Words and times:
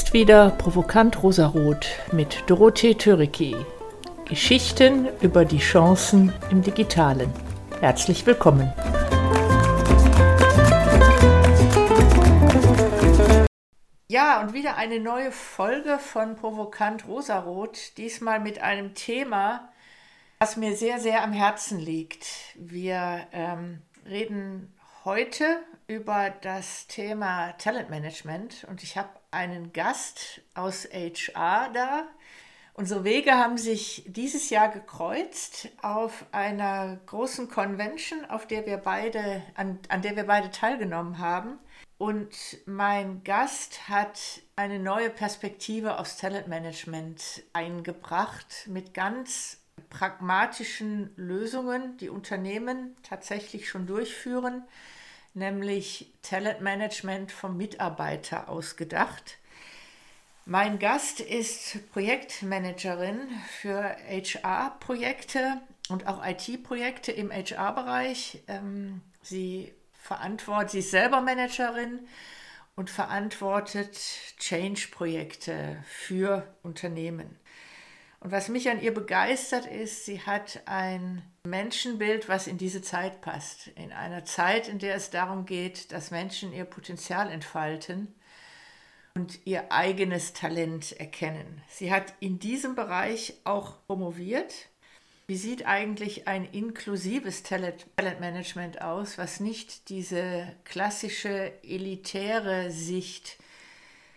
ist 0.00 0.14
wieder 0.14 0.48
Provokant 0.52 1.22
Rosarot 1.22 1.86
mit 2.10 2.44
Dorothee 2.46 2.94
Töricki. 2.94 3.54
Geschichten 4.24 5.06
über 5.20 5.44
die 5.44 5.58
Chancen 5.58 6.32
im 6.50 6.62
Digitalen. 6.62 7.30
Herzlich 7.80 8.24
willkommen. 8.24 8.72
Ja, 14.08 14.40
und 14.40 14.54
wieder 14.54 14.78
eine 14.78 15.00
neue 15.00 15.32
Folge 15.32 15.98
von 15.98 16.34
Provokant 16.34 17.06
Rosarot, 17.06 17.98
diesmal 17.98 18.40
mit 18.40 18.62
einem 18.62 18.94
Thema, 18.94 19.68
was 20.38 20.56
mir 20.56 20.76
sehr, 20.76 20.98
sehr 20.98 21.22
am 21.22 21.34
Herzen 21.34 21.78
liegt. 21.78 22.24
Wir 22.56 23.26
ähm, 23.32 23.82
reden 24.06 24.72
heute 25.04 25.58
über 25.90 26.30
das 26.30 26.86
Thema 26.86 27.50
Talentmanagement 27.58 28.64
und 28.70 28.84
ich 28.84 28.96
habe 28.96 29.08
einen 29.32 29.72
Gast 29.72 30.40
aus 30.54 30.88
HR 30.92 31.68
da. 31.74 32.06
Unsere 32.74 33.02
Wege 33.02 33.32
haben 33.32 33.58
sich 33.58 34.04
dieses 34.06 34.50
Jahr 34.50 34.68
gekreuzt 34.68 35.68
auf 35.82 36.24
einer 36.30 37.00
großen 37.06 37.48
Convention, 37.50 38.24
auf 38.24 38.46
der 38.46 38.66
wir 38.66 38.76
beide, 38.76 39.42
an, 39.56 39.80
an 39.88 40.00
der 40.00 40.14
wir 40.14 40.22
beide 40.22 40.52
teilgenommen 40.52 41.18
haben. 41.18 41.58
Und 41.98 42.36
mein 42.66 43.24
Gast 43.24 43.88
hat 43.88 44.20
eine 44.54 44.78
neue 44.78 45.10
Perspektive 45.10 45.98
aufs 45.98 46.18
Talentmanagement 46.18 47.42
eingebracht 47.52 48.68
mit 48.68 48.94
ganz 48.94 49.58
pragmatischen 49.90 51.10
Lösungen, 51.16 51.96
die 51.96 52.10
Unternehmen 52.10 52.94
tatsächlich 53.02 53.68
schon 53.68 53.88
durchführen, 53.88 54.62
nämlich 55.34 56.12
Talentmanagement 56.22 57.32
vom 57.32 57.56
Mitarbeiter 57.56 58.48
ausgedacht. 58.48 59.38
Mein 60.46 60.78
Gast 60.78 61.20
ist 61.20 61.78
Projektmanagerin 61.92 63.20
für 63.60 63.96
HR-Projekte 64.08 65.60
und 65.88 66.06
auch 66.06 66.26
IT-Projekte 66.26 67.12
im 67.12 67.30
HR-Bereich. 67.30 68.42
Ähm, 68.48 69.02
sie 69.22 69.72
verantwortet, 69.92 70.70
sie 70.70 70.78
ist 70.80 70.90
selber 70.90 71.20
Managerin 71.20 72.00
und 72.74 72.90
verantwortet 72.90 73.96
Change-Projekte 74.38 75.84
für 75.86 76.52
Unternehmen. 76.62 77.38
Und 78.20 78.32
was 78.32 78.48
mich 78.48 78.68
an 78.68 78.82
ihr 78.82 78.92
begeistert 78.92 79.64
ist, 79.64 80.04
sie 80.04 80.20
hat 80.20 80.60
ein 80.66 81.22
Menschenbild, 81.42 82.28
was 82.28 82.46
in 82.46 82.58
diese 82.58 82.82
Zeit 82.82 83.22
passt. 83.22 83.68
In 83.68 83.92
einer 83.92 84.26
Zeit, 84.26 84.68
in 84.68 84.78
der 84.78 84.94
es 84.94 85.08
darum 85.08 85.46
geht, 85.46 85.90
dass 85.90 86.10
Menschen 86.10 86.52
ihr 86.52 86.66
Potenzial 86.66 87.30
entfalten 87.30 88.14
und 89.14 89.40
ihr 89.46 89.72
eigenes 89.72 90.34
Talent 90.34 90.92
erkennen. 91.00 91.62
Sie 91.68 91.90
hat 91.90 92.12
in 92.20 92.38
diesem 92.38 92.74
Bereich 92.74 93.34
auch 93.44 93.86
promoviert. 93.86 94.68
Wie 95.26 95.36
sieht 95.36 95.64
eigentlich 95.64 96.28
ein 96.28 96.44
inklusives 96.44 97.42
Talentmanagement 97.42 98.82
aus, 98.82 99.16
was 99.16 99.40
nicht 99.40 99.88
diese 99.88 100.54
klassische 100.64 101.52
elitäre 101.62 102.70
Sicht 102.70 103.38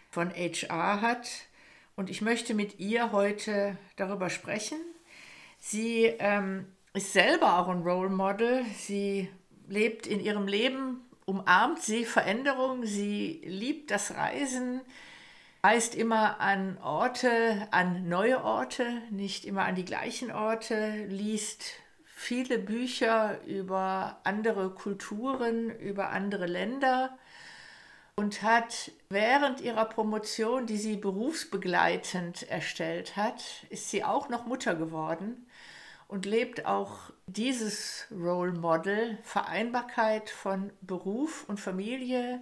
von 0.10 0.30
HR 0.32 1.02
hat? 1.02 1.30
Und 1.96 2.10
ich 2.10 2.22
möchte 2.22 2.54
mit 2.54 2.80
ihr 2.80 3.12
heute 3.12 3.78
darüber 3.98 4.30
sprechen. 4.30 4.78
Sie 5.60 6.06
ähm, 6.06 6.66
ist 6.94 7.14
selber 7.14 7.60
auch 7.60 7.68
ein 7.68 7.84
Role 7.84 8.10
Model. 8.10 8.66
Sie 8.76 9.30
lebt 9.68 10.08
in 10.08 10.20
ihrem 10.20 10.48
Leben, 10.48 11.02
umarmt 11.26 11.82
sie 11.82 12.04
Veränderung. 12.04 12.86
Sie 12.86 13.42
liebt 13.46 13.92
das 13.92 14.16
Reisen, 14.16 14.82
reist 15.64 15.94
immer 15.94 16.40
an 16.40 16.80
Orte, 16.80 17.68
an 17.70 18.10
neue 18.10 18.44
Orte, 18.44 19.02
nicht 19.12 19.46
immer 19.46 19.66
an 19.66 19.76
die 19.76 19.86
gleichen 19.86 20.32
Orte, 20.32 21.06
liest 21.06 21.74
viele 22.06 22.58
Bücher 22.58 23.40
über 23.46 24.20
andere 24.24 24.72
Kulturen, 24.72 25.70
über 25.70 26.10
andere 26.10 26.48
Länder 26.48 27.18
und 28.16 28.44
hat 28.44 28.92
während 29.10 29.62
ihrer 29.62 29.86
Promotion, 29.86 30.66
die 30.68 30.78
sie 30.78 30.98
berufsbegleitend 30.98 32.44
erstellt 32.50 33.16
hat, 33.16 33.44
ist 33.70 33.90
sie 33.90 34.04
auch 34.04 34.30
noch 34.30 34.46
Mutter 34.46 34.76
geworden 34.76 35.48
und 36.08 36.26
lebt 36.26 36.66
auch 36.66 37.12
dieses 37.26 38.06
Role 38.12 38.54
Model 38.54 39.18
Vereinbarkeit 39.24 40.30
von 40.30 40.72
Beruf 40.82 41.46
und 41.48 41.60
Familie 41.60 42.42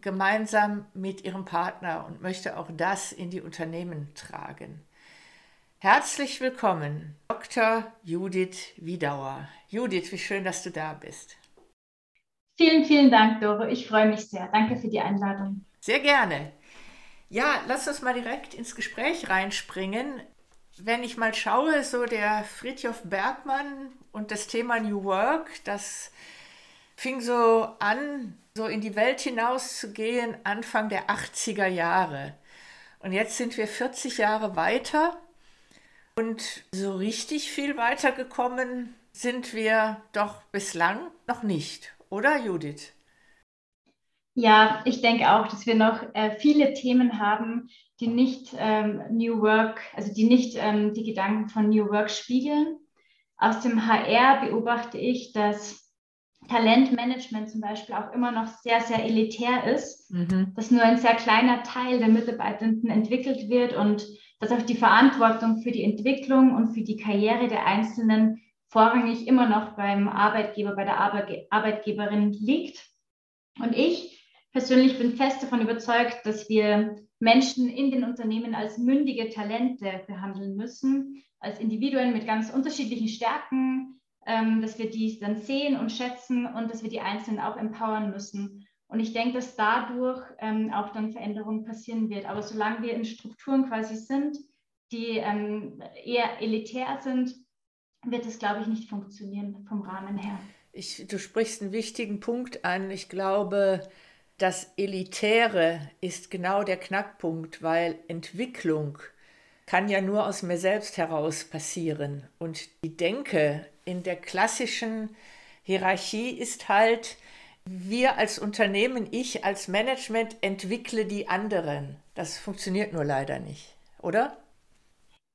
gemeinsam 0.00 0.86
mit 0.94 1.24
ihrem 1.24 1.44
Partner 1.44 2.06
und 2.06 2.22
möchte 2.22 2.56
auch 2.56 2.68
das 2.74 3.12
in 3.12 3.30
die 3.30 3.40
Unternehmen 3.40 4.12
tragen. 4.14 4.82
Herzlich 5.78 6.40
willkommen, 6.40 7.16
Dr. 7.28 7.92
Judith 8.02 8.72
Wiedauer. 8.76 9.46
Judith, 9.68 10.10
wie 10.10 10.18
schön, 10.18 10.44
dass 10.44 10.62
du 10.62 10.70
da 10.70 10.94
bist. 10.94 11.36
Vielen, 12.56 12.84
vielen 12.86 13.10
Dank, 13.10 13.40
Doro. 13.40 13.66
Ich 13.66 13.86
freue 13.86 14.06
mich 14.06 14.28
sehr. 14.28 14.48
Danke 14.50 14.76
für 14.76 14.88
die 14.88 15.00
Einladung. 15.00 15.64
Sehr 15.80 16.00
gerne. 16.00 16.52
Ja, 17.28 17.60
lass 17.68 17.86
uns 17.86 18.00
mal 18.00 18.14
direkt 18.14 18.54
ins 18.54 18.74
Gespräch 18.74 19.28
reinspringen. 19.28 20.22
Wenn 20.78 21.02
ich 21.02 21.16
mal 21.16 21.34
schaue, 21.34 21.84
so 21.84 22.06
der 22.06 22.44
Friedhof 22.44 23.02
Bergmann 23.04 23.92
und 24.12 24.30
das 24.30 24.46
Thema 24.46 24.80
New 24.80 25.04
Work, 25.04 25.50
das 25.64 26.12
fing 26.96 27.20
so 27.20 27.68
an, 27.78 28.38
so 28.54 28.66
in 28.66 28.80
die 28.80 28.96
Welt 28.96 29.20
hinaus 29.20 29.78
zu 29.78 29.92
gehen, 29.92 30.36
Anfang 30.44 30.88
der 30.88 31.08
80er 31.08 31.66
Jahre. 31.66 32.34
Und 33.00 33.12
jetzt 33.12 33.36
sind 33.36 33.56
wir 33.58 33.68
40 33.68 34.18
Jahre 34.18 34.56
weiter 34.56 35.20
und 36.16 36.64
so 36.72 36.96
richtig 36.96 37.50
viel 37.50 37.76
weitergekommen 37.76 38.94
sind 39.12 39.54
wir 39.54 40.02
doch 40.12 40.42
bislang 40.52 41.10
noch 41.26 41.42
nicht. 41.42 41.95
Oder 42.10 42.44
Judith? 42.44 42.92
Ja, 44.34 44.82
ich 44.84 45.00
denke 45.00 45.32
auch, 45.32 45.48
dass 45.48 45.66
wir 45.66 45.74
noch 45.74 46.02
äh, 46.14 46.36
viele 46.38 46.74
Themen 46.74 47.18
haben, 47.18 47.68
die 48.00 48.08
nicht 48.08 48.54
ähm, 48.58 49.02
New 49.10 49.40
Work, 49.40 49.80
also 49.94 50.12
die 50.12 50.24
nicht 50.24 50.56
ähm, 50.60 50.92
die 50.92 51.04
Gedanken 51.04 51.48
von 51.48 51.70
New 51.70 51.88
Work 51.88 52.10
spiegeln. 52.10 52.76
Aus 53.38 53.60
dem 53.60 53.86
HR 53.86 54.46
beobachte 54.46 54.98
ich, 54.98 55.32
dass 55.32 55.90
Talentmanagement 56.48 57.50
zum 57.50 57.60
Beispiel 57.60 57.94
auch 57.94 58.12
immer 58.12 58.30
noch 58.30 58.46
sehr, 58.46 58.80
sehr 58.82 59.04
elitär 59.04 59.64
ist, 59.72 60.10
mhm. 60.10 60.52
dass 60.54 60.70
nur 60.70 60.82
ein 60.82 60.98
sehr 60.98 61.14
kleiner 61.14 61.62
Teil 61.62 61.98
der 61.98 62.08
Mitarbeitenden 62.08 62.90
entwickelt 62.90 63.48
wird 63.48 63.74
und 63.74 64.06
dass 64.38 64.52
auch 64.52 64.62
die 64.62 64.76
Verantwortung 64.76 65.62
für 65.62 65.72
die 65.72 65.82
Entwicklung 65.82 66.54
und 66.54 66.74
für 66.74 66.82
die 66.82 66.96
Karriere 66.96 67.48
der 67.48 67.66
Einzelnen 67.66 68.42
vorrangig 68.68 69.26
immer 69.26 69.48
noch 69.48 69.76
beim 69.76 70.08
Arbeitgeber, 70.08 70.74
bei 70.74 70.84
der 70.84 70.98
Arbe 70.98 71.46
Arbeitgeberin 71.50 72.32
liegt. 72.32 72.84
Und 73.60 73.74
ich 73.74 74.16
persönlich 74.52 74.98
bin 74.98 75.16
fest 75.16 75.42
davon 75.42 75.60
überzeugt, 75.60 76.24
dass 76.24 76.48
wir 76.48 76.96
Menschen 77.18 77.68
in 77.68 77.90
den 77.90 78.04
Unternehmen 78.04 78.54
als 78.54 78.78
mündige 78.78 79.30
Talente 79.30 80.04
behandeln 80.06 80.56
müssen, 80.56 81.22
als 81.38 81.58
Individuen 81.60 82.12
mit 82.12 82.26
ganz 82.26 82.50
unterschiedlichen 82.50 83.08
Stärken, 83.08 84.00
ähm, 84.26 84.60
dass 84.60 84.78
wir 84.78 84.90
die 84.90 85.18
dann 85.20 85.36
sehen 85.36 85.78
und 85.78 85.92
schätzen 85.92 86.46
und 86.46 86.70
dass 86.70 86.82
wir 86.82 86.90
die 86.90 87.00
Einzelnen 87.00 87.40
auch 87.40 87.56
empowern 87.56 88.10
müssen. 88.10 88.66
Und 88.88 89.00
ich 89.00 89.12
denke, 89.12 89.34
dass 89.34 89.56
dadurch 89.56 90.22
ähm, 90.38 90.72
auch 90.72 90.92
dann 90.92 91.12
Veränderung 91.12 91.64
passieren 91.64 92.08
wird. 92.08 92.26
Aber 92.26 92.42
solange 92.42 92.82
wir 92.82 92.94
in 92.94 93.04
Strukturen 93.04 93.68
quasi 93.68 93.96
sind, 93.96 94.36
die 94.92 95.18
ähm, 95.18 95.82
eher 96.04 96.40
elitär 96.40 96.98
sind, 97.00 97.34
wird 98.10 98.26
es, 98.26 98.38
glaube 98.38 98.60
ich, 98.62 98.66
nicht 98.66 98.88
funktionieren 98.88 99.64
vom 99.68 99.82
Rahmen 99.82 100.16
her. 100.18 100.38
Ich, 100.72 101.06
du 101.08 101.18
sprichst 101.18 101.62
einen 101.62 101.72
wichtigen 101.72 102.20
Punkt 102.20 102.64
an. 102.64 102.90
Ich 102.90 103.08
glaube, 103.08 103.88
das 104.38 104.72
Elitäre 104.76 105.80
ist 106.00 106.30
genau 106.30 106.62
der 106.62 106.76
Knackpunkt, 106.76 107.62
weil 107.62 107.98
Entwicklung 108.08 108.98
kann 109.64 109.88
ja 109.88 110.00
nur 110.00 110.26
aus 110.26 110.42
mir 110.42 110.58
selbst 110.58 110.96
heraus 110.96 111.44
passieren. 111.44 112.24
Und 112.38 112.68
die 112.84 112.96
Denke 112.96 113.66
in 113.84 114.02
der 114.02 114.16
klassischen 114.16 115.16
Hierarchie 115.62 116.30
ist 116.30 116.68
halt, 116.68 117.16
wir 117.64 118.16
als 118.16 118.38
Unternehmen, 118.38 119.08
ich 119.10 119.44
als 119.44 119.66
Management 119.66 120.36
entwickle 120.40 121.04
die 121.04 121.28
anderen. 121.28 121.96
Das 122.14 122.38
funktioniert 122.38 122.92
nur 122.92 123.04
leider 123.04 123.40
nicht, 123.40 123.74
oder? 124.00 124.36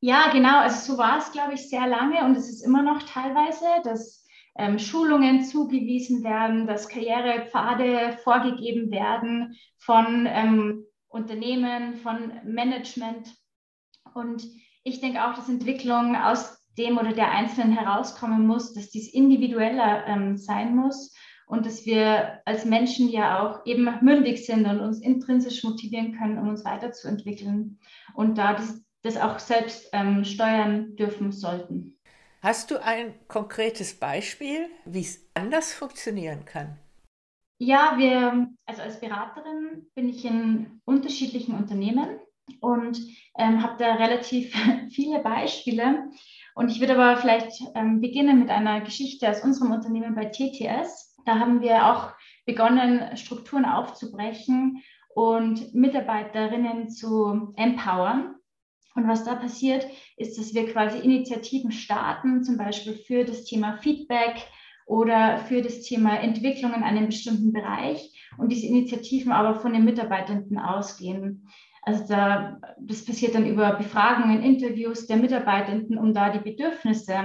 Ja, 0.03 0.31
genau. 0.31 0.59
Also 0.59 0.93
so 0.93 0.97
war 0.97 1.19
es, 1.19 1.31
glaube 1.31 1.53
ich, 1.53 1.69
sehr 1.69 1.87
lange 1.87 2.25
und 2.25 2.35
es 2.35 2.49
ist 2.49 2.65
immer 2.65 2.81
noch 2.81 3.03
teilweise, 3.03 3.65
dass 3.83 4.25
ähm, 4.57 4.79
Schulungen 4.79 5.43
zugewiesen 5.43 6.23
werden, 6.23 6.65
dass 6.65 6.89
Karrierepfade 6.89 8.17
vorgegeben 8.23 8.91
werden 8.91 9.55
von 9.77 10.25
ähm, 10.27 10.85
Unternehmen, 11.07 11.97
von 11.97 12.33
Management. 12.43 13.31
Und 14.15 14.43
ich 14.83 15.01
denke 15.01 15.23
auch, 15.23 15.35
dass 15.35 15.49
Entwicklung 15.49 16.15
aus 16.15 16.57
dem 16.77 16.97
oder 16.97 17.13
der 17.13 17.31
Einzelnen 17.31 17.73
herauskommen 17.73 18.47
muss, 18.47 18.73
dass 18.73 18.89
dies 18.89 19.13
individueller 19.13 20.07
ähm, 20.07 20.35
sein 20.35 20.75
muss 20.75 21.13
und 21.45 21.65
dass 21.65 21.85
wir 21.85 22.39
als 22.45 22.65
Menschen 22.65 23.09
ja 23.09 23.39
auch 23.43 23.65
eben 23.65 23.87
mündig 24.01 24.45
sind 24.45 24.65
und 24.65 24.79
uns 24.79 24.99
intrinsisch 24.99 25.63
motivieren 25.63 26.17
können, 26.17 26.39
um 26.39 26.47
uns 26.47 26.65
weiterzuentwickeln 26.65 27.79
und 28.15 28.37
da 28.37 28.53
das, 28.53 28.81
das 29.03 29.17
auch 29.17 29.39
selbst 29.39 29.89
ähm, 29.93 30.23
steuern 30.23 30.95
dürfen 30.95 31.31
sollten. 31.31 31.97
Hast 32.41 32.71
du 32.71 32.83
ein 32.83 33.13
konkretes 33.27 33.99
Beispiel, 33.99 34.67
wie 34.85 35.01
es 35.01 35.29
anders 35.35 35.73
funktionieren 35.73 36.45
kann? 36.45 36.79
Ja, 37.59 37.93
wir, 37.97 38.47
also 38.65 38.81
als 38.81 38.99
Beraterin 38.99 39.85
bin 39.93 40.09
ich 40.09 40.25
in 40.25 40.81
unterschiedlichen 40.85 41.53
Unternehmen 41.53 42.19
und 42.59 42.99
ähm, 43.37 43.61
habe 43.61 43.75
da 43.77 43.93
relativ 43.93 44.55
viele 44.89 45.19
Beispiele. 45.19 46.09
Und 46.55 46.71
ich 46.71 46.79
würde 46.79 46.95
aber 46.95 47.21
vielleicht 47.21 47.61
ähm, 47.75 48.01
beginnen 48.01 48.39
mit 48.39 48.49
einer 48.49 48.81
Geschichte 48.81 49.29
aus 49.29 49.43
unserem 49.43 49.71
Unternehmen 49.71 50.15
bei 50.15 50.25
TTS. 50.25 51.15
Da 51.25 51.37
haben 51.37 51.61
wir 51.61 51.85
auch 51.85 52.13
begonnen, 52.47 53.15
Strukturen 53.15 53.65
aufzubrechen 53.65 54.81
und 55.13 55.73
Mitarbeiterinnen 55.75 56.89
zu 56.89 57.53
empowern. 57.55 58.35
Und 58.95 59.07
was 59.07 59.23
da 59.23 59.35
passiert, 59.35 59.85
ist, 60.17 60.37
dass 60.37 60.53
wir 60.53 60.71
quasi 60.71 60.99
Initiativen 60.99 61.71
starten, 61.71 62.43
zum 62.43 62.57
Beispiel 62.57 62.93
für 62.93 63.23
das 63.23 63.45
Thema 63.45 63.77
Feedback 63.77 64.47
oder 64.85 65.37
für 65.37 65.61
das 65.61 65.83
Thema 65.83 66.19
Entwicklung 66.19 66.73
in 66.73 66.83
einem 66.83 67.05
bestimmten 67.05 67.53
Bereich 67.53 68.11
und 68.37 68.51
diese 68.51 68.67
Initiativen 68.67 69.31
aber 69.31 69.55
von 69.59 69.73
den 69.73 69.85
Mitarbeitenden 69.85 70.59
ausgehen. 70.59 71.47
Also 71.83 72.03
da, 72.09 72.59
das 72.79 73.03
passiert 73.03 73.33
dann 73.33 73.47
über 73.47 73.73
Befragungen, 73.73 74.43
Interviews 74.43 75.07
der 75.07 75.17
Mitarbeitenden, 75.17 75.97
um 75.97 76.13
da 76.13 76.29
die 76.29 76.39
Bedürfnisse 76.39 77.15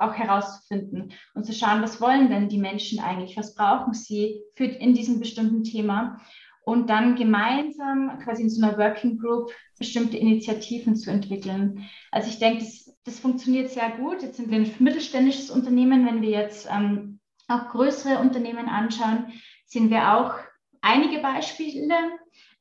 auch 0.00 0.14
herauszufinden 0.14 1.12
und 1.34 1.46
zu 1.46 1.54
schauen, 1.54 1.82
was 1.82 2.00
wollen 2.00 2.28
denn 2.28 2.50
die 2.50 2.58
Menschen 2.58 3.00
eigentlich, 3.00 3.38
was 3.38 3.54
brauchen 3.54 3.94
sie 3.94 4.42
für 4.54 4.64
in 4.64 4.92
diesem 4.92 5.18
bestimmten 5.18 5.64
Thema 5.64 6.20
und 6.64 6.88
dann 6.90 7.16
gemeinsam 7.16 8.18
quasi 8.22 8.42
in 8.42 8.50
so 8.50 8.64
einer 8.64 8.78
Working 8.78 9.18
Group 9.18 9.50
bestimmte 9.78 10.16
Initiativen 10.16 10.96
zu 10.96 11.10
entwickeln. 11.10 11.88
Also 12.10 12.28
ich 12.28 12.38
denke, 12.38 12.64
das, 12.64 12.96
das 13.04 13.18
funktioniert 13.18 13.70
sehr 13.70 13.90
gut. 13.90 14.22
Jetzt 14.22 14.36
sind 14.36 14.50
wir 14.50 14.58
ein 14.58 14.74
mittelständisches 14.78 15.50
Unternehmen. 15.50 16.06
Wenn 16.06 16.22
wir 16.22 16.30
jetzt 16.30 16.68
ähm, 16.70 17.18
auch 17.48 17.68
größere 17.70 18.18
Unternehmen 18.18 18.68
anschauen, 18.68 19.32
sehen 19.66 19.90
wir 19.90 20.16
auch 20.16 20.34
einige 20.80 21.20
Beispiele, 21.20 21.94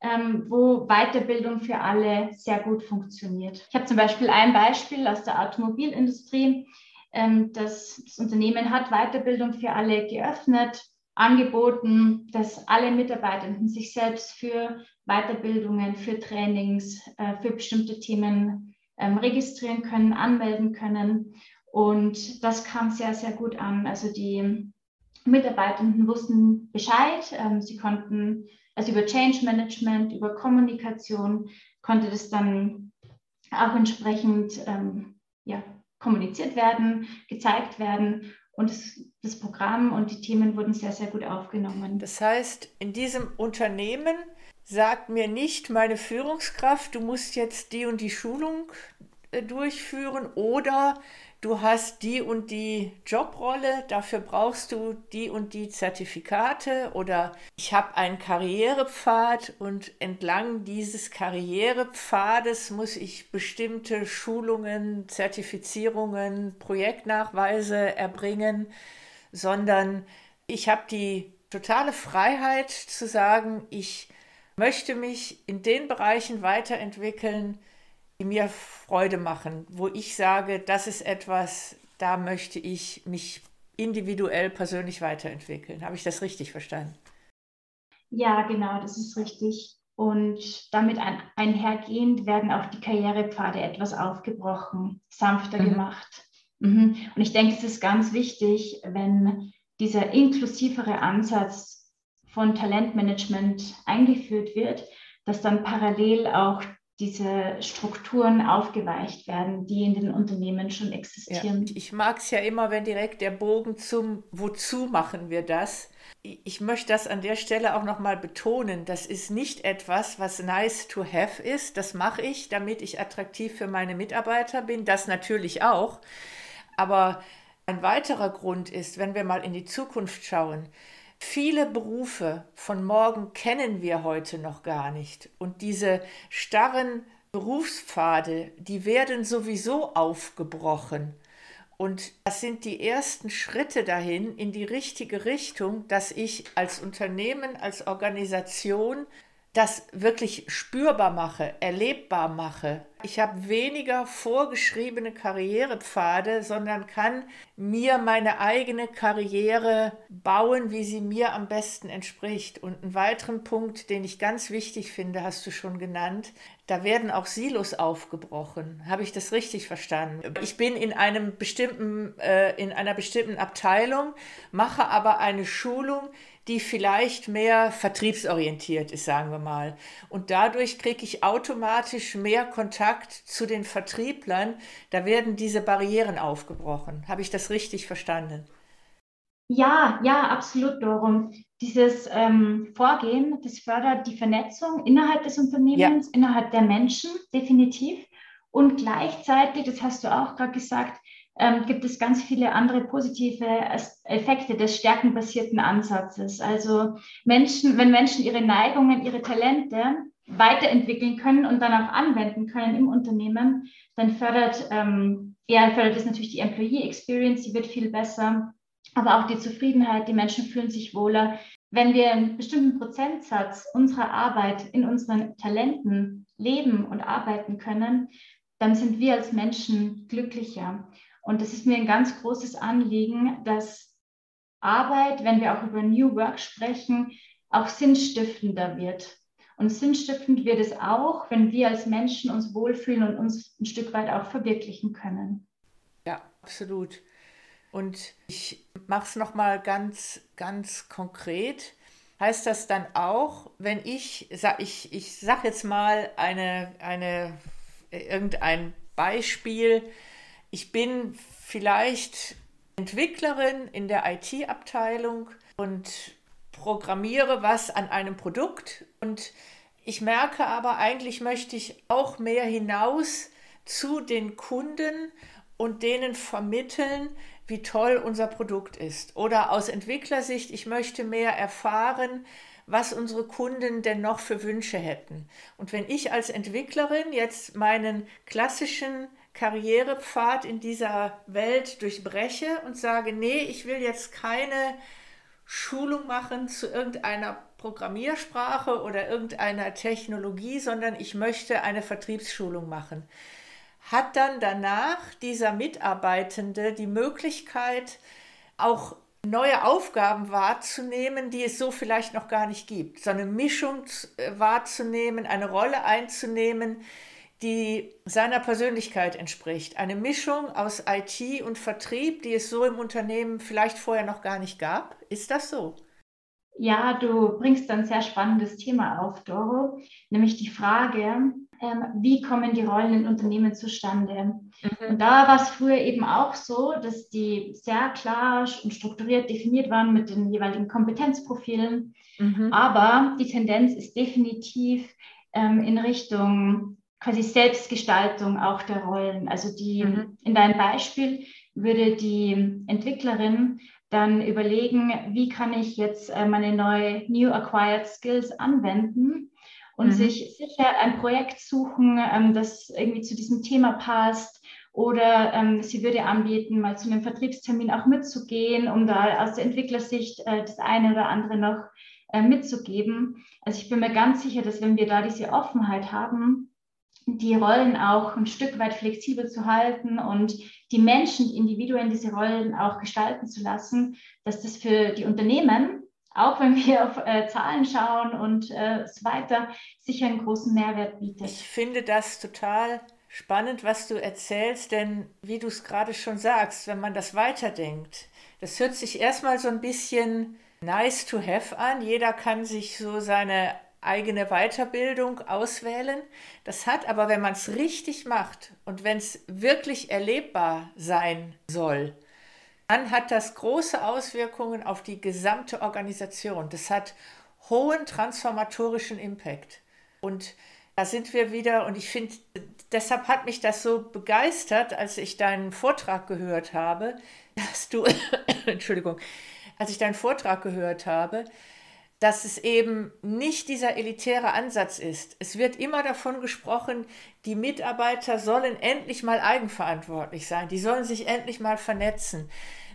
ähm, 0.01 0.45
wo 0.49 0.87
Weiterbildung 0.87 1.61
für 1.61 1.79
alle 1.79 2.31
sehr 2.33 2.59
gut 2.59 2.83
funktioniert. 2.83 3.65
Ich 3.69 3.75
habe 3.75 3.85
zum 3.85 3.97
Beispiel 3.97 4.29
ein 4.29 4.53
Beispiel 4.53 5.07
aus 5.07 5.23
der 5.23 5.41
Automobilindustrie. 5.41 6.67
Ähm, 7.13 7.53
das, 7.53 8.01
das 8.03 8.17
Unternehmen 8.17 8.71
hat 8.71 8.89
Weiterbildung 8.89 9.53
für 9.53 9.69
alle 9.69 10.07
geöffnet 10.07 10.81
angeboten, 11.15 12.27
dass 12.31 12.67
alle 12.67 12.91
Mitarbeitenden 12.91 13.67
sich 13.67 13.93
selbst 13.93 14.31
für 14.31 14.83
Weiterbildungen, 15.05 15.95
für 15.95 16.19
Trainings, 16.19 17.01
äh, 17.17 17.37
für 17.41 17.51
bestimmte 17.51 17.99
Themen 17.99 18.75
ähm, 18.97 19.17
registrieren 19.17 19.81
können, 19.81 20.13
anmelden 20.13 20.73
können. 20.73 21.33
Und 21.71 22.43
das 22.43 22.63
kam 22.63 22.91
sehr, 22.91 23.13
sehr 23.13 23.31
gut 23.31 23.57
an. 23.57 23.87
Also 23.87 24.11
die 24.11 24.71
Mitarbeitenden 25.25 26.07
wussten 26.07 26.71
Bescheid. 26.71 27.31
Ähm, 27.33 27.61
sie 27.61 27.77
konnten, 27.77 28.45
also 28.75 28.91
über 28.91 29.05
Change 29.05 29.45
Management, 29.45 30.13
über 30.13 30.35
Kommunikation, 30.35 31.49
konnte 31.81 32.09
das 32.09 32.29
dann 32.29 32.91
auch 33.51 33.75
entsprechend 33.75 34.53
ähm, 34.65 35.19
ja, 35.43 35.63
kommuniziert 35.99 36.55
werden, 36.55 37.07
gezeigt 37.27 37.79
werden. 37.79 38.33
Und 38.53 38.69
das, 38.69 38.99
das 39.23 39.39
Programm 39.39 39.93
und 39.93 40.09
die 40.09 40.19
Themen 40.19 40.57
wurden 40.57 40.73
sehr, 40.73 40.91
sehr 40.91 41.07
gut 41.07 41.23
aufgenommen. 41.23 41.99
Das 41.99 42.19
heißt, 42.19 42.69
in 42.79 42.91
diesem 42.91 43.31
Unternehmen 43.37 44.15
sagt 44.63 45.09
mir 45.09 45.27
nicht 45.27 45.69
meine 45.69 45.97
Führungskraft, 45.97 46.95
du 46.95 47.01
musst 47.01 47.35
jetzt 47.35 47.71
die 47.71 47.85
und 47.85 48.01
die 48.01 48.09
Schulung 48.09 48.71
äh, 49.29 49.43
durchführen 49.43 50.27
oder 50.33 50.95
du 51.39 51.61
hast 51.61 52.01
die 52.01 52.21
und 52.21 52.49
die 52.49 52.93
Jobrolle, 53.05 53.83
dafür 53.89 54.19
brauchst 54.19 54.71
du 54.71 54.93
die 55.13 55.29
und 55.29 55.53
die 55.53 55.69
Zertifikate 55.69 56.89
oder 56.93 57.33
ich 57.57 57.73
habe 57.73 57.97
einen 57.97 58.17
Karrierepfad 58.17 59.53
und 59.59 59.91
entlang 59.99 60.63
dieses 60.65 61.11
Karrierepfades 61.11 62.71
muss 62.71 62.95
ich 62.95 63.29
bestimmte 63.29 64.07
Schulungen, 64.07 65.07
Zertifizierungen, 65.09 66.55
Projektnachweise 66.57 67.95
erbringen, 67.95 68.67
sondern 69.31 70.05
ich 70.47 70.69
habe 70.69 70.83
die 70.89 71.33
totale 71.49 71.93
Freiheit 71.93 72.69
zu 72.69 73.07
sagen, 73.07 73.65
ich 73.69 74.09
möchte 74.55 74.95
mich 74.95 75.47
in 75.47 75.63
den 75.63 75.87
Bereichen 75.87 76.41
weiterentwickeln, 76.41 77.57
die 78.19 78.25
mir 78.25 78.49
Freude 78.49 79.17
machen, 79.17 79.65
wo 79.69 79.87
ich 79.87 80.15
sage, 80.15 80.59
das 80.59 80.87
ist 80.87 81.01
etwas, 81.01 81.75
da 81.97 82.17
möchte 82.17 82.59
ich 82.59 83.03
mich 83.05 83.41
individuell 83.77 84.49
persönlich 84.49 85.01
weiterentwickeln. 85.01 85.83
Habe 85.83 85.95
ich 85.95 86.03
das 86.03 86.21
richtig 86.21 86.51
verstanden? 86.51 86.97
Ja, 88.09 88.43
genau, 88.47 88.81
das 88.81 88.97
ist 88.97 89.17
richtig. 89.17 89.77
Und 89.95 90.73
damit 90.73 90.97
ein, 90.99 91.21
einhergehend 91.35 92.25
werden 92.25 92.51
auch 92.51 92.65
die 92.67 92.79
Karrierepfade 92.79 93.61
etwas 93.61 93.93
aufgebrochen, 93.93 95.01
sanfter 95.09 95.59
mhm. 95.59 95.69
gemacht. 95.69 96.25
Mhm. 96.61 96.95
Und 97.15 97.21
ich 97.21 97.33
denke, 97.33 97.55
es 97.55 97.63
ist 97.63 97.81
ganz 97.81 98.13
wichtig, 98.13 98.81
wenn 98.85 99.51
dieser 99.79 100.11
inklusivere 100.11 100.99
Ansatz 100.99 101.91
von 102.27 102.55
Talentmanagement 102.55 103.75
eingeführt 103.85 104.55
wird, 104.55 104.87
dass 105.25 105.41
dann 105.41 105.63
parallel 105.63 106.27
auch 106.27 106.61
diese 106.99 107.57
Strukturen 107.61 108.41
aufgeweicht 108.41 109.27
werden, 109.27 109.65
die 109.65 109.83
in 109.83 109.95
den 109.95 110.11
Unternehmen 110.11 110.69
schon 110.69 110.91
existieren. 110.91 111.65
Ja, 111.65 111.73
ich 111.75 111.91
mag 111.91 112.19
es 112.19 112.29
ja 112.29 112.37
immer, 112.37 112.69
wenn 112.69 112.83
direkt 112.83 113.21
der 113.21 113.31
Bogen 113.31 113.75
zum 113.75 114.23
Wozu 114.29 114.85
machen 114.85 115.31
wir 115.31 115.41
das. 115.41 115.89
Ich 116.21 116.61
möchte 116.61 116.89
das 116.89 117.07
an 117.07 117.21
der 117.21 117.35
Stelle 117.35 117.75
auch 117.75 117.83
nochmal 117.83 118.17
betonen. 118.17 118.85
Das 118.85 119.07
ist 119.07 119.31
nicht 119.31 119.65
etwas, 119.65 120.19
was 120.19 120.43
nice 120.43 120.87
to 120.87 121.03
have 121.03 121.41
ist. 121.41 121.75
Das 121.75 121.95
mache 121.95 122.21
ich, 122.21 122.49
damit 122.49 122.83
ich 122.83 122.99
attraktiv 122.99 123.57
für 123.57 123.67
meine 123.67 123.95
Mitarbeiter 123.95 124.61
bin. 124.61 124.85
Das 124.85 125.07
natürlich 125.07 125.63
auch. 125.63 126.01
Aber 126.81 127.23
ein 127.67 127.83
weiterer 127.83 128.29
Grund 128.31 128.71
ist, 128.71 128.97
wenn 128.97 129.13
wir 129.13 129.23
mal 129.23 129.45
in 129.45 129.53
die 129.53 129.65
Zukunft 129.65 130.25
schauen, 130.25 130.67
Viele 131.23 131.67
Berufe 131.67 132.45
von 132.55 132.83
morgen 132.83 133.31
kennen 133.33 133.83
wir 133.83 134.03
heute 134.03 134.39
noch 134.39 134.63
gar 134.63 134.89
nicht. 134.89 135.29
Und 135.37 135.61
diese 135.61 136.01
starren 136.29 137.05
Berufspfade, 137.31 138.51
die 138.57 138.85
werden 138.85 139.23
sowieso 139.23 139.93
aufgebrochen. 139.93 141.13
Und 141.77 142.11
das 142.23 142.41
sind 142.41 142.65
die 142.65 142.85
ersten 142.85 143.29
Schritte 143.29 143.83
dahin 143.83 144.35
in 144.35 144.51
die 144.51 144.63
richtige 144.63 145.23
Richtung, 145.23 145.87
dass 145.87 146.11
ich 146.11 146.45
als 146.55 146.79
Unternehmen, 146.79 147.55
als 147.55 147.85
Organisation 147.85 149.05
das 149.53 149.85
wirklich 149.91 150.45
spürbar 150.47 151.11
mache, 151.11 151.55
erlebbar 151.59 152.29
mache. 152.29 152.85
Ich 153.03 153.19
habe 153.19 153.49
weniger 153.49 154.05
vorgeschriebene 154.05 155.11
Karrierepfade, 155.11 156.43
sondern 156.43 156.87
kann 156.87 157.23
mir 157.57 157.97
meine 157.97 158.39
eigene 158.39 158.87
Karriere 158.87 159.91
bauen, 160.07 160.71
wie 160.71 160.83
sie 160.85 161.01
mir 161.01 161.33
am 161.33 161.47
besten 161.47 161.89
entspricht. 161.89 162.63
Und 162.63 162.81
einen 162.81 162.93
weiteren 162.93 163.43
Punkt, 163.43 163.89
den 163.89 164.05
ich 164.05 164.19
ganz 164.19 164.51
wichtig 164.51 164.91
finde, 164.91 165.23
hast 165.23 165.45
du 165.45 165.51
schon 165.51 165.79
genannt, 165.79 166.31
da 166.67 166.85
werden 166.85 167.11
auch 167.11 167.25
Silos 167.25 167.73
aufgebrochen. 167.73 168.83
Habe 168.87 169.03
ich 169.03 169.11
das 169.11 169.33
richtig 169.33 169.67
verstanden? 169.67 170.33
Ich 170.41 170.55
bin 170.55 170.77
in 170.77 170.93
einem 170.93 171.35
bestimmten, 171.37 172.17
äh, 172.19 172.55
in 172.55 172.71
einer 172.71 172.93
bestimmten 172.93 173.37
Abteilung, 173.37 174.13
mache 174.51 174.87
aber 174.87 175.17
eine 175.17 175.45
Schulung, 175.45 176.09
die 176.47 176.59
vielleicht 176.59 177.27
mehr 177.27 177.71
vertriebsorientiert 177.71 178.91
ist, 178.91 179.05
sagen 179.05 179.31
wir 179.31 179.39
mal. 179.39 179.77
Und 180.09 180.31
dadurch 180.31 180.79
kriege 180.79 181.03
ich 181.03 181.23
automatisch 181.23 182.15
mehr 182.15 182.45
Kontakt 182.45 183.11
zu 183.11 183.45
den 183.45 183.63
Vertrieblern. 183.63 184.55
Da 184.89 185.05
werden 185.05 185.35
diese 185.35 185.61
Barrieren 185.61 186.17
aufgebrochen. 186.17 187.05
Habe 187.07 187.21
ich 187.21 187.29
das 187.29 187.49
richtig 187.49 187.85
verstanden? 187.85 188.45
Ja, 189.53 189.99
ja, 190.03 190.29
absolut, 190.29 190.81
Dorum. 190.81 191.33
Dieses 191.59 192.09
ähm, 192.11 192.73
Vorgehen, 192.73 193.39
das 193.43 193.59
fördert 193.59 194.07
die 194.07 194.17
Vernetzung 194.17 194.85
innerhalb 194.85 195.23
des 195.23 195.37
Unternehmens, 195.37 196.07
ja. 196.07 196.11
innerhalb 196.13 196.51
der 196.51 196.61
Menschen, 196.61 197.11
definitiv. 197.33 197.99
Und 198.49 198.77
gleichzeitig, 198.77 199.65
das 199.65 199.81
hast 199.81 200.03
du 200.03 200.07
auch 200.11 200.37
gerade 200.37 200.53
gesagt, 200.53 201.00
ähm, 201.41 201.65
gibt 201.65 201.83
es 201.83 201.97
ganz 201.97 202.23
viele 202.23 202.51
andere 202.51 202.81
positive 202.81 203.47
Effekte 204.03 204.55
des 204.55 204.77
stärkenbasierten 204.77 205.59
Ansatzes. 205.59 206.39
Also 206.39 206.99
Menschen, 207.25 207.79
wenn 207.79 207.89
Menschen 207.89 208.23
ihre 208.23 208.41
Neigungen, 208.41 209.03
ihre 209.03 209.23
Talente 209.23 209.83
weiterentwickeln 210.27 211.17
können 211.17 211.47
und 211.47 211.59
dann 211.59 211.73
auch 211.73 211.91
anwenden 211.91 212.45
können 212.45 212.75
im 212.75 212.87
Unternehmen, 212.87 213.67
dann 213.95 214.11
fördert, 214.11 214.67
ähm, 214.69 215.35
ja, 215.47 215.71
fördert 215.71 215.97
es 215.97 216.05
natürlich 216.05 216.31
die 216.31 216.39
Employee 216.39 216.83
Experience, 216.83 217.41
die 217.41 217.53
wird 217.55 217.65
viel 217.65 217.89
besser. 217.89 218.53
aber 218.93 219.19
auch 219.19 219.27
die 219.27 219.39
Zufriedenheit, 219.39 220.07
die 220.09 220.13
Menschen 220.13 220.45
fühlen 220.45 220.69
sich 220.69 220.93
wohler. 220.93 221.39
Wenn 221.69 221.93
wir 221.93 222.11
einen 222.11 222.35
bestimmten 222.35 222.77
Prozentsatz 222.77 223.65
unserer 223.73 224.11
Arbeit 224.11 224.65
in 224.73 224.83
unseren 224.85 225.37
Talenten 225.37 226.25
leben 226.37 226.85
und 226.85 226.99
arbeiten 226.99 227.57
können, 227.57 228.09
dann 228.59 228.75
sind 228.75 228.99
wir 228.99 229.13
als 229.13 229.31
Menschen 229.31 230.07
glücklicher. 230.09 230.87
Und 231.21 231.41
es 231.41 231.53
ist 231.53 231.65
mir 231.65 231.77
ein 231.77 231.85
ganz 231.85 232.21
großes 232.21 232.55
Anliegen, 232.55 233.43
dass 233.43 233.95
Arbeit, 234.59 235.23
wenn 235.23 235.41
wir 235.41 235.57
auch 235.57 235.63
über 235.63 235.81
New 235.81 236.15
Work 236.15 236.39
sprechen, 236.39 237.11
auch 237.49 237.67
sinnstiftender 237.67 238.77
wird. 238.77 239.17
Und 239.57 239.69
sinnstiftend 239.69 240.45
wird 240.45 240.59
es 240.59 240.73
auch, 240.73 241.29
wenn 241.29 241.51
wir 241.51 241.67
als 241.67 241.85
Menschen 241.85 242.31
uns 242.31 242.53
wohlfühlen 242.53 243.03
und 243.03 243.17
uns 243.17 243.55
ein 243.59 243.65
Stück 243.65 243.93
weit 243.93 244.09
auch 244.09 244.31
verwirklichen 244.31 244.93
können. 244.93 245.47
Ja, 246.05 246.21
absolut. 246.41 247.01
Und 247.71 248.13
ich 248.27 248.65
mache 248.87 249.03
es 249.03 249.15
nochmal 249.15 249.61
ganz, 249.61 250.21
ganz 250.35 250.89
konkret. 250.89 251.73
Heißt 252.19 252.45
das 252.45 252.67
dann 252.67 252.85
auch, 252.93 253.51
wenn 253.57 253.79
ich, 253.83 254.31
ich, 254.57 254.93
ich 254.93 255.19
sage 255.19 255.47
jetzt 255.47 255.63
mal 255.63 256.09
eine, 256.17 256.73
eine, 256.79 257.37
irgendein 257.91 258.73
Beispiel, 258.95 259.83
ich 260.51 260.71
bin 260.71 261.17
vielleicht 261.45 262.35
Entwicklerin 262.75 263.67
in 263.71 263.87
der 263.87 264.03
IT-Abteilung 264.05 265.29
und 265.57 265.89
programmiere 266.51 267.41
was 267.41 267.69
an 267.69 267.89
einem 267.89 268.17
Produkt 268.17 268.85
und 268.99 269.33
ich 269.83 270.01
merke 270.01 270.45
aber, 270.45 270.77
eigentlich 270.77 271.21
möchte 271.21 271.55
ich 271.55 271.83
auch 271.87 272.19
mehr 272.19 272.43
hinaus 272.43 273.31
zu 273.65 273.99
den 273.99 274.35
Kunden 274.35 275.11
und 275.57 275.81
denen 275.81 276.13
vermitteln, 276.13 277.09
wie 277.47 277.63
toll 277.63 277.97
unser 277.97 278.27
Produkt 278.27 278.77
ist. 278.77 279.15
Oder 279.15 279.51
aus 279.51 279.69
Entwicklersicht, 279.69 280.51
ich 280.51 280.65
möchte 280.65 281.03
mehr 281.03 281.31
erfahren, 281.31 282.25
was 282.67 282.93
unsere 282.93 283.25
Kunden 283.25 283.81
denn 283.81 284.01
noch 284.01 284.19
für 284.19 284.43
Wünsche 284.43 284.77
hätten. 284.77 285.27
Und 285.57 285.73
wenn 285.73 285.89
ich 285.89 286.11
als 286.11 286.29
Entwicklerin 286.29 287.11
jetzt 287.11 287.55
meinen 287.55 288.07
klassischen 288.25 289.07
Karrierepfad 289.33 290.45
in 290.45 290.59
dieser 290.59 291.19
Welt 291.27 291.81
durchbreche 291.81 292.61
und 292.65 292.77
sage, 292.77 293.13
nee, 293.13 293.43
ich 293.43 293.65
will 293.65 293.77
jetzt 293.77 294.11
keine 294.11 294.75
Schulung 295.45 296.07
machen 296.07 296.47
zu 296.47 296.67
irgendeiner 296.67 297.41
Programmiersprache 297.57 298.81
oder 298.81 299.09
irgendeiner 299.09 299.73
Technologie, 299.73 300.59
sondern 300.59 300.99
ich 300.99 301.13
möchte 301.13 301.61
eine 301.61 301.81
Vertriebsschulung 301.81 302.67
machen. 302.67 303.07
Hat 303.91 304.15
dann 304.15 304.39
danach 304.39 304.99
dieser 305.21 305.53
Mitarbeitende 305.53 306.73
die 306.73 306.87
Möglichkeit, 306.87 307.99
auch 308.57 308.95
neue 309.25 309.63
Aufgaben 309.63 310.31
wahrzunehmen, 310.31 311.29
die 311.29 311.43
es 311.43 311.57
so 311.57 311.71
vielleicht 311.71 312.13
noch 312.13 312.27
gar 312.27 312.47
nicht 312.47 312.67
gibt, 312.67 313.03
so 313.03 313.11
eine 313.11 313.25
Mischung 313.25 313.83
äh, 314.17 314.31
wahrzunehmen, 314.37 315.27
eine 315.27 315.49
Rolle 315.49 315.83
einzunehmen, 315.83 316.81
die 317.41 317.91
seiner 318.05 318.39
Persönlichkeit 318.39 319.15
entspricht. 319.15 319.77
Eine 319.77 319.95
Mischung 319.95 320.49
aus 320.49 320.83
IT 320.87 321.41
und 321.41 321.57
Vertrieb, 321.57 322.21
die 322.23 322.33
es 322.33 322.49
so 322.49 322.63
im 322.65 322.77
Unternehmen 322.77 323.39
vielleicht 323.39 323.77
vorher 323.77 324.05
noch 324.05 324.21
gar 324.21 324.39
nicht 324.39 324.59
gab. 324.59 324.95
Ist 325.09 325.31
das 325.31 325.49
so? 325.49 325.75
Ja, 326.57 326.99
du 326.99 327.39
bringst 327.39 327.71
ein 327.71 327.85
sehr 327.85 328.01
spannendes 328.01 328.57
Thema 328.57 328.99
auf, 328.99 329.23
Doro, 329.23 329.79
nämlich 330.09 330.37
die 330.37 330.49
Frage, 330.49 331.33
ähm, 331.61 331.85
wie 332.01 332.21
kommen 332.21 332.53
die 332.53 332.63
Rollen 332.63 332.93
in 332.93 333.07
Unternehmen 333.07 333.53
zustande? 333.53 334.35
Mhm. 334.61 334.89
Und 334.89 335.01
da 335.01 335.27
war 335.27 335.41
es 335.41 335.49
früher 335.49 335.77
eben 335.77 336.03
auch 336.03 336.35
so, 336.35 336.73
dass 336.81 337.09
die 337.09 337.51
sehr 337.53 337.89
klar 337.89 338.47
und 338.63 338.73
strukturiert 338.73 339.29
definiert 339.29 339.69
waren 339.69 339.93
mit 339.93 340.09
den 340.09 340.31
jeweiligen 340.31 340.67
Kompetenzprofilen. 340.67 341.93
Mhm. 342.19 342.51
Aber 342.51 343.15
die 343.19 343.27
Tendenz 343.27 343.73
ist 343.73 343.95
definitiv 343.95 344.93
ähm, 345.33 345.63
in 345.63 345.77
Richtung 345.77 346.77
quasi 347.01 347.23
Selbstgestaltung 347.23 348.39
auch 348.39 348.61
der 348.61 348.83
Rollen. 348.83 349.27
Also 349.27 349.53
die, 349.55 349.83
mhm. 349.83 350.17
in 350.23 350.35
deinem 350.35 350.57
Beispiel 350.57 351.25
würde 351.55 351.95
die 351.95 352.63
Entwicklerin 352.67 353.59
dann 353.89 354.21
überlegen, 354.25 354.93
wie 355.09 355.27
kann 355.27 355.51
ich 355.51 355.75
jetzt 355.75 356.09
äh, 356.09 356.25
meine 356.25 356.55
neue 356.55 357.03
New 357.11 357.29
Acquired 357.31 357.87
Skills 357.87 358.31
anwenden 358.39 359.31
und 359.75 359.87
mhm. 359.87 359.91
sich 359.91 360.37
sicher 360.37 360.79
ein 360.79 360.99
Projekt 360.99 361.41
suchen, 361.41 361.99
ähm, 361.99 362.33
das 362.33 362.69
irgendwie 362.69 363.01
zu 363.01 363.15
diesem 363.15 363.41
Thema 363.41 363.73
passt. 363.73 364.45
Oder 364.73 365.33
ähm, 365.33 365.61
sie 365.63 365.83
würde 365.83 366.03
anbieten, 366.03 366.61
mal 366.61 366.77
zu 366.77 366.89
einem 366.89 367.01
Vertriebstermin 367.01 367.71
auch 367.71 367.87
mitzugehen, 367.87 368.69
um 368.69 368.87
da 368.87 369.21
aus 369.21 369.35
der 369.35 369.43
Entwicklersicht 369.43 370.21
äh, 370.25 370.41
das 370.41 370.59
eine 370.59 370.93
oder 370.93 371.09
andere 371.09 371.35
noch 371.35 371.65
äh, 372.13 372.21
mitzugeben. 372.21 373.25
Also 373.41 373.59
ich 373.59 373.69
bin 373.69 373.81
mir 373.81 373.91
ganz 373.91 374.23
sicher, 374.23 374.43
dass 374.43 374.61
wenn 374.61 374.77
wir 374.77 374.87
da 374.87 375.01
diese 375.01 375.33
Offenheit 375.33 375.91
haben, 375.91 376.50
die 377.05 377.35
Rollen 377.35 377.75
auch 377.75 378.15
ein 378.15 378.27
Stück 378.27 378.57
weit 378.59 378.73
flexibel 378.73 379.29
zu 379.29 379.45
halten 379.45 379.99
und 379.99 380.37
die 380.71 380.79
Menschen, 380.79 381.27
die 381.27 381.37
Individuen 381.37 381.89
diese 381.89 382.11
Rollen 382.11 382.53
auch 382.53 382.79
gestalten 382.79 383.27
zu 383.27 383.41
lassen, 383.41 383.97
dass 384.23 384.41
das 384.41 384.57
für 384.57 384.89
die 384.89 385.05
Unternehmen, 385.05 385.83
auch 386.13 386.39
wenn 386.39 386.55
wir 386.55 386.85
auf 386.85 386.97
äh, 387.05 387.27
Zahlen 387.27 387.65
schauen 387.65 388.13
und 388.13 388.51
äh, 388.51 388.85
so 388.87 389.03
weiter, 389.03 389.49
sicher 389.79 390.07
einen 390.07 390.23
großen 390.23 390.53
Mehrwert 390.53 390.99
bietet. 390.99 391.27
Ich 391.27 391.47
finde 391.47 391.83
das 391.83 392.19
total 392.19 392.81
spannend, 393.07 393.63
was 393.63 393.87
du 393.87 393.95
erzählst, 393.95 394.71
denn 394.71 395.09
wie 395.21 395.39
du 395.39 395.47
es 395.47 395.63
gerade 395.63 395.93
schon 395.93 396.17
sagst, 396.17 396.67
wenn 396.67 396.79
man 396.79 396.93
das 396.93 397.15
weiterdenkt, 397.15 398.07
das 398.39 398.59
hört 398.59 398.73
sich 398.73 398.99
erstmal 398.99 399.37
so 399.37 399.47
ein 399.47 399.61
bisschen 399.61 400.37
nice 400.61 401.05
to 401.05 401.19
have 401.19 401.57
an. 401.57 401.81
Jeder 401.81 402.13
kann 402.13 402.45
sich 402.45 402.77
so 402.77 402.99
seine 402.99 403.55
eigene 403.81 404.27
Weiterbildung 404.27 405.19
auswählen. 405.27 406.01
Das 406.43 406.67
hat 406.67 406.87
aber, 406.87 407.09
wenn 407.09 407.21
man 407.21 407.33
es 407.33 407.49
richtig 407.49 408.05
macht 408.05 408.53
und 408.63 408.83
wenn 408.83 408.97
es 408.97 409.23
wirklich 409.27 409.91
erlebbar 409.91 410.69
sein 410.75 411.35
soll, 411.47 411.95
dann 412.67 412.91
hat 412.91 413.11
das 413.11 413.35
große 413.35 413.83
Auswirkungen 413.83 414.63
auf 414.63 414.81
die 414.81 415.01
gesamte 415.01 415.61
Organisation. 415.61 416.49
Das 416.49 416.69
hat 416.69 416.93
hohen 417.49 417.85
transformatorischen 417.85 418.97
Impact. 418.97 419.61
Und 419.99 420.35
da 420.75 420.85
sind 420.85 421.13
wir 421.13 421.31
wieder, 421.31 421.65
und 421.65 421.77
ich 421.77 421.89
finde, 421.89 422.15
deshalb 422.71 423.07
hat 423.07 423.25
mich 423.25 423.41
das 423.41 423.61
so 423.61 423.81
begeistert, 423.81 424.73
als 424.73 424.97
ich 424.97 425.17
deinen 425.17 425.51
Vortrag 425.51 426.07
gehört 426.07 426.53
habe, 426.53 426.95
dass 427.35 427.67
du, 427.67 427.85
Entschuldigung, 428.45 428.97
als 429.57 429.69
ich 429.69 429.77
deinen 429.77 429.93
Vortrag 429.93 430.41
gehört 430.41 430.85
habe, 430.85 431.25
dass 432.01 432.25
es 432.25 432.39
eben 432.39 432.91
nicht 433.03 433.47
dieser 433.47 433.77
elitäre 433.77 434.33
Ansatz 434.33 434.79
ist. 434.79 435.15
Es 435.19 435.37
wird 435.37 435.57
immer 435.57 435.83
davon 435.83 436.19
gesprochen, 436.19 436.87
die 437.25 437.35
Mitarbeiter 437.35 438.17
sollen 438.17 438.59
endlich 438.59 439.03
mal 439.03 439.19
eigenverantwortlich 439.21 440.27
sein, 440.27 440.47
die 440.49 440.57
sollen 440.57 440.83
sich 440.83 441.07
endlich 441.07 441.39
mal 441.39 441.57
vernetzen. 441.57 442.27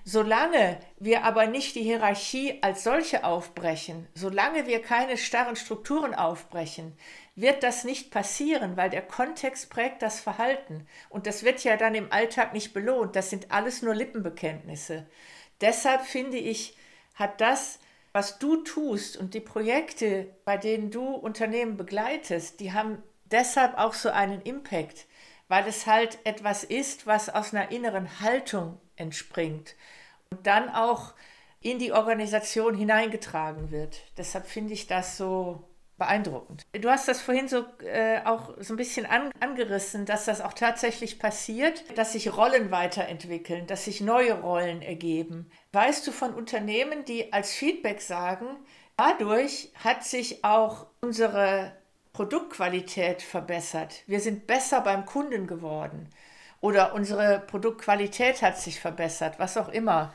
Solange 0.05 0.79
wir 1.01 1.25
aber 1.25 1.49
nicht 1.49 1.75
die 1.75 1.83
Hierarchie 1.83 2.63
als 2.63 2.85
solche 2.85 3.25
aufbrechen, 3.25 4.07
solange 4.15 4.69
wir 4.69 4.81
keine 4.81 5.17
starren 5.17 5.57
Strukturen 5.57 6.15
aufbrechen, 6.15 6.97
wird 7.35 7.65
das 7.65 7.83
nicht 7.83 8.13
passieren, 8.13 8.77
weil 8.77 8.91
der 8.91 9.03
Kontext 9.03 9.71
prägt 9.71 10.03
das 10.03 10.21
Verhalten. 10.21 10.87
Und 11.09 11.27
das 11.27 11.43
wird 11.43 11.65
ja 11.65 11.77
dann 11.77 11.97
im 11.97 12.13
Alltag 12.13 12.53
nicht 12.53 12.73
belohnt. 12.73 13.17
Das 13.17 13.31
sind 13.31 13.51
alles 13.51 13.83
nur 13.83 13.97
Lippenbekenntnisse. 13.97 15.05
Deshalb 15.61 16.03
finde 16.03 16.37
ich, 16.37 16.77
hat 17.17 17.41
das 17.41 17.81
was 18.17 18.39
du 18.39 18.57
tust 18.57 19.19
und 19.19 19.35
die 19.35 19.41
Projekte, 19.41 20.35
bei 20.47 20.57
denen 20.57 20.91
du 20.91 21.05
Unternehmen 21.05 21.77
begleitest, 21.77 22.61
die 22.61 22.73
haben 22.73 23.03
deshalb 23.27 23.77
auch 23.77 23.93
so 23.93 24.09
einen 24.09 24.41
Impact, 24.41 25.05
weil 25.49 25.69
es 25.69 25.87
halt 25.87 26.19
etwas 26.25 26.65
ist, 26.65 27.07
was 27.07 27.29
aus 27.29 27.53
einer 27.53 27.71
inneren 27.71 28.21
Haltung 28.21 28.81
entspringt 28.97 29.75
und 30.31 30.47
dann 30.47 30.71
auch 30.71 31.13
in 31.61 31.79
die 31.79 31.93
Organisation 31.93 32.75
hineingetragen 32.75 33.71
wird. 33.71 34.01
Deshalb 34.17 34.47
finde 34.47 34.73
ich 34.73 34.87
das 34.87 35.19
so 35.19 35.69
beeindruckend. 35.99 36.67
Du 36.73 36.89
hast 36.89 37.09
das 37.09 37.21
vorhin 37.21 37.49
so 37.49 37.65
äh, 37.83 38.21
auch 38.25 38.55
so 38.61 38.75
ein 38.75 38.77
bisschen 38.77 39.07
an, 39.07 39.31
angerissen, 39.41 40.05
dass 40.05 40.27
das 40.27 40.41
auch 40.41 40.53
tatsächlich 40.53 41.19
passiert, 41.19 41.85
dass 41.99 42.13
sich 42.13 42.35
Rollen 42.37 42.71
weiterentwickeln, 42.71 43.67
dass 43.67 43.85
sich 43.85 44.01
neue 44.01 44.41
Rollen 44.41 44.83
ergeben. 44.83 45.51
Weißt 45.77 46.07
du 46.07 46.11
von 46.11 46.33
Unternehmen, 46.33 47.05
die 47.05 47.35
als 47.35 47.53
Feedback 47.53 48.01
sagen, 48.01 48.47
dadurch 48.97 49.71
hat 49.85 50.05
sich 50.05 50.43
auch 50.43 50.87
unsere 51.03 51.71
Produktqualität 52.15 53.21
verbessert. 53.21 54.03
Wir 54.07 54.21
sind 54.21 54.47
besser 54.47 54.81
beim 54.81 55.05
Kunden 55.05 55.47
geworden 55.47 56.09
oder 56.63 56.95
unsere 56.95 57.41
Produktqualität 57.41 58.41
hat 58.41 58.57
sich 58.57 58.81
verbessert, 58.81 59.39
was 59.39 59.59
auch 59.59 59.69
immer. 59.69 60.15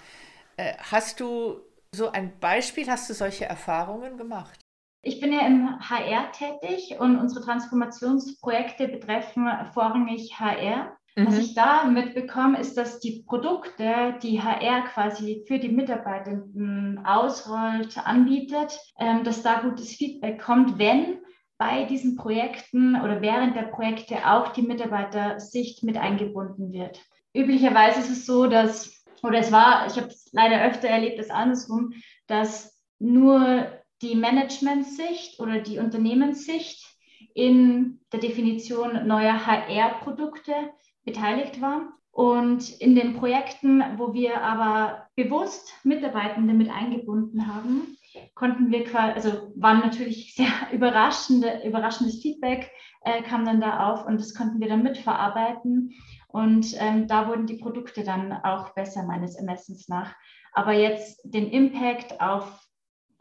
Äh, 0.58 0.74
hast 0.80 1.20
du 1.20 1.60
so 1.91 2.12
ein 2.12 2.39
Beispiel, 2.39 2.89
hast 2.89 3.08
du 3.12 3.13
solche 3.13 3.46
Erfahrungen 3.46 4.18
gemacht? 4.18 4.60
Ich 5.03 5.20
bin 5.20 5.32
ja 5.32 5.46
im 5.46 5.80
HR 5.80 6.32
tätig 6.32 7.00
und 7.00 7.20
unsere 7.20 7.46
Transformationsprojekte 7.46 8.88
betreffen 8.88 9.48
vorrangig 9.75 10.39
HR. 10.39 10.98
Mhm. 11.15 11.27
Was 11.27 11.38
ich 11.38 11.53
da 11.53 11.84
mitbekomme, 11.86 12.60
ist, 12.60 12.77
dass 12.77 13.00
die 13.00 13.24
Produkte, 13.27 14.15
die 14.22 14.41
HR 14.41 14.84
quasi 14.86 15.44
für 15.48 15.60
die 15.60 15.70
Mitarbeitenden 15.70 17.06
ausrollt, 17.06 17.98
anbietet, 17.98 18.80
ähm, 19.00 19.24
dass 19.24 19.44
da 19.44 19.62
gutes 19.62 19.94
Feedback 19.94 20.41
kommt, 20.41 20.77
wenn 20.80 21.20
bei 21.58 21.84
diesen 21.84 22.15
Projekten 22.15 23.00
oder 23.00 23.22
während 23.22 23.56
der 23.56 23.63
Projekte 23.63 24.27
auch 24.27 24.50
die 24.50 24.63
Mitarbeitersicht 24.63 25.84
mit 25.84 25.98
eingebunden 25.98 26.72
wird. 26.72 27.00
Üblicherweise 27.36 28.00
ist 28.00 28.10
es 28.10 28.25
so, 28.25 28.48
dass, 28.48 29.06
oder 29.22 29.39
es 29.39 29.51
war, 29.51 29.86
ich 29.86 29.96
habe 29.96 30.08
es 30.08 30.30
leider 30.32 30.63
öfter 30.65 30.88
erlebt 30.88 31.20
als 31.20 31.30
andersrum, 31.30 31.94
dass 32.25 32.82
nur 33.00 33.68
die 34.01 34.15
Managementsicht 34.15 35.39
oder 35.39 35.60
die 35.60 35.77
Unternehmenssicht 35.77 36.84
in 37.36 38.00
der 38.12 38.20
Definition 38.20 39.08
neuer 39.08 39.46
HR-Produkte 39.46 40.53
beteiligt 41.05 41.62
war. 41.62 41.93
Und 42.12 42.70
in 42.81 42.96
den 42.96 43.15
Projekten, 43.15 43.81
wo 43.98 44.13
wir 44.13 44.41
aber 44.41 45.08
bewusst 45.15 45.74
Mitarbeitende 45.84 46.53
mit 46.53 46.70
eingebunden 46.70 47.48
haben, 47.48 47.98
konnten 48.36 48.70
wir 48.70 48.84
quasi, 48.84 49.13
also 49.13 49.53
waren 49.55 49.79
natürlich 49.79 50.36
sehr 50.36 50.51
überraschende, 50.74 51.62
überraschendes 51.65 52.22
Feedback 52.22 52.70
äh, 53.03 53.24
kam 53.24 53.46
dann 53.46 53.62
da 53.62 53.91
auf 53.91 54.05
und 54.05 54.20
das 54.20 54.34
konnten 54.36 54.60
wir 54.60 54.67
dann 54.67 54.84
mitverarbeiten. 54.84 55.93
Und 56.27 56.75
ähm, 56.79 57.08
da 57.08 57.27
wurden 57.27 57.46
die 57.46 57.58
Produkte 57.58 58.03
dann 58.03 58.31
auch 58.31 58.74
besser 58.74 59.03
meines 59.03 59.36
Ermessens 59.36 59.88
nach. 59.89 60.13
Aber 60.53 60.74
jetzt 60.74 61.20
den 61.24 61.50
Impact 61.50 62.22
auf 62.22 62.62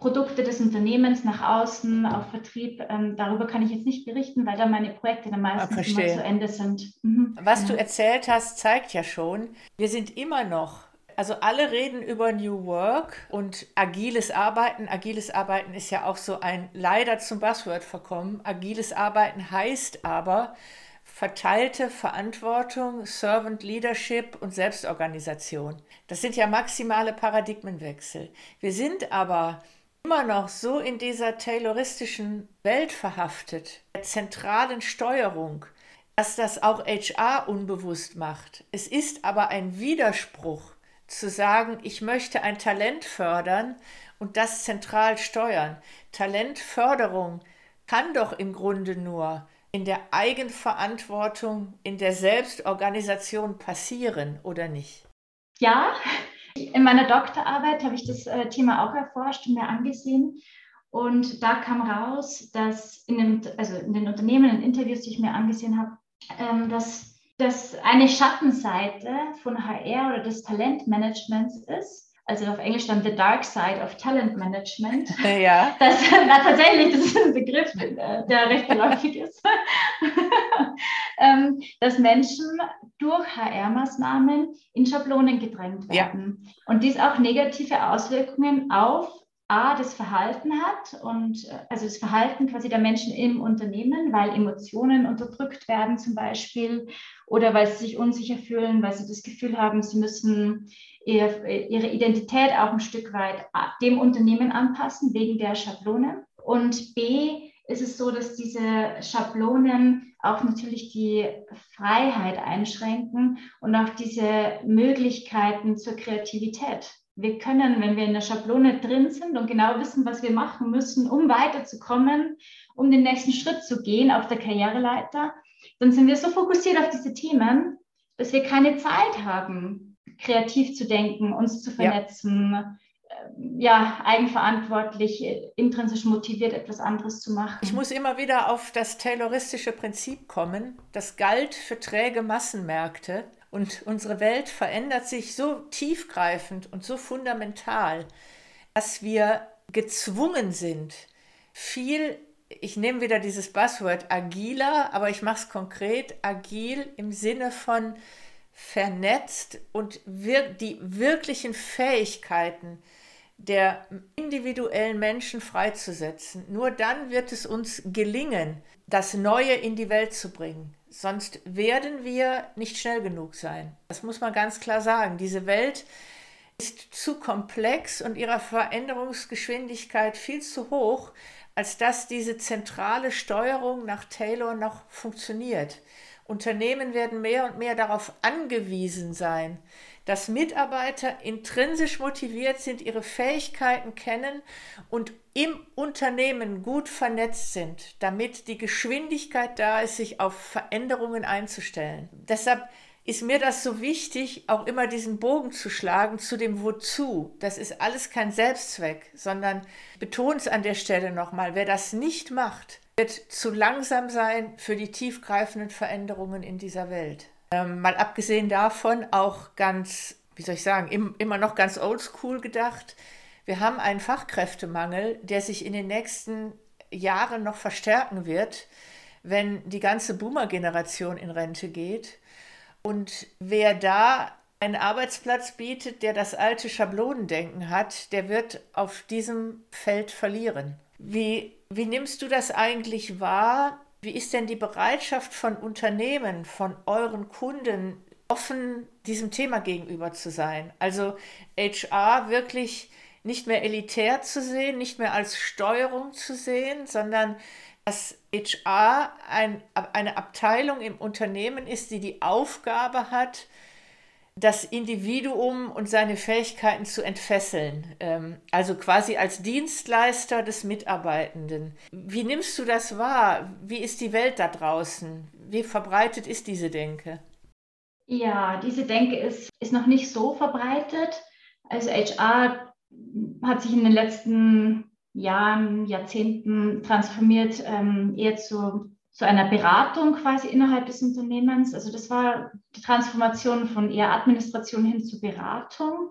Produkte 0.01 0.43
des 0.43 0.61
Unternehmens 0.61 1.25
nach 1.25 1.61
außen, 1.61 2.07
auf 2.07 2.31
Vertrieb, 2.31 2.83
ähm, 2.89 3.17
darüber 3.17 3.47
kann 3.47 3.61
ich 3.61 3.71
jetzt 3.71 3.85
nicht 3.85 4.07
berichten, 4.07 4.47
weil 4.47 4.57
da 4.57 4.65
meine 4.65 4.91
Projekte 4.91 5.31
dann 5.31 5.43
meistens 5.43 5.77
ah, 5.77 5.91
immer 5.91 6.09
zu 6.09 6.25
Ende 6.25 6.49
sind. 6.49 6.95
Mhm, 7.03 7.37
Was 7.41 7.61
genau. 7.61 7.75
du 7.75 7.79
erzählt 7.79 8.27
hast, 8.27 8.59
zeigt 8.59 8.95
ja 8.95 9.05
schon, 9.05 9.51
wir 9.77 9.89
sind 9.89 10.17
immer 10.17 10.45
noch, 10.45 10.85
also 11.17 11.35
alle 11.35 11.71
reden 11.71 12.03
über 12.03 12.33
New 12.33 12.65
Work 12.65 13.15
und 13.29 13.67
agiles 13.75 14.31
Arbeiten. 14.31 14.89
Agiles 14.89 15.31
Arbeiten 15.31 15.75
ist 15.75 15.91
ja 15.91 16.07
auch 16.07 16.17
so 16.17 16.41
ein 16.41 16.71
leider 16.73 17.19
zum 17.19 17.39
Buzzword 17.41 17.85
verkommen. 17.85 18.41
Agiles 18.43 18.95
Arbeiten 18.95 19.51
heißt 19.51 20.03
aber, 20.03 20.55
verteilte 21.05 21.91
Verantwortung, 21.91 23.05
Servant 23.05 23.63
Leadership 23.63 24.39
und 24.41 24.55
Selbstorganisation. 24.55 25.77
Das 26.07 26.23
sind 26.23 26.37
ja 26.37 26.47
maximale 26.47 27.13
Paradigmenwechsel. 27.13 28.31
Wir 28.61 28.73
sind 28.73 29.13
aber 29.13 29.63
immer 30.05 30.25
noch 30.25 30.49
so 30.49 30.79
in 30.79 30.99
dieser 30.99 31.39
tayloristischen 31.39 32.49
Welt 32.63 32.93
verhaftet, 32.93 33.83
der 33.95 34.03
zentralen 34.03 34.81
Steuerung, 34.81 35.67
dass 36.17 36.37
das 36.37 36.63
auch 36.63 36.85
HR 36.85 37.49
unbewusst 37.49 38.17
macht. 38.17 38.65
Es 38.73 38.87
ist 38.87 39.25
aber 39.25 39.49
ein 39.49 39.79
Widerspruch 39.79 40.75
zu 41.07 41.29
sagen, 41.29 41.79
ich 41.83 42.03
möchte 42.03 42.43
ein 42.43 42.59
Talent 42.59 43.05
fördern 43.05 43.77
und 44.19 44.37
das 44.37 44.65
zentral 44.65 45.17
steuern. 45.19 45.81
Talentförderung 46.13 47.41
kann 47.87 48.15
doch 48.15 48.33
im 48.33 48.53
Grunde 48.53 48.97
nur 48.97 49.49
in 49.73 49.85
der 49.85 50.01
Eigenverantwortung, 50.11 51.75
in 51.83 51.99
der 51.99 52.13
Selbstorganisation 52.13 53.59
passieren, 53.59 54.41
oder 54.43 54.69
nicht? 54.69 55.07
Ja, 55.59 55.95
in 56.55 56.83
meiner 56.83 57.07
Doktorarbeit 57.07 57.85
habe 57.85 57.95
ich 57.95 58.07
das 58.07 58.27
äh, 58.27 58.49
Thema 58.49 58.85
auch 58.85 58.95
erforscht 58.95 59.47
und 59.47 59.55
mir 59.55 59.69
angesehen. 59.69 60.41
Und 60.91 61.43
da 61.43 61.55
kam 61.57 61.83
raus, 61.83 62.51
dass 62.53 63.05
in 63.07 63.19
den, 63.19 63.59
also 63.59 63.77
in 63.77 63.93
den 63.93 64.09
Unternehmen, 64.09 64.51
in 64.51 64.63
Interviews, 64.63 65.03
die 65.03 65.11
ich 65.11 65.21
mir 65.21 65.33
angesehen 65.33 65.79
habe, 65.79 65.97
ähm, 66.39 66.69
dass 66.69 67.21
das 67.39 67.77
eine 67.85 68.09
Schattenseite 68.09 69.11
von 69.43 69.65
HR 69.65 70.09
oder 70.09 70.23
des 70.23 70.43
Talentmanagements 70.43 71.59
ist, 71.67 72.10
also 72.25 72.47
auf 72.47 72.59
Englisch 72.59 72.87
dann 72.87 73.03
The 73.03 73.15
Dark 73.15 73.45
Side 73.45 73.81
of 73.83 73.97
Talent 73.97 74.37
Management. 74.37 75.11
Ja. 75.41 75.75
Das, 75.79 76.01
na, 76.11 76.39
tatsächlich, 76.41 76.93
das 76.93 77.07
ist 77.07 77.17
ein 77.17 77.33
Begriff, 77.33 77.73
der 77.73 78.51
recht 78.51 78.69
geläufig 78.69 79.17
ist. 79.17 79.43
Ähm, 81.23 81.61
dass 81.81 81.99
Menschen 81.99 82.47
durch 82.99 83.37
HR-Maßnahmen 83.37 84.55
in 84.73 84.87
Schablonen 84.87 85.39
gedrängt 85.39 85.87
werden. 85.91 86.43
Ja. 86.43 86.53
Und 86.65 86.83
dies 86.83 86.99
auch 86.99 87.19
negative 87.19 87.91
Auswirkungen 87.91 88.71
auf 88.71 89.21
A, 89.51 89.75
das 89.75 89.95
Verhalten 89.95 90.63
hat 90.63 91.03
und 91.03 91.45
äh, 91.45 91.59
also 91.69 91.85
das 91.85 91.97
Verhalten 91.99 92.47
quasi 92.47 92.69
der 92.69 92.79
Menschen 92.79 93.13
im 93.13 93.41
Unternehmen, 93.41 94.13
weil 94.13 94.31
Emotionen 94.31 95.07
unterdrückt 95.07 95.67
werden 95.67 95.99
zum 95.99 96.15
Beispiel 96.15 96.87
oder 97.27 97.53
weil 97.53 97.67
sie 97.67 97.85
sich 97.85 97.99
unsicher 97.99 98.39
fühlen, 98.39 98.81
weil 98.81 98.93
sie 98.93 99.09
das 99.09 99.25
Gefühl 99.25 99.59
haben, 99.59 99.83
sie 99.83 99.99
müssen 99.99 100.71
ihre 101.05 101.91
Identität 101.91 102.51
auch 102.53 102.73
ein 102.73 102.81
Stück 102.81 103.13
weit 103.13 103.47
dem 103.81 103.99
Unternehmen 103.99 104.53
anpassen 104.53 105.15
wegen 105.15 105.39
der 105.39 105.55
Schablone. 105.55 106.25
Und 106.43 106.95
B 106.95 107.51
ist 107.69 107.83
es 107.83 107.97
so, 107.97 108.11
dass 108.11 108.37
diese 108.37 108.97
Schablonen 109.01 110.15
auch 110.19 110.43
natürlich 110.45 110.93
die 110.93 111.27
Freiheit 111.75 112.39
einschränken 112.39 113.39
und 113.61 113.75
auch 113.75 113.91
diese 113.91 114.61
Möglichkeiten 114.67 115.77
zur 115.79 115.97
Kreativität 115.97 116.91
wir 117.23 117.39
können, 117.39 117.81
wenn 117.81 117.97
wir 117.97 118.05
in 118.05 118.15
der 118.15 118.21
Schablone 118.21 118.81
drin 118.81 119.11
sind 119.11 119.37
und 119.37 119.47
genau 119.47 119.79
wissen, 119.79 120.05
was 120.05 120.23
wir 120.23 120.31
machen 120.31 120.71
müssen, 120.71 121.11
um 121.11 121.29
weiterzukommen, 121.29 122.37
um 122.75 122.91
den 122.91 123.03
nächsten 123.03 123.33
Schritt 123.33 123.63
zu 123.65 123.83
gehen 123.83 124.11
auf 124.11 124.27
der 124.29 124.39
Karriereleiter, 124.39 125.35
dann 125.79 125.93
sind 125.93 126.07
wir 126.07 126.17
so 126.17 126.29
fokussiert 126.31 126.79
auf 126.79 126.91
diese 126.91 127.13
Themen, 127.13 127.79
dass 128.17 128.33
wir 128.33 128.43
keine 128.43 128.79
Zeit 128.79 129.25
haben, 129.25 129.90
kreativ 130.21 130.77
zu 130.77 130.87
denken, 130.87 131.33
uns 131.33 131.63
zu 131.63 131.71
vernetzen, 131.71 132.53
ja, 132.53 132.77
äh, 133.09 133.59
ja 133.59 134.01
eigenverantwortlich, 134.05 135.25
intrinsisch 135.57 136.05
motiviert 136.05 136.53
etwas 136.53 136.81
anderes 136.81 137.21
zu 137.21 137.33
machen. 137.33 137.59
Ich 137.63 137.73
muss 137.73 137.91
immer 137.91 138.17
wieder 138.17 138.51
auf 138.53 138.71
das 138.73 138.99
Tayloristische 138.99 139.73
Prinzip 139.73 140.29
kommen. 140.29 140.79
Das 140.93 141.17
galt 141.17 141.55
für 141.55 141.79
träge 141.81 142.23
Massenmärkte 142.23 143.25
und 143.51 143.83
unsere 143.87 144.21
Welt 144.21 144.49
verändert 144.49 145.07
sich 145.07 145.35
so 145.35 145.55
tiefgreifend 145.71 146.73
und 146.73 146.85
so 146.85 146.97
fundamental, 146.97 148.07
dass 148.75 149.03
wir 149.03 149.47
gezwungen 149.73 150.53
sind, 150.53 150.95
viel, 151.53 152.17
ich 152.49 152.77
nehme 152.77 153.01
wieder 153.01 153.19
dieses 153.19 153.53
Buzzword 153.53 154.11
agiler, 154.11 154.93
aber 154.93 155.11
ich 155.11 155.23
mache 155.23 155.37
es 155.37 155.49
konkret, 155.49 156.15
agil 156.23 156.89
im 156.97 157.13
Sinne 157.13 157.51
von 157.51 157.95
vernetzt 158.53 159.59
und 159.73 160.01
wir, 160.05 160.51
die 160.51 160.79
wirklichen 160.81 161.55
Fähigkeiten 161.55 162.83
der 163.39 163.87
individuellen 164.17 164.99
Menschen 164.99 165.41
freizusetzen. 165.41 166.45
Nur 166.49 166.71
dann 166.71 167.11
wird 167.11 167.33
es 167.33 167.47
uns 167.47 167.83
gelingen, 167.87 168.63
das 168.87 169.15
Neue 169.15 169.55
in 169.55 169.77
die 169.77 169.89
Welt 169.89 170.13
zu 170.13 170.31
bringen. 170.31 170.75
Sonst 170.91 171.41
werden 171.45 172.05
wir 172.05 172.49
nicht 172.57 172.77
schnell 172.77 173.01
genug 173.01 173.35
sein. 173.35 173.77
Das 173.89 174.03
muss 174.03 174.21
man 174.21 174.33
ganz 174.33 174.61
klar 174.61 174.81
sagen. 174.81 175.17
Diese 175.17 175.47
Welt 175.47 175.87
ist 176.59 176.93
zu 176.93 177.19
komplex 177.19 178.03
und 178.03 178.17
ihrer 178.17 178.41
Veränderungsgeschwindigkeit 178.41 180.17
viel 180.17 180.43
zu 180.43 180.69
hoch, 180.71 181.13
als 181.55 181.79
dass 181.79 182.09
diese 182.09 182.37
zentrale 182.37 183.13
Steuerung 183.13 183.87
nach 183.87 184.05
Taylor 184.05 184.55
noch 184.55 184.83
funktioniert. 184.89 185.79
Unternehmen 186.31 186.95
werden 186.95 187.21
mehr 187.21 187.45
und 187.45 187.59
mehr 187.59 187.75
darauf 187.75 188.13
angewiesen 188.23 189.15
sein, 189.15 189.59
dass 190.05 190.29
Mitarbeiter 190.29 191.23
intrinsisch 191.25 191.99
motiviert 191.99 192.61
sind, 192.61 192.81
ihre 192.81 193.03
Fähigkeiten 193.03 193.97
kennen 193.97 194.41
und 194.91 195.13
im 195.35 195.67
Unternehmen 195.75 196.63
gut 196.63 196.89
vernetzt 196.89 197.53
sind, 197.53 197.97
damit 198.01 198.47
die 198.47 198.59
Geschwindigkeit 198.59 199.59
da 199.59 199.81
ist, 199.81 199.97
sich 199.97 200.21
auf 200.21 200.35
Veränderungen 200.35 201.25
einzustellen. 201.25 202.09
Deshalb 202.13 202.69
ist 203.05 203.23
mir 203.23 203.39
das 203.39 203.65
so 203.65 203.81
wichtig, 203.81 204.45
auch 204.47 204.67
immer 204.67 204.87
diesen 204.87 205.19
Bogen 205.19 205.51
zu 205.51 205.69
schlagen 205.69 206.19
zu 206.19 206.37
dem 206.37 206.63
Wozu. 206.63 207.35
Das 207.41 207.59
ist 207.59 207.81
alles 207.81 208.11
kein 208.11 208.31
Selbstzweck, 208.31 209.11
sondern 209.15 209.67
betone 209.99 210.37
es 210.37 210.47
an 210.47 210.63
der 210.63 210.75
Stelle 210.75 211.11
nochmal, 211.11 211.55
wer 211.55 211.65
das 211.65 211.93
nicht 211.93 212.31
macht, 212.31 212.80
wird 213.01 213.33
zu 213.33 213.51
langsam 213.51 214.11
sein 214.11 214.53
für 214.59 214.77
die 214.77 214.91
tiefgreifenden 214.91 215.71
Veränderungen 215.71 216.43
in 216.43 216.59
dieser 216.59 216.91
Welt. 216.91 217.31
Ähm, 217.51 217.81
mal 217.81 217.97
abgesehen 217.97 218.51
davon 218.51 219.07
auch 219.11 219.57
ganz, 219.57 220.17
wie 220.37 220.43
soll 220.43 220.57
ich 220.57 220.63
sagen, 220.63 220.89
im, 220.89 221.15
immer 221.17 221.39
noch 221.39 221.55
ganz 221.55 221.79
oldschool 221.79 222.43
gedacht. 222.43 222.97
Wir 223.47 223.59
haben 223.59 223.81
einen 223.81 224.01
Fachkräftemangel, 224.01 225.19
der 225.23 225.41
sich 225.41 225.65
in 225.65 225.73
den 225.73 225.87
nächsten 225.87 226.53
Jahren 226.91 227.43
noch 227.43 227.57
verstärken 227.57 228.27
wird, 228.27 228.67
wenn 229.23 229.67
die 229.67 229.81
ganze 229.81 230.13
Boomer-Generation 230.13 231.17
in 231.17 231.31
Rente 231.31 231.69
geht. 231.69 232.19
Und 232.83 233.29
wer 233.39 233.73
da 233.73 234.31
einen 234.61 234.77
Arbeitsplatz 234.77 235.53
bietet, 235.53 236.03
der 236.03 236.13
das 236.13 236.35
alte 236.35 236.69
Schablonendenken 236.69 237.71
hat, 237.71 238.13
der 238.13 238.29
wird 238.29 238.61
auf 238.75 239.05
diesem 239.09 239.65
Feld 239.71 240.11
verlieren. 240.11 240.77
Wie, 241.03 241.57
wie 241.71 241.87
nimmst 241.87 242.21
du 242.23 242.29
das 242.29 242.51
eigentlich 242.51 243.21
wahr, 243.21 243.81
Wie 244.03 244.13
ist 244.13 244.33
denn 244.33 244.47
die 244.47 244.57
Bereitschaft 244.57 245.35
von 245.35 245.57
Unternehmen, 245.57 246.47
von 246.47 246.75
euren 246.87 247.29
Kunden, 247.29 248.03
offen 248.29 248.89
diesem 249.05 249.31
Thema 249.31 249.61
gegenüber 249.61 250.13
zu 250.13 250.31
sein? 250.31 250.73
Also 250.79 251.17
HR 251.59 252.31
wirklich 252.31 252.91
nicht 253.25 253.47
mehr 253.47 253.63
elitär 253.63 254.23
zu 254.23 254.41
sehen, 254.41 254.79
nicht 254.79 254.99
mehr 254.99 255.13
als 255.13 255.37
Steuerung 255.37 256.15
zu 256.15 256.35
sehen, 256.35 256.87
sondern 256.87 257.37
dass 257.85 258.17
HR 258.33 259.13
ein, 259.29 259.63
eine 259.93 260.17
Abteilung 260.17 260.81
im 260.81 260.97
Unternehmen 260.97 261.67
ist, 261.67 261.91
die 261.91 262.01
die 262.01 262.23
Aufgabe 262.23 263.11
hat, 263.11 263.47
das 264.37 264.65
Individuum 264.65 265.71
und 265.71 265.89
seine 265.89 266.17
Fähigkeiten 266.17 266.85
zu 266.85 267.03
entfesseln, 267.03 267.95
ähm, 268.01 268.37
also 268.51 268.75
quasi 268.75 269.17
als 269.17 269.43
Dienstleister 269.43 270.43
des 270.43 270.65
Mitarbeitenden. 270.65 271.75
Wie 271.93 272.25
nimmst 272.25 272.59
du 272.59 272.65
das 272.65 272.97
wahr? 272.97 273.51
Wie 273.63 273.79
ist 273.79 274.01
die 274.01 274.13
Welt 274.13 274.39
da 274.39 274.49
draußen? 274.49 275.29
Wie 275.51 275.63
verbreitet 275.63 276.27
ist 276.27 276.47
diese 276.47 276.71
Denke? 276.71 277.21
Ja, 278.07 278.61
diese 278.61 278.85
Denke 278.85 279.17
ist, 279.17 279.51
ist 279.61 279.73
noch 279.73 279.87
nicht 279.87 280.11
so 280.11 280.35
verbreitet. 280.35 281.23
Also 281.69 281.91
HR 281.91 282.73
hat 283.43 283.63
sich 283.63 283.73
in 283.73 283.85
den 283.85 283.93
letzten 283.93 284.91
Jahren, 285.13 285.87
Jahrzehnten 285.87 286.83
transformiert, 286.83 287.63
ähm, 287.65 288.15
eher 288.17 288.37
zu 288.37 288.90
zu 289.13 289.27
einer 289.27 289.49
Beratung 289.49 290.15
quasi 290.15 290.49
innerhalb 290.49 290.87
des 290.87 291.03
Unternehmens. 291.03 291.75
Also 291.75 291.93
das 291.93 292.11
war 292.11 292.53
die 292.77 292.81
Transformation 292.81 293.69
von 293.69 293.91
eher 293.91 294.13
Administration 294.13 294.85
hin 294.85 295.05
zu 295.05 295.21
Beratung. 295.21 296.11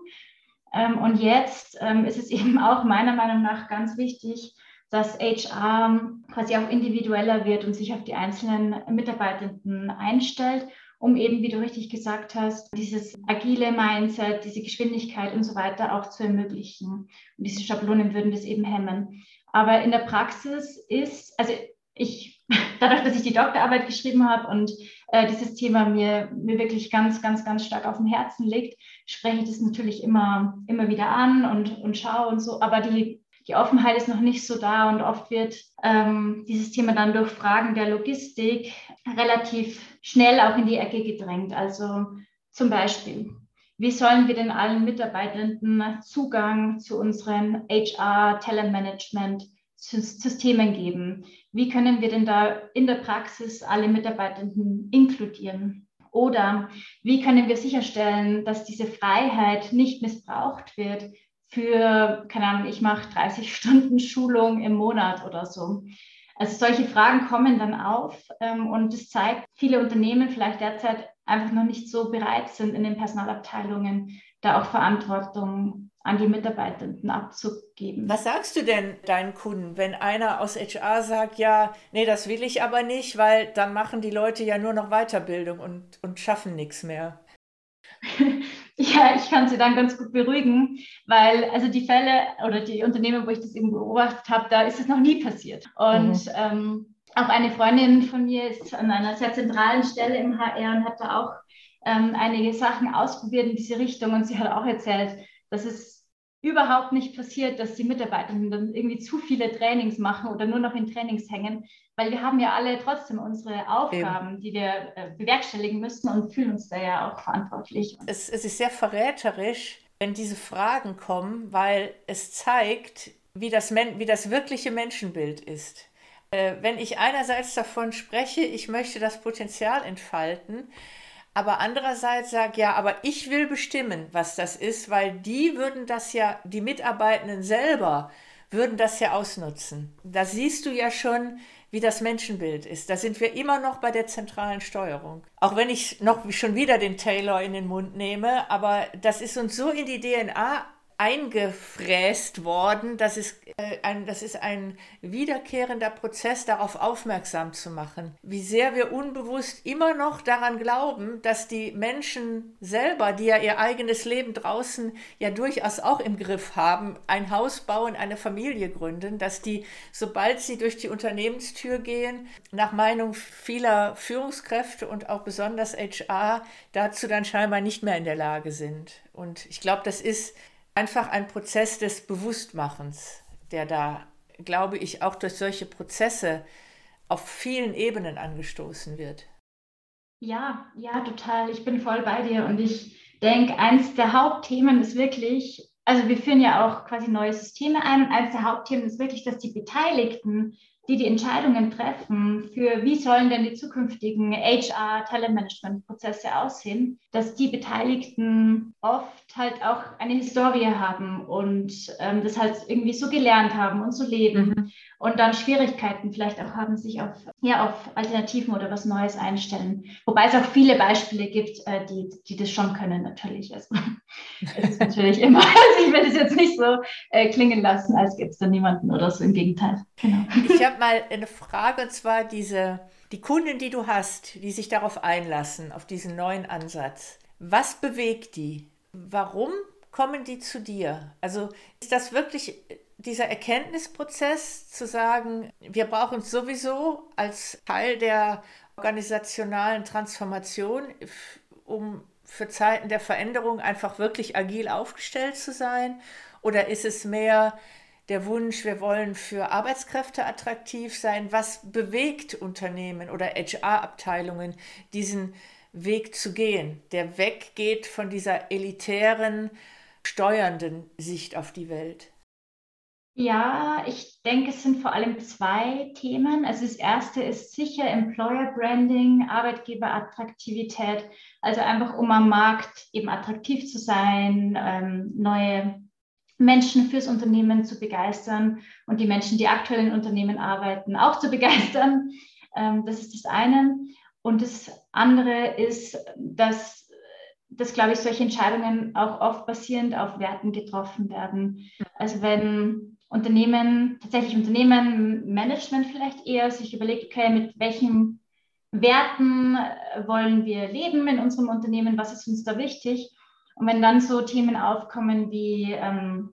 Ähm, 0.72 0.98
und 0.98 1.16
jetzt 1.16 1.78
ähm, 1.80 2.04
ist 2.04 2.18
es 2.18 2.30
eben 2.30 2.58
auch 2.58 2.84
meiner 2.84 3.14
Meinung 3.14 3.42
nach 3.42 3.68
ganz 3.68 3.96
wichtig, 3.96 4.54
dass 4.90 5.18
HR 5.18 6.10
quasi 6.32 6.56
auch 6.56 6.68
individueller 6.68 7.44
wird 7.44 7.64
und 7.64 7.74
sich 7.74 7.92
auf 7.94 8.02
die 8.04 8.14
einzelnen 8.14 8.74
Mitarbeitenden 8.88 9.88
einstellt, 9.88 10.66
um 10.98 11.16
eben, 11.16 11.42
wie 11.42 11.48
du 11.48 11.60
richtig 11.60 11.90
gesagt 11.90 12.34
hast, 12.34 12.68
dieses 12.76 13.16
agile 13.26 13.72
Mindset, 13.72 14.44
diese 14.44 14.62
Geschwindigkeit 14.62 15.32
und 15.32 15.44
so 15.44 15.54
weiter 15.54 15.94
auch 15.94 16.10
zu 16.10 16.24
ermöglichen. 16.24 16.88
Und 16.88 17.08
diese 17.38 17.62
Schablonen 17.62 18.14
würden 18.14 18.32
das 18.32 18.44
eben 18.44 18.64
hemmen. 18.64 19.24
Aber 19.52 19.80
in 19.80 19.92
der 19.92 20.00
Praxis 20.00 20.76
ist, 20.88 21.38
also 21.38 21.52
ich, 21.94 22.39
dadurch, 22.80 23.02
dass 23.02 23.16
ich 23.16 23.22
die 23.22 23.32
Doktorarbeit 23.32 23.86
geschrieben 23.86 24.28
habe 24.28 24.48
und 24.48 24.72
äh, 25.08 25.26
dieses 25.26 25.54
Thema 25.54 25.84
mir, 25.86 26.30
mir 26.34 26.58
wirklich 26.58 26.90
ganz, 26.90 27.22
ganz, 27.22 27.44
ganz 27.44 27.64
stark 27.64 27.86
auf 27.86 27.98
dem 27.98 28.06
Herzen 28.06 28.46
liegt, 28.46 28.80
spreche 29.06 29.38
ich 29.38 29.44
das 29.44 29.60
natürlich 29.60 30.02
immer, 30.02 30.58
immer 30.66 30.88
wieder 30.88 31.08
an 31.08 31.44
und, 31.44 31.78
und 31.82 31.96
schaue 31.96 32.28
und 32.28 32.40
so. 32.40 32.60
Aber 32.60 32.80
die, 32.80 33.22
die 33.48 33.54
Offenheit 33.54 33.96
ist 33.96 34.08
noch 34.08 34.20
nicht 34.20 34.46
so 34.46 34.58
da 34.58 34.90
und 34.90 35.02
oft 35.02 35.30
wird 35.30 35.56
ähm, 35.82 36.44
dieses 36.48 36.72
Thema 36.72 36.92
dann 36.92 37.12
durch 37.12 37.30
Fragen 37.30 37.74
der 37.74 37.88
Logistik 37.90 38.72
relativ 39.16 39.98
schnell 40.02 40.40
auch 40.40 40.56
in 40.56 40.66
die 40.66 40.76
Ecke 40.76 41.02
gedrängt. 41.02 41.52
Also 41.52 42.06
zum 42.50 42.70
Beispiel, 42.70 43.30
wie 43.78 43.90
sollen 43.90 44.28
wir 44.28 44.34
denn 44.34 44.50
allen 44.50 44.84
Mitarbeitenden 44.84 46.02
Zugang 46.02 46.80
zu 46.80 46.98
unseren 46.98 47.62
HR-Talentmanagement 47.70 49.44
Systemen 49.80 50.74
geben. 50.74 51.24
Wie 51.52 51.68
können 51.68 52.00
wir 52.00 52.10
denn 52.10 52.26
da 52.26 52.60
in 52.74 52.86
der 52.86 52.96
Praxis 52.96 53.62
alle 53.62 53.88
Mitarbeitenden 53.88 54.90
inkludieren? 54.92 55.88
Oder 56.12 56.68
wie 57.02 57.22
können 57.22 57.48
wir 57.48 57.56
sicherstellen, 57.56 58.44
dass 58.44 58.64
diese 58.64 58.86
Freiheit 58.86 59.72
nicht 59.72 60.02
missbraucht 60.02 60.76
wird 60.76 61.10
für, 61.48 62.26
keine 62.28 62.46
Ahnung, 62.46 62.68
ich 62.68 62.80
mache 62.80 63.12
30 63.12 63.54
Stunden 63.56 63.98
Schulung 63.98 64.62
im 64.62 64.74
Monat 64.74 65.24
oder 65.24 65.46
so. 65.46 65.84
Also 66.36 66.56
solche 66.56 66.84
Fragen 66.84 67.26
kommen 67.26 67.58
dann 67.58 67.78
auf 67.78 68.28
ähm, 68.40 68.68
und 68.68 68.94
es 68.94 69.10
zeigt, 69.10 69.46
viele 69.54 69.78
Unternehmen 69.78 70.30
vielleicht 70.30 70.60
derzeit 70.60 71.08
einfach 71.26 71.52
noch 71.52 71.64
nicht 71.64 71.90
so 71.90 72.10
bereit 72.10 72.48
sind, 72.48 72.74
in 72.74 72.82
den 72.82 72.96
Personalabteilungen 72.96 74.20
da 74.40 74.60
auch 74.60 74.66
Verantwortung 74.66 75.89
an 76.02 76.18
die 76.18 76.28
Mitarbeitenden 76.28 77.10
abzugeben. 77.10 78.08
Was 78.08 78.24
sagst 78.24 78.56
du 78.56 78.62
denn 78.62 78.96
deinen 79.04 79.34
Kunden, 79.34 79.76
wenn 79.76 79.94
einer 79.94 80.40
aus 80.40 80.56
HR 80.56 81.02
sagt, 81.02 81.38
ja, 81.38 81.74
nee, 81.92 82.06
das 82.06 82.26
will 82.26 82.42
ich 82.42 82.62
aber 82.62 82.82
nicht, 82.82 83.18
weil 83.18 83.52
dann 83.52 83.74
machen 83.74 84.00
die 84.00 84.10
Leute 84.10 84.42
ja 84.42 84.56
nur 84.56 84.72
noch 84.72 84.88
Weiterbildung 84.88 85.58
und, 85.58 85.98
und 86.02 86.18
schaffen 86.18 86.56
nichts 86.56 86.82
mehr? 86.82 87.20
ja, 88.76 89.14
ich 89.14 89.28
kann 89.28 89.48
sie 89.48 89.58
dann 89.58 89.76
ganz 89.76 89.98
gut 89.98 90.12
beruhigen, 90.12 90.78
weil 91.06 91.44
also 91.50 91.68
die 91.68 91.84
Fälle 91.84 92.22
oder 92.46 92.60
die 92.60 92.82
Unternehmen, 92.82 93.26
wo 93.26 93.30
ich 93.30 93.40
das 93.40 93.54
eben 93.54 93.70
beobachtet 93.70 94.28
habe, 94.30 94.46
da 94.48 94.62
ist 94.62 94.80
es 94.80 94.88
noch 94.88 95.00
nie 95.00 95.22
passiert. 95.22 95.66
Und 95.76 96.24
mhm. 96.24 96.32
ähm, 96.34 96.94
auch 97.14 97.28
eine 97.28 97.50
Freundin 97.50 98.02
von 98.02 98.24
mir 98.24 98.48
ist 98.48 98.72
an 98.72 98.90
einer 98.90 99.16
sehr 99.16 99.34
zentralen 99.34 99.82
Stelle 99.82 100.16
im 100.16 100.38
HR 100.38 100.76
und 100.76 100.84
hat 100.84 101.00
da 101.00 101.20
auch 101.20 101.32
ähm, 101.84 102.14
einige 102.18 102.54
Sachen 102.54 102.94
ausprobiert 102.94 103.48
in 103.48 103.56
diese 103.56 103.78
Richtung 103.78 104.14
und 104.14 104.24
sie 104.24 104.38
hat 104.38 104.50
auch 104.50 104.64
erzählt, 104.64 105.16
dass 105.50 105.64
es 105.64 106.00
überhaupt 106.42 106.92
nicht 106.92 107.16
passiert, 107.16 107.58
dass 107.58 107.74
die 107.74 107.84
Mitarbeitenden 107.84 108.50
dann 108.50 108.74
irgendwie 108.74 108.98
zu 108.98 109.18
viele 109.18 109.52
Trainings 109.52 109.98
machen 109.98 110.30
oder 110.30 110.46
nur 110.46 110.58
noch 110.58 110.74
in 110.74 110.90
Trainings 110.90 111.30
hängen, 111.30 111.68
weil 111.96 112.10
wir 112.10 112.22
haben 112.22 112.40
ja 112.40 112.54
alle 112.54 112.78
trotzdem 112.78 113.18
unsere 113.18 113.68
Aufgaben, 113.68 114.34
Eben. 114.34 114.40
die 114.40 114.52
wir 114.54 114.92
äh, 114.96 115.10
bewerkstelligen 115.18 115.80
müssen 115.80 116.08
und 116.08 116.32
fühlen 116.32 116.52
uns 116.52 116.68
da 116.68 116.80
ja 116.80 117.12
auch 117.12 117.20
verantwortlich. 117.20 117.98
Es, 118.06 118.30
es 118.30 118.44
ist 118.44 118.56
sehr 118.56 118.70
verräterisch, 118.70 119.80
wenn 119.98 120.14
diese 120.14 120.36
Fragen 120.36 120.96
kommen, 120.96 121.52
weil 121.52 121.94
es 122.06 122.32
zeigt, 122.32 123.10
wie 123.34 123.50
das, 123.50 123.74
wie 123.74 124.06
das 124.06 124.30
wirkliche 124.30 124.70
Menschenbild 124.70 125.40
ist. 125.40 125.90
Äh, 126.30 126.54
wenn 126.62 126.78
ich 126.78 126.98
einerseits 126.98 127.54
davon 127.54 127.92
spreche, 127.92 128.40
ich 128.40 128.68
möchte 128.68 128.98
das 128.98 129.20
Potenzial 129.20 129.84
entfalten, 129.84 130.72
aber 131.34 131.60
andererseits 131.60 132.30
sagt, 132.30 132.56
ja, 132.56 132.74
aber 132.74 132.96
ich 133.02 133.30
will 133.30 133.46
bestimmen, 133.46 134.08
was 134.12 134.36
das 134.36 134.56
ist, 134.56 134.90
weil 134.90 135.12
die 135.12 135.56
würden 135.56 135.86
das 135.86 136.12
ja, 136.12 136.40
die 136.44 136.60
Mitarbeitenden 136.60 137.42
selber 137.42 138.10
würden 138.50 138.76
das 138.76 138.98
ja 138.98 139.12
ausnutzen. 139.12 139.94
Da 140.02 140.24
siehst 140.24 140.66
du 140.66 140.70
ja 140.70 140.90
schon, 140.90 141.38
wie 141.70 141.80
das 141.80 142.00
Menschenbild 142.00 142.66
ist. 142.66 142.90
Da 142.90 142.96
sind 142.96 143.20
wir 143.20 143.34
immer 143.34 143.60
noch 143.60 143.76
bei 143.76 143.92
der 143.92 144.08
zentralen 144.08 144.60
Steuerung. 144.60 145.22
Auch 145.36 145.54
wenn 145.54 145.70
ich 145.70 146.00
noch 146.00 146.28
schon 146.32 146.56
wieder 146.56 146.78
den 146.78 146.96
Taylor 146.96 147.40
in 147.40 147.52
den 147.52 147.68
Mund 147.68 147.96
nehme, 147.96 148.50
aber 148.50 148.86
das 149.00 149.20
ist 149.20 149.36
uns 149.36 149.56
so 149.56 149.70
in 149.70 149.86
die 149.86 150.00
DNA 150.00 150.66
eingefräst 151.00 152.44
worden. 152.44 152.98
Das 152.98 153.16
ist, 153.16 153.40
äh, 153.56 153.78
ein, 153.82 154.04
das 154.04 154.22
ist 154.22 154.42
ein 154.42 154.76
wiederkehrender 155.00 155.88
Prozess, 155.88 156.44
darauf 156.44 156.76
aufmerksam 156.76 157.54
zu 157.54 157.70
machen. 157.70 158.14
Wie 158.22 158.42
sehr 158.42 158.74
wir 158.74 158.92
unbewusst 158.92 159.64
immer 159.64 159.94
noch 159.94 160.20
daran 160.20 160.58
glauben, 160.58 161.22
dass 161.22 161.48
die 161.48 161.72
Menschen 161.72 162.54
selber, 162.60 163.14
die 163.14 163.24
ja 163.24 163.38
ihr 163.38 163.58
eigenes 163.58 164.04
Leben 164.04 164.34
draußen 164.34 164.92
ja 165.18 165.30
durchaus 165.30 165.80
auch 165.80 166.00
im 166.00 166.18
Griff 166.18 166.54
haben, 166.54 166.98
ein 167.06 167.30
Haus 167.30 167.62
bauen, 167.62 167.96
eine 167.96 168.18
Familie 168.18 168.68
gründen, 168.68 169.16
dass 169.16 169.40
die, 169.40 169.64
sobald 169.92 170.40
sie 170.40 170.58
durch 170.58 170.76
die 170.76 170.90
Unternehmenstür 170.90 171.78
gehen, 171.78 172.28
nach 172.52 172.72
Meinung 172.72 173.14
vieler 173.14 173.96
Führungskräfte 173.96 174.86
und 174.86 175.08
auch 175.08 175.22
besonders 175.22 175.74
HR, 175.74 176.44
dazu 176.72 177.08
dann 177.08 177.24
scheinbar 177.24 177.62
nicht 177.62 177.82
mehr 177.82 177.96
in 177.96 178.04
der 178.04 178.16
Lage 178.16 178.52
sind. 178.52 179.00
Und 179.14 179.46
ich 179.46 179.62
glaube, 179.62 179.80
das 179.84 180.02
ist 180.02 180.34
einfach 180.80 181.10
ein 181.10 181.28
Prozess 181.28 181.78
des 181.78 182.06
Bewusstmachens, 182.06 183.22
der 183.52 183.66
da, 183.66 184.06
glaube 184.38 184.78
ich, 184.78 185.02
auch 185.02 185.14
durch 185.14 185.34
solche 185.34 185.66
Prozesse 185.66 186.42
auf 187.06 187.28
vielen 187.28 187.74
Ebenen 187.74 188.16
angestoßen 188.16 188.96
wird. 188.96 189.26
Ja, 190.20 190.72
ja, 190.76 191.00
total. 191.00 191.50
Ich 191.50 191.66
bin 191.66 191.82
voll 191.82 192.00
bei 192.00 192.22
dir 192.22 192.46
und 192.46 192.58
ich 192.58 193.18
denke, 193.20 193.58
eins 193.58 193.94
der 193.94 194.14
Hauptthemen 194.14 194.80
ist 194.80 194.96
wirklich, 194.96 195.68
also 195.84 196.08
wir 196.08 196.16
führen 196.16 196.40
ja 196.40 196.66
auch 196.66 196.86
quasi 196.86 197.10
neue 197.10 197.34
Systeme 197.34 197.84
ein 197.84 198.06
und 198.06 198.12
eins 198.12 198.32
der 198.32 198.44
Hauptthemen 198.44 198.86
ist 198.86 198.98
wirklich, 198.98 199.22
dass 199.22 199.36
die 199.36 199.52
Beteiligten 199.52 200.56
die 200.90 200.96
die 200.96 201.06
Entscheidungen 201.06 201.70
treffen 201.70 202.50
für, 202.52 202.82
wie 202.82 202.96
sollen 202.96 203.30
denn 203.30 203.44
die 203.44 203.54
zukünftigen 203.54 204.32
HR-Talentmanagement-Prozesse 204.32 206.36
aussehen, 206.36 206.98
dass 207.12 207.36
die 207.36 207.46
Beteiligten 207.46 208.74
oft 208.80 209.36
halt 209.36 209.62
auch 209.62 209.84
eine 210.00 210.14
Historie 210.14 210.66
haben 210.66 211.24
und 211.24 211.72
ähm, 212.00 212.24
das 212.24 212.36
halt 212.36 212.56
irgendwie 212.66 212.92
so 212.92 213.08
gelernt 213.08 213.54
haben 213.54 213.82
und 213.82 213.92
so 213.92 214.04
leben 214.04 214.54
mhm. 214.56 214.72
Und 215.00 215.18
dann 215.18 215.32
Schwierigkeiten 215.32 216.12
vielleicht 216.12 216.38
auch 216.40 216.54
haben, 216.54 216.76
sich 216.76 217.00
auf, 217.00 217.16
ja, 217.40 217.70
auf 217.70 217.90
Alternativen 217.94 218.54
oder 218.54 218.70
was 218.70 218.84
Neues 218.84 219.16
einstellen. 219.16 219.84
Wobei 220.04 220.26
es 220.26 220.34
auch 220.34 220.44
viele 220.44 220.76
Beispiele 220.76 221.26
gibt, 221.28 221.66
äh, 221.66 221.86
die, 221.86 222.10
die 222.28 222.36
das 222.36 222.50
schon 222.50 222.74
können, 222.74 223.02
natürlich. 223.02 223.52
Also, 223.54 223.74
es 224.42 224.72
ist 224.72 224.80
natürlich 224.80 225.22
immer, 225.22 225.38
also 225.40 225.86
ich 225.86 225.92
will 225.92 226.04
das 226.04 226.14
jetzt 226.14 226.36
nicht 226.36 226.58
so 226.58 226.76
äh, 227.12 227.30
klingen 227.30 227.62
lassen, 227.62 227.96
als 227.96 228.18
gäbe 228.18 228.28
es 228.28 228.36
da 228.36 228.46
niemanden 228.46 228.92
oder 228.92 229.10
so, 229.10 229.24
im 229.24 229.32
Gegenteil. 229.32 229.82
Genau. 229.96 230.18
Ich 230.50 230.62
habe 230.62 230.78
mal 230.78 231.02
eine 231.10 231.26
Frage, 231.26 231.80
und 231.80 231.92
zwar 231.92 232.24
diese, 232.24 232.80
die 233.10 233.22
Kunden, 233.22 233.58
die 233.58 233.70
du 233.70 233.86
hast, 233.86 234.34
die 234.34 234.52
sich 234.52 234.68
darauf 234.68 235.02
einlassen, 235.02 235.72
auf 235.72 235.86
diesen 235.86 236.14
neuen 236.14 236.44
Ansatz. 236.44 237.18
Was 237.38 237.76
bewegt 237.76 238.36
die? 238.36 238.68
Warum 238.92 239.48
kommen 239.92 240.24
die 240.24 240.40
zu 240.40 240.60
dir? 240.60 241.14
Also 241.22 241.48
ist 241.80 241.90
das 241.90 242.12
wirklich 242.12 242.60
dieser 243.00 243.26
Erkenntnisprozess 243.26 244.70
zu 244.70 244.86
sagen, 244.86 245.52
wir 245.60 245.86
brauchen 245.86 246.20
sowieso 246.20 247.08
als 247.16 247.62
Teil 247.64 247.98
der 247.98 248.42
organisationalen 248.76 249.84
Transformation, 249.84 250.84
um 251.64 252.04
für 252.24 252.48
Zeiten 252.48 252.88
der 252.88 253.00
Veränderung 253.00 253.60
einfach 253.60 253.98
wirklich 253.98 254.36
agil 254.36 254.68
aufgestellt 254.68 255.36
zu 255.36 255.52
sein? 255.52 256.00
Oder 256.42 256.68
ist 256.68 256.84
es 256.84 257.04
mehr 257.04 257.58
der 258.08 258.26
Wunsch, 258.26 258.64
wir 258.64 258.80
wollen 258.80 259.14
für 259.14 259.50
Arbeitskräfte 259.50 260.24
attraktiv 260.24 260.96
sein? 260.96 261.32
Was 261.32 261.60
bewegt 261.64 262.34
Unternehmen 262.34 263.10
oder 263.10 263.26
HR-Abteilungen, 263.26 264.54
diesen 264.92 265.34
Weg 265.72 266.14
zu 266.14 266.32
gehen, 266.32 266.82
der 266.92 267.18
weggeht 267.18 267.86
von 267.86 268.10
dieser 268.10 268.50
elitären, 268.50 269.50
steuernden 270.02 270.88
Sicht 270.98 271.36
auf 271.36 271.52
die 271.52 271.68
Welt? 271.68 272.09
Ja, 273.14 273.84
ich 273.86 274.22
denke, 274.24 274.50
es 274.50 274.62
sind 274.62 274.80
vor 274.80 274.92
allem 274.92 275.18
zwei 275.18 275.92
Themen. 275.94 276.44
Also 276.44 276.62
das 276.62 276.76
erste 276.76 277.22
ist 277.22 277.54
sicher 277.54 277.86
Employer 277.86 278.52
Branding, 278.54 279.28
Arbeitgeberattraktivität, 279.28 281.04
also 281.42 281.60
einfach 281.60 281.98
um 281.98 282.10
am 282.12 282.28
Markt 282.28 282.88
eben 282.92 283.08
attraktiv 283.08 283.70
zu 283.70 283.78
sein, 283.78 284.56
ähm, 284.58 285.12
neue 285.16 285.82
Menschen 286.38 286.86
fürs 286.86 287.08
Unternehmen 287.08 287.64
zu 287.64 287.78
begeistern 287.78 288.60
und 288.86 289.00
die 289.00 289.06
Menschen, 289.06 289.36
die 289.36 289.48
aktuell 289.48 289.86
in 289.86 289.92
Unternehmen 289.92 290.38
arbeiten, 290.38 290.96
auch 290.96 291.18
zu 291.18 291.30
begeistern. 291.30 292.10
Ähm, 292.56 292.86
das 292.86 293.00
ist 293.00 293.12
das 293.12 293.30
eine. 293.30 293.76
Und 294.22 294.40
das 294.40 294.70
andere 294.92 295.56
ist, 295.56 295.98
dass, 296.16 296.88
dass, 297.48 297.74
glaube 297.74 297.92
ich, 297.92 297.98
solche 297.98 298.22
Entscheidungen 298.22 298.94
auch 298.96 299.20
oft 299.20 299.46
basierend 299.46 299.94
auf 299.94 300.18
Werten 300.18 300.52
getroffen 300.52 301.10
werden. 301.10 301.70
Also 301.96 302.22
wenn 302.22 302.96
Unternehmen, 303.10 303.98
tatsächlich 304.00 304.36
Unternehmen, 304.36 305.34
Management 305.34 305.88
vielleicht 305.88 306.26
eher 306.26 306.50
sich 306.50 306.72
überlegt, 306.74 307.06
okay, 307.06 307.28
mit 307.28 307.58
welchen 307.58 308.20
Werten 308.70 309.56
äh, 309.56 310.06
wollen 310.06 310.44
wir 310.44 310.68
leben 310.68 311.08
in 311.08 311.18
unserem 311.18 311.48
Unternehmen, 311.48 311.98
was 311.98 312.12
ist 312.12 312.28
uns 312.28 312.44
da 312.44 312.56
wichtig? 312.56 313.10
Und 313.56 313.66
wenn 313.66 313.82
dann 313.82 314.00
so 314.00 314.22
Themen 314.22 314.56
aufkommen 314.56 315.32
wie 315.32 315.72
ähm, 315.72 316.32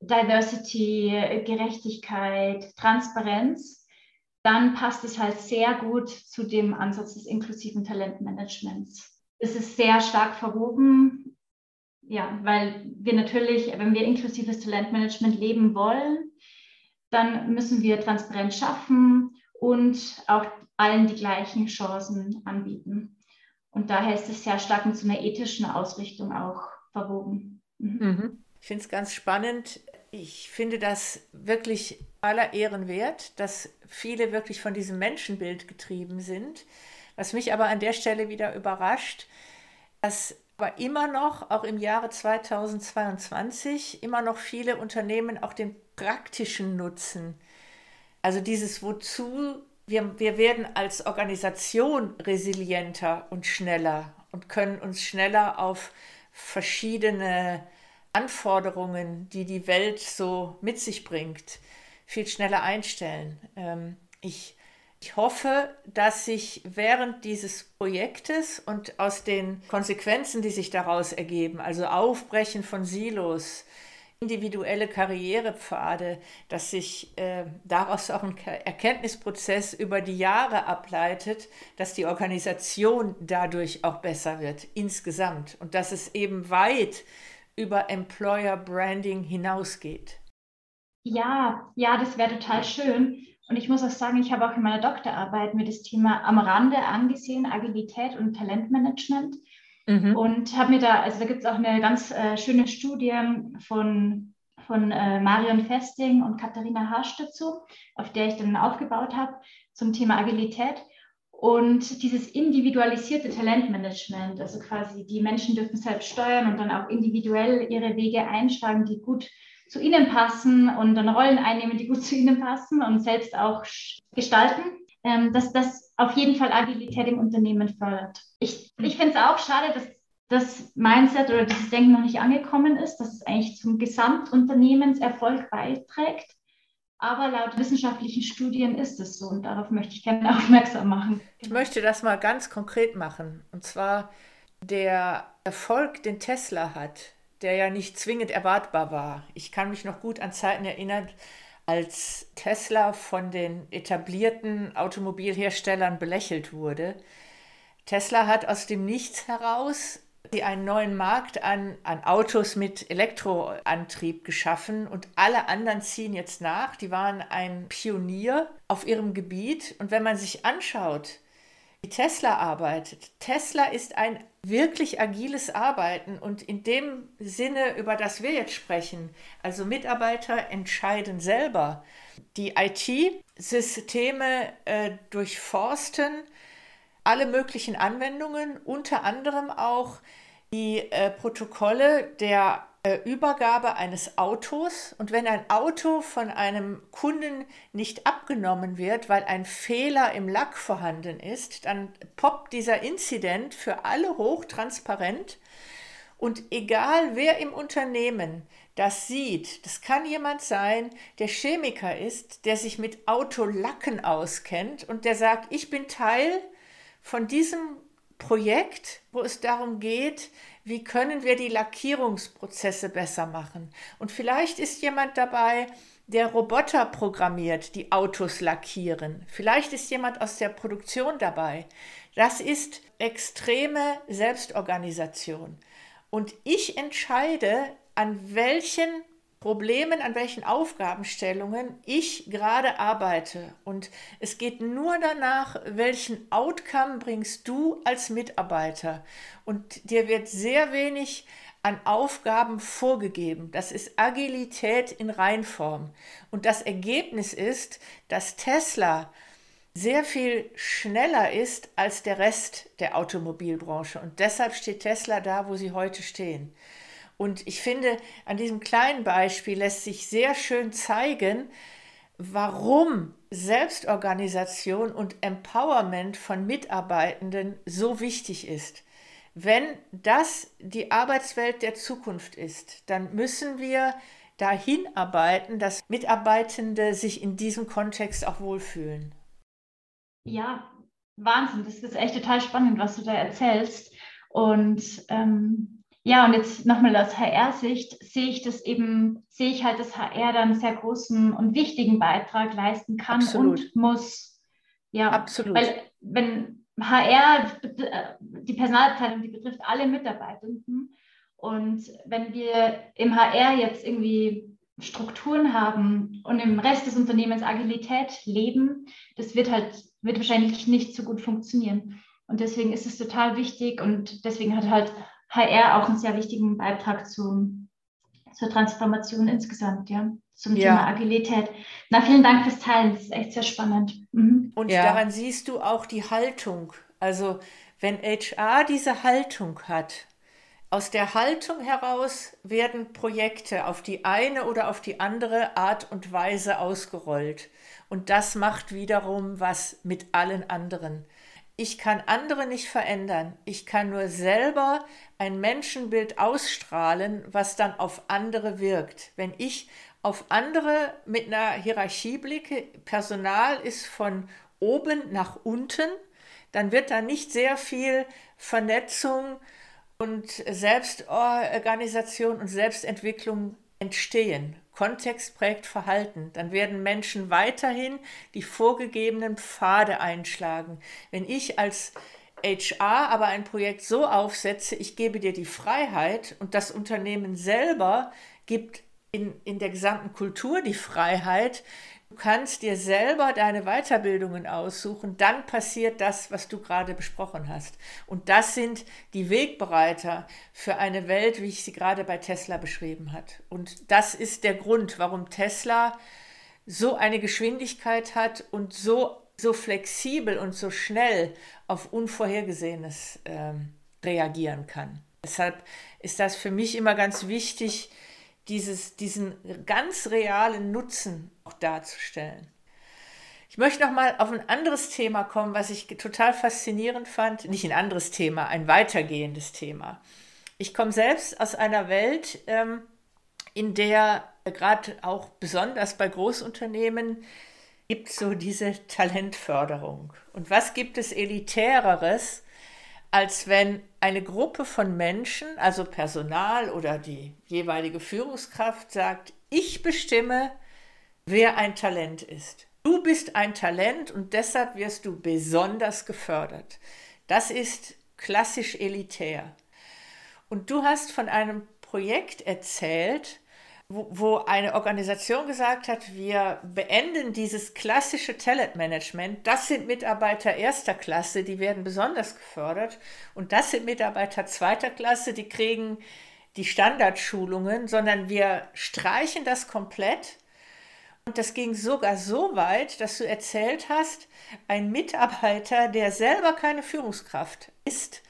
Diversity, 0.00 1.42
Gerechtigkeit, 1.46 2.76
Transparenz, 2.76 3.86
dann 4.42 4.74
passt 4.74 5.02
es 5.04 5.18
halt 5.18 5.38
sehr 5.40 5.74
gut 5.74 6.10
zu 6.10 6.44
dem 6.44 6.74
Ansatz 6.74 7.14
des 7.14 7.26
inklusiven 7.26 7.84
Talentmanagements. 7.84 9.18
Es 9.38 9.56
ist 9.56 9.76
sehr 9.76 10.00
stark 10.00 10.36
verwoben 10.36 11.29
ja, 12.10 12.40
weil 12.42 12.90
wir 12.96 13.12
natürlich, 13.12 13.68
wenn 13.78 13.94
wir 13.94 14.02
inklusives 14.02 14.58
Talentmanagement 14.58 15.38
leben 15.38 15.76
wollen, 15.76 16.32
dann 17.10 17.54
müssen 17.54 17.82
wir 17.82 18.00
Transparenz 18.00 18.58
schaffen 18.58 19.36
und 19.60 20.20
auch 20.26 20.44
allen 20.76 21.06
die 21.06 21.14
gleichen 21.14 21.66
Chancen 21.66 22.42
anbieten. 22.46 23.16
Und 23.70 23.90
daher 23.90 24.16
ist 24.16 24.28
es 24.28 24.42
sehr 24.42 24.58
stark 24.58 24.86
mit 24.86 24.96
so 24.96 25.08
einer 25.08 25.20
ethischen 25.20 25.64
Ausrichtung 25.64 26.32
auch 26.32 26.68
verwoben. 26.90 27.62
Mhm. 27.78 27.98
Mhm. 28.00 28.44
Ich 28.60 28.66
finde 28.66 28.82
es 28.82 28.88
ganz 28.88 29.14
spannend. 29.14 29.78
Ich 30.10 30.50
finde 30.50 30.80
das 30.80 31.20
wirklich 31.32 32.04
aller 32.20 32.52
Ehren 32.54 32.88
wert, 32.88 33.38
dass 33.38 33.72
viele 33.86 34.32
wirklich 34.32 34.60
von 34.60 34.74
diesem 34.74 34.98
Menschenbild 34.98 35.68
getrieben 35.68 36.18
sind. 36.18 36.66
Was 37.14 37.34
mich 37.34 37.52
aber 37.52 37.66
an 37.66 37.78
der 37.78 37.92
Stelle 37.92 38.28
wieder 38.28 38.56
überrascht, 38.56 39.28
dass 40.00 40.39
aber 40.60 40.76
immer 40.76 41.06
noch, 41.06 41.50
auch 41.50 41.64
im 41.64 41.78
Jahre 41.78 42.10
2022, 42.10 44.02
immer 44.02 44.20
noch 44.20 44.36
viele 44.36 44.76
Unternehmen 44.76 45.42
auch 45.42 45.54
den 45.54 45.74
praktischen 45.96 46.76
Nutzen, 46.76 47.40
also 48.20 48.40
dieses 48.40 48.82
Wozu, 48.82 49.62
wir, 49.86 50.18
wir 50.20 50.36
werden 50.36 50.68
als 50.74 51.06
Organisation 51.06 52.14
resilienter 52.20 53.26
und 53.30 53.46
schneller 53.46 54.12
und 54.32 54.50
können 54.50 54.78
uns 54.78 55.02
schneller 55.02 55.58
auf 55.58 55.92
verschiedene 56.30 57.66
Anforderungen, 58.12 59.30
die 59.30 59.46
die 59.46 59.66
Welt 59.66 59.98
so 59.98 60.58
mit 60.60 60.78
sich 60.78 61.04
bringt, 61.04 61.58
viel 62.04 62.26
schneller 62.26 62.62
einstellen. 62.62 63.40
Ähm, 63.56 63.96
ich 64.20 64.58
ich 65.02 65.16
hoffe, 65.16 65.74
dass 65.86 66.26
sich 66.26 66.62
während 66.64 67.24
dieses 67.24 67.64
Projektes 67.64 68.60
und 68.60 68.98
aus 69.00 69.24
den 69.24 69.62
Konsequenzen, 69.68 70.42
die 70.42 70.50
sich 70.50 70.70
daraus 70.70 71.12
ergeben, 71.12 71.58
also 71.58 71.86
Aufbrechen 71.86 72.62
von 72.62 72.84
Silos, 72.84 73.64
individuelle 74.20 74.86
Karrierepfade, 74.86 76.20
dass 76.50 76.70
sich 76.70 77.16
äh, 77.16 77.46
daraus 77.64 78.10
auch 78.10 78.22
ein 78.22 78.36
Erkenntnisprozess 78.36 79.72
über 79.72 80.02
die 80.02 80.18
Jahre 80.18 80.66
ableitet, 80.66 81.48
dass 81.76 81.94
die 81.94 82.04
Organisation 82.04 83.14
dadurch 83.20 83.82
auch 83.82 84.02
besser 84.02 84.40
wird 84.40 84.66
insgesamt 84.74 85.56
und 85.60 85.74
dass 85.74 85.92
es 85.92 86.14
eben 86.14 86.50
weit 86.50 87.04
über 87.56 87.88
Employer 87.88 88.58
Branding 88.58 89.22
hinausgeht. 89.22 90.20
Ja, 91.02 91.72
ja, 91.76 91.96
das 91.96 92.18
wäre 92.18 92.38
total 92.38 92.62
schön. 92.62 93.26
Und 93.50 93.56
ich 93.56 93.68
muss 93.68 93.82
auch 93.82 93.90
sagen, 93.90 94.20
ich 94.20 94.30
habe 94.30 94.48
auch 94.48 94.56
in 94.56 94.62
meiner 94.62 94.80
Doktorarbeit 94.80 95.54
mir 95.54 95.64
das 95.64 95.82
Thema 95.82 96.22
am 96.22 96.38
Rande 96.38 96.78
angesehen, 96.78 97.46
Agilität 97.46 98.16
und 98.16 98.36
Talentmanagement. 98.36 99.34
Mhm. 99.88 100.16
Und 100.16 100.56
habe 100.56 100.70
mir 100.70 100.78
da, 100.78 101.02
also 101.02 101.18
da 101.18 101.24
gibt 101.24 101.40
es 101.40 101.46
auch 101.46 101.56
eine 101.56 101.80
ganz 101.80 102.12
äh, 102.12 102.36
schöne 102.36 102.68
Studie 102.68 103.12
von, 103.66 104.34
von 104.68 104.92
äh, 104.92 105.20
Marion 105.20 105.66
Festing 105.66 106.22
und 106.22 106.40
Katharina 106.40 106.90
Harsch 106.90 107.16
dazu, 107.16 107.62
auf 107.96 108.12
der 108.12 108.28
ich 108.28 108.36
dann 108.36 108.54
aufgebaut 108.54 109.16
habe 109.16 109.34
zum 109.72 109.92
Thema 109.92 110.18
Agilität. 110.18 110.76
Und 111.32 112.04
dieses 112.04 112.28
individualisierte 112.28 113.30
Talentmanagement, 113.30 114.40
also 114.40 114.60
quasi 114.60 115.04
die 115.06 115.22
Menschen 115.22 115.56
dürfen 115.56 115.76
selbst 115.76 116.08
steuern 116.08 116.52
und 116.52 116.58
dann 116.58 116.70
auch 116.70 116.88
individuell 116.88 117.66
ihre 117.68 117.96
Wege 117.96 118.28
einschlagen, 118.28 118.84
die 118.84 119.00
gut 119.00 119.28
zu 119.70 119.80
ihnen 119.80 120.08
passen 120.08 120.68
und 120.68 120.96
dann 120.96 121.08
Rollen 121.08 121.38
einnehmen, 121.38 121.78
die 121.78 121.86
gut 121.86 122.04
zu 122.04 122.16
ihnen 122.16 122.40
passen 122.40 122.82
und 122.82 123.00
selbst 123.00 123.34
auch 123.34 123.64
gestalten, 124.14 124.62
ähm, 125.04 125.32
dass 125.32 125.52
das 125.52 125.92
auf 125.96 126.16
jeden 126.16 126.34
Fall 126.34 126.52
Agilität 126.52 127.06
im 127.06 127.18
Unternehmen 127.18 127.68
fördert. 127.68 128.20
Ich, 128.40 128.74
ich 128.78 128.96
finde 128.96 129.14
es 129.14 129.16
auch 129.16 129.38
schade, 129.38 129.72
dass 129.72 129.86
das 130.28 130.72
Mindset 130.76 131.28
oder 131.28 131.44
dieses 131.44 131.70
Denken 131.70 131.92
noch 131.92 132.02
nicht 132.02 132.20
angekommen 132.20 132.76
ist, 132.76 132.98
dass 132.98 133.14
es 133.14 133.26
eigentlich 133.26 133.56
zum 133.56 133.78
Gesamtunternehmenserfolg 133.78 135.50
beiträgt. 135.50 136.36
Aber 136.98 137.28
laut 137.28 137.58
wissenschaftlichen 137.58 138.22
Studien 138.22 138.76
ist 138.76 139.00
es 139.00 139.18
so 139.18 139.28
und 139.28 139.42
darauf 139.42 139.70
möchte 139.70 139.94
ich 139.94 140.04
gerne 140.04 140.30
aufmerksam 140.36 140.88
machen. 140.88 141.20
Ich 141.38 141.50
möchte 141.50 141.80
das 141.80 142.02
mal 142.02 142.16
ganz 142.16 142.50
konkret 142.50 142.94
machen. 142.94 143.44
Und 143.52 143.64
zwar 143.64 144.10
der 144.62 145.26
Erfolg, 145.44 146.02
den 146.02 146.20
Tesla 146.20 146.74
hat, 146.74 147.14
der 147.42 147.54
ja 147.54 147.70
nicht 147.70 147.98
zwingend 147.98 148.30
erwartbar 148.30 148.90
war. 148.90 149.26
Ich 149.34 149.52
kann 149.52 149.70
mich 149.70 149.84
noch 149.84 150.00
gut 150.00 150.20
an 150.20 150.32
Zeiten 150.32 150.64
erinnern, 150.64 151.08
als 151.66 152.26
Tesla 152.34 152.92
von 152.92 153.30
den 153.30 153.70
etablierten 153.70 154.76
Automobilherstellern 154.76 155.98
belächelt 155.98 156.52
wurde. 156.52 156.96
Tesla 157.86 158.26
hat 158.26 158.46
aus 158.46 158.66
dem 158.66 158.84
Nichts 158.84 159.28
heraus 159.28 160.00
einen 160.42 160.64
neuen 160.64 160.96
Markt 160.96 161.42
an, 161.42 161.76
an 161.82 162.04
Autos 162.04 162.54
mit 162.54 162.88
Elektroantrieb 162.90 164.24
geschaffen 164.24 164.86
und 164.86 165.08
alle 165.16 165.48
anderen 165.48 165.82
ziehen 165.82 166.12
jetzt 166.12 166.40
nach. 166.40 166.76
Die 166.76 166.90
waren 166.90 167.20
ein 167.20 167.66
Pionier 167.68 168.48
auf 168.68 168.86
ihrem 168.86 169.12
Gebiet. 169.12 169.74
Und 169.78 169.90
wenn 169.90 170.04
man 170.04 170.16
sich 170.16 170.44
anschaut, 170.44 171.18
wie 171.82 171.88
Tesla 171.88 172.36
arbeitet, 172.36 173.10
Tesla 173.18 173.64
ist 173.64 173.96
ein 173.96 174.22
wirklich 174.42 175.00
agiles 175.00 175.54
Arbeiten 175.54 176.18
und 176.18 176.42
in 176.42 176.62
dem 176.62 177.08
Sinne, 177.18 177.76
über 177.76 177.96
das 177.96 178.22
wir 178.22 178.32
jetzt 178.32 178.54
sprechen, 178.54 179.10
also 179.42 179.64
Mitarbeiter 179.64 180.48
entscheiden 180.50 181.20
selber, 181.20 181.84
die 182.36 182.54
IT-Systeme 182.56 184.52
äh, 184.64 184.92
durchforsten 185.10 186.22
alle 187.04 187.26
möglichen 187.26 187.76
Anwendungen, 187.76 188.56
unter 188.58 189.04
anderem 189.04 189.50
auch 189.50 189.98
die 190.52 190.90
äh, 190.90 191.10
Protokolle 191.10 192.04
der 192.20 192.66
Übergabe 193.04 193.76
eines 193.76 194.16
Autos. 194.16 194.94
Und 194.98 195.10
wenn 195.10 195.26
ein 195.26 195.48
Auto 195.50 196.00
von 196.00 196.30
einem 196.30 196.80
Kunden 196.90 197.44
nicht 197.72 198.06
abgenommen 198.06 198.78
wird, 198.78 199.08
weil 199.08 199.24
ein 199.24 199.44
Fehler 199.44 200.12
im 200.12 200.28
Lack 200.28 200.56
vorhanden 200.56 201.20
ist, 201.20 201.66
dann 201.66 201.92
poppt 202.16 202.54
dieser 202.54 202.82
Inzident 202.82 203.54
für 203.54 203.84
alle 203.84 204.16
hochtransparent. 204.16 205.38
Und 206.16 206.42
egal 206.50 207.16
wer 207.16 207.38
im 207.38 207.52
Unternehmen 207.52 208.46
das 208.76 209.08
sieht, 209.08 209.66
das 209.66 209.82
kann 209.82 210.06
jemand 210.06 210.40
sein, 210.40 210.90
der 211.18 211.28
Chemiker 211.28 211.98
ist, 211.98 212.46
der 212.46 212.56
sich 212.56 212.78
mit 212.78 213.06
Autolacken 213.06 214.02
auskennt 214.02 214.88
und 214.88 215.04
der 215.04 215.16
sagt, 215.16 215.52
ich 215.52 215.68
bin 215.68 215.86
Teil 215.86 216.40
von 217.02 217.26
diesem 217.26 217.76
Projekt, 218.16 219.00
wo 219.12 219.20
es 219.22 219.40
darum 219.40 219.80
geht, 219.80 220.30
wie 220.64 220.84
können 220.84 221.22
wir 221.22 221.36
die 221.36 221.48
Lackierungsprozesse 221.48 222.88
besser 222.88 223.26
machen. 223.26 223.70
Und 223.98 224.12
vielleicht 224.12 224.58
ist 224.58 224.82
jemand 224.82 225.16
dabei, 225.16 225.66
der 226.06 226.26
Roboter 226.26 226.86
programmiert, 226.86 227.74
die 227.74 227.92
Autos 227.92 228.40
lackieren. 228.40 229.24
Vielleicht 229.28 229.72
ist 229.72 229.90
jemand 229.90 230.20
aus 230.20 230.36
der 230.38 230.48
Produktion 230.48 231.18
dabei. 231.18 231.66
Das 232.14 232.40
ist 232.40 232.82
extreme 232.98 234.00
Selbstorganisation. 234.08 235.56
Und 236.10 236.34
ich 236.42 236.76
entscheide, 236.76 237.56
an 237.94 238.34
welchen 238.34 238.88
Problemen, 239.40 240.02
an 240.02 240.14
welchen 240.14 240.44
Aufgabenstellungen 240.44 241.78
ich 241.86 242.28
gerade 242.30 242.78
arbeite. 242.78 243.54
Und 243.64 243.90
es 244.18 244.36
geht 244.36 244.60
nur 244.60 244.98
danach, 245.00 245.58
welchen 245.64 246.30
Outcome 246.30 246.98
bringst 246.98 247.48
du 247.48 247.80
als 247.84 248.10
Mitarbeiter. 248.10 249.02
Und 249.46 249.88
dir 249.88 250.08
wird 250.08 250.28
sehr 250.28 250.72
wenig 250.72 251.26
an 251.62 251.80
Aufgaben 251.86 252.60
vorgegeben. 252.60 253.50
Das 253.50 253.72
ist 253.72 253.98
Agilität 253.98 254.92
in 254.92 255.08
Reinform. 255.08 255.88
Und 256.30 256.44
das 256.44 256.60
Ergebnis 256.60 257.32
ist, 257.32 257.80
dass 258.08 258.36
Tesla 258.36 259.10
sehr 259.72 260.04
viel 260.04 260.50
schneller 260.54 261.32
ist 261.32 261.70
als 261.76 262.02
der 262.02 262.18
Rest 262.18 262.68
der 262.78 262.94
Automobilbranche. 262.94 264.00
Und 264.00 264.18
deshalb 264.18 264.54
steht 264.54 264.80
Tesla 264.80 265.20
da, 265.20 265.48
wo 265.48 265.56
sie 265.56 265.72
heute 265.72 266.02
stehen. 266.02 266.54
Und 267.20 267.46
ich 267.46 267.60
finde, 267.60 267.98
an 268.24 268.38
diesem 268.38 268.60
kleinen 268.60 269.04
Beispiel 269.04 269.58
lässt 269.58 269.84
sich 269.84 270.08
sehr 270.08 270.34
schön 270.34 270.72
zeigen, 270.72 271.50
warum 272.16 273.12
Selbstorganisation 273.30 274.90
und 274.90 275.16
Empowerment 275.20 276.16
von 276.16 276.46
Mitarbeitenden 276.46 277.60
so 277.66 278.00
wichtig 278.00 278.48
ist. 278.48 278.84
Wenn 279.34 279.64
das 279.92 280.50
die 280.60 280.92
Arbeitswelt 280.92 281.60
der 281.60 281.74
Zukunft 281.74 282.36
ist, 282.36 282.88
dann 282.88 283.14
müssen 283.14 283.58
wir 283.58 283.92
dahin 284.38 284.88
arbeiten, 284.94 285.58
dass 285.58 285.86
Mitarbeitende 285.88 286.94
sich 286.94 287.22
in 287.22 287.36
diesem 287.36 287.66
Kontext 287.66 288.26
auch 288.26 288.40
wohlfühlen. 288.40 289.14
Ja, 290.24 290.72
Wahnsinn. 291.18 291.64
Das 291.64 291.80
ist 291.80 291.96
echt 291.96 292.14
total 292.14 292.40
spannend, 292.40 292.78
was 292.78 292.96
du 292.96 293.02
da 293.02 293.12
erzählst. 293.12 293.92
Und 294.30 295.04
ähm, 295.10 295.79
ja, 296.02 296.24
und 296.24 296.32
jetzt 296.32 296.64
nochmal 296.64 296.96
aus 296.96 297.18
HR-Sicht 297.18 298.02
sehe 298.02 298.28
ich 298.28 298.42
das 298.42 298.64
eben, 298.64 299.22
sehe 299.28 299.50
ich 299.50 299.64
halt, 299.64 299.78
dass 299.78 299.98
HR 299.98 300.32
dann 300.32 300.50
einen 300.50 300.60
sehr 300.60 300.74
großen 300.74 301.32
und 301.32 301.54
wichtigen 301.54 301.98
Beitrag 301.98 302.54
leisten 302.54 302.96
kann 302.96 303.20
Absolut. 303.20 303.60
und 303.60 303.76
muss. 303.76 304.40
Ja, 304.92 305.10
Absolut. 305.10 305.54
Weil 305.54 305.82
wenn 306.00 306.64
HR, 306.80 307.60
die 308.20 308.54
Personalabteilung, 308.54 309.20
die 309.22 309.28
betrifft 309.28 309.60
alle 309.62 309.86
Mitarbeitenden. 309.86 310.96
Und 311.36 311.82
wenn 312.06 312.32
wir 312.32 312.80
im 312.94 313.14
HR 313.14 313.56
jetzt 313.56 313.84
irgendwie 313.84 314.56
Strukturen 314.80 315.52
haben 315.52 316.22
und 316.24 316.38
im 316.38 316.58
Rest 316.58 316.86
des 316.86 316.96
Unternehmens 316.96 317.42
Agilität 317.42 318.24
leben, 318.24 318.86
das 319.16 319.34
wird 319.34 319.50
halt, 319.50 319.84
wird 320.00 320.16
wahrscheinlich 320.16 320.66
nicht 320.66 320.94
so 320.94 321.02
gut 321.02 321.20
funktionieren. 321.20 322.00
Und 322.26 322.40
deswegen 322.40 322.72
ist 322.72 322.86
es 322.86 322.96
total 322.96 323.36
wichtig 323.36 323.82
und 323.82 324.24
deswegen 324.24 324.56
hat 324.56 324.70
halt 324.70 324.92
HR 325.30 325.76
auch 325.76 325.88
einen 325.88 325.98
sehr 325.98 326.16
wichtigen 326.16 326.58
Beitrag 326.58 327.08
zum, 327.08 327.68
zur 328.32 328.50
Transformation 328.50 329.28
insgesamt, 329.28 329.88
ja, 329.88 330.10
zum 330.34 330.56
ja. 330.56 330.76
Thema 330.76 330.86
Agilität. 330.88 331.50
Na, 331.88 332.02
vielen 332.02 332.22
Dank 332.22 332.44
fürs 332.44 332.60
Teilen, 332.60 332.94
das 332.94 333.04
ist 333.04 333.12
echt 333.12 333.32
sehr 333.32 333.42
spannend. 333.42 333.94
Mhm. 334.12 334.52
Und 334.54 334.70
ja. 334.70 334.82
daran 334.82 335.10
siehst 335.10 335.48
du 335.48 335.60
auch 335.60 335.86
die 335.86 336.02
Haltung. 336.02 336.72
Also, 336.98 337.38
wenn 337.78 337.98
HR 338.02 338.64
diese 338.64 339.02
Haltung 339.04 339.60
hat, 339.62 340.06
aus 340.72 340.90
der 340.90 341.14
Haltung 341.14 341.60
heraus 341.60 342.36
werden 342.44 342.92
Projekte 342.92 343.66
auf 343.66 343.82
die 343.82 344.04
eine 344.04 344.44
oder 344.44 344.68
auf 344.68 344.80
die 344.80 345.00
andere 345.00 345.56
Art 345.56 345.90
und 345.90 346.12
Weise 346.12 346.60
ausgerollt. 346.60 347.48
Und 347.88 348.08
das 348.08 348.36
macht 348.36 348.72
wiederum 348.72 349.40
was 349.40 349.80
mit 349.82 350.06
allen 350.12 350.48
anderen. 350.48 351.04
Ich 351.60 351.76
kann 351.76 352.02
andere 352.06 352.46
nicht 352.46 352.70
verändern. 352.70 353.36
Ich 353.44 353.66
kann 353.66 353.90
nur 353.90 354.08
selber 354.08 354.82
ein 355.18 355.40
Menschenbild 355.40 356.18
ausstrahlen, 356.18 357.22
was 357.30 357.54
dann 357.54 357.78
auf 357.78 358.00
andere 358.08 358.60
wirkt. 358.60 359.12
Wenn 359.16 359.34
ich 359.36 359.68
auf 360.00 360.24
andere 360.30 360.94
mit 361.04 361.26
einer 361.26 361.62
Hierarchie 361.62 362.16
blicke, 362.16 362.62
Personal 362.86 363.60
ist 363.60 363.84
von 363.84 364.26
oben 364.58 365.12
nach 365.12 365.40
unten, 365.44 365.90
dann 366.50 366.72
wird 366.72 366.90
da 366.90 367.02
nicht 367.02 367.30
sehr 367.30 367.58
viel 367.58 368.06
Vernetzung 368.38 369.38
und 369.98 370.30
Selbstorganisation 370.30 372.40
und 372.40 372.48
Selbstentwicklung 372.48 373.54
entstehen. 373.80 374.56
Kontext 374.80 375.36
prägt 375.36 375.66
Verhalten. 375.66 376.30
Dann 376.32 376.52
werden 376.52 376.82
Menschen 376.82 377.28
weiterhin 377.28 377.98
die 378.32 378.40
vorgegebenen 378.40 379.36
Pfade 379.36 380.00
einschlagen. 380.00 380.78
Wenn 381.10 381.28
ich 381.28 381.58
als 381.58 381.92
HR 382.42 383.10
aber 383.10 383.26
ein 383.26 383.44
Projekt 383.44 383.82
so 383.82 384.06
aufsetze, 384.06 384.74
ich 384.76 384.96
gebe 384.96 385.20
dir 385.20 385.34
die 385.34 385.44
Freiheit 385.44 386.34
und 386.38 386.54
das 386.54 386.70
Unternehmen 386.70 387.36
selber 387.36 388.10
gibt 388.46 388.82
in, 389.12 389.34
in 389.44 389.58
der 389.58 389.68
gesamten 389.68 390.14
Kultur 390.14 390.62
die 390.62 390.72
Freiheit, 390.72 391.62
Du 392.10 392.16
kannst 392.16 392.62
dir 392.62 392.76
selber 392.76 393.32
deine 393.32 393.62
Weiterbildungen 393.62 394.48
aussuchen, 394.48 395.16
dann 395.16 395.46
passiert 395.46 396.00
das, 396.00 396.32
was 396.32 396.48
du 396.48 396.60
gerade 396.60 396.92
besprochen 396.92 397.48
hast. 397.48 397.78
Und 398.06 398.28
das 398.28 398.56
sind 398.56 398.84
die 399.14 399.30
Wegbereiter 399.30 400.26
für 400.52 400.76
eine 400.78 401.06
Welt, 401.06 401.40
wie 401.40 401.46
ich 401.46 401.62
sie 401.62 401.72
gerade 401.72 402.02
bei 402.02 402.18
Tesla 402.18 402.56
beschrieben 402.56 403.12
hat. 403.12 403.44
Und 403.48 403.92
das 403.92 404.16
ist 404.16 404.42
der 404.42 404.54
Grund, 404.54 404.98
warum 404.98 405.30
Tesla 405.30 405.96
so 406.66 406.96
eine 406.96 407.20
Geschwindigkeit 407.20 408.16
hat 408.16 408.42
und 408.50 408.72
so, 408.72 409.16
so 409.36 409.52
flexibel 409.52 410.36
und 410.36 410.52
so 410.52 410.72
schnell 410.72 411.32
auf 411.68 411.92
Unvorhergesehenes 411.92 413.20
ähm, 413.24 413.72
reagieren 414.04 414.66
kann. 414.66 415.00
Deshalb 415.22 415.62
ist 416.00 416.18
das 416.18 416.34
für 416.34 416.50
mich 416.50 416.76
immer 416.76 416.96
ganz 416.96 417.28
wichtig, 417.28 417.90
dieses, 418.48 418.96
diesen 418.96 419.36
ganz 419.64 420.08
realen 420.08 420.72
Nutzen 420.72 421.30
auch 421.50 421.58
darzustellen. 421.58 422.46
Ich 423.48 423.58
möchte 423.58 423.84
noch 423.84 423.90
mal 423.90 424.14
auf 424.18 424.30
ein 424.30 424.48
anderes 424.48 424.90
Thema 424.90 425.24
kommen, 425.24 425.54
was 425.54 425.70
ich 425.70 425.88
total 425.88 426.32
faszinierend 426.32 427.08
fand. 427.08 427.46
Nicht 427.46 427.64
ein 427.64 427.72
anderes 427.72 428.12
Thema, 428.12 428.46
ein 428.46 428.68
weitergehendes 428.68 429.50
Thema. 429.50 430.00
Ich 430.56 430.72
komme 430.72 430.92
selbst 430.92 431.40
aus 431.40 431.56
einer 431.56 431.88
Welt, 431.88 432.38
ähm, 432.46 432.82
in 433.54 433.74
der 433.74 434.24
gerade 434.44 434.96
auch 435.02 435.28
besonders 435.30 435.94
bei 435.94 436.08
Großunternehmen 436.08 437.24
gibt 437.88 438.08
so 438.08 438.34
diese 438.34 438.86
Talentförderung. 438.86 440.12
Und 440.32 440.48
was 440.48 440.74
gibt 440.74 440.96
es 440.96 441.10
elitäreres, 441.10 442.44
als 443.10 443.48
wenn 443.48 443.82
eine 443.98 444.22
Gruppe 444.22 444.64
von 444.64 444.96
Menschen, 444.96 445.48
also 445.58 445.84
Personal 445.84 446.70
oder 446.70 446.98
die 446.98 447.34
jeweilige 447.46 447.98
Führungskraft 447.98 448.92
sagt, 448.92 449.32
ich 449.48 449.82
bestimme, 449.82 450.52
wer 451.30 451.56
ein 451.56 451.74
Talent 451.74 452.22
ist. 452.22 452.66
Du 452.82 453.02
bist 453.02 453.36
ein 453.36 453.54
Talent 453.54 454.10
und 454.10 454.32
deshalb 454.32 454.76
wirst 454.76 455.04
du 455.04 455.20
besonders 455.20 456.06
gefördert. 456.06 456.78
Das 457.26 457.50
ist 457.50 457.94
klassisch 458.16 458.74
elitär. 458.74 459.54
Und 460.48 460.70
du 460.70 460.82
hast 460.82 461.12
von 461.12 461.28
einem 461.28 461.66
Projekt 461.80 462.42
erzählt, 462.42 463.40
wo, 463.88 464.08
wo 464.10 464.36
eine 464.38 464.74
Organisation 464.74 465.46
gesagt 465.46 465.88
hat, 465.88 466.14
wir 466.14 466.60
beenden 466.62 467.32
dieses 467.32 467.74
klassische 467.74 468.38
Talentmanagement. 468.38 469.46
Das 469.46 469.68
sind 469.68 469.86
Mitarbeiter 469.86 470.54
erster 470.54 470.94
Klasse, 470.94 471.42
die 471.44 471.58
werden 471.58 471.84
besonders 471.84 472.36
gefördert. 472.36 472.98
Und 473.34 473.52
das 473.52 473.72
sind 473.72 473.84
Mitarbeiter 473.84 474.46
zweiter 474.46 474.90
Klasse, 474.90 475.32
die 475.34 475.48
kriegen 475.48 475.98
die 476.56 476.64
Standardschulungen, 476.64 477.88
sondern 477.88 478.28
wir 478.28 478.68
streichen 478.74 479.44
das 479.44 479.68
komplett. 479.68 480.39
Und 481.26 481.38
das 481.38 481.54
ging 481.54 481.74
sogar 481.74 482.16
so 482.16 482.56
weit, 482.56 483.00
dass 483.00 483.18
du 483.18 483.26
erzählt 483.26 483.88
hast, 483.88 484.26
ein 484.68 484.90
Mitarbeiter, 484.90 485.88
der 485.88 486.12
selber 486.12 486.54
keine 486.54 486.82
Führungskraft 486.82 487.70
ist, 487.84 488.22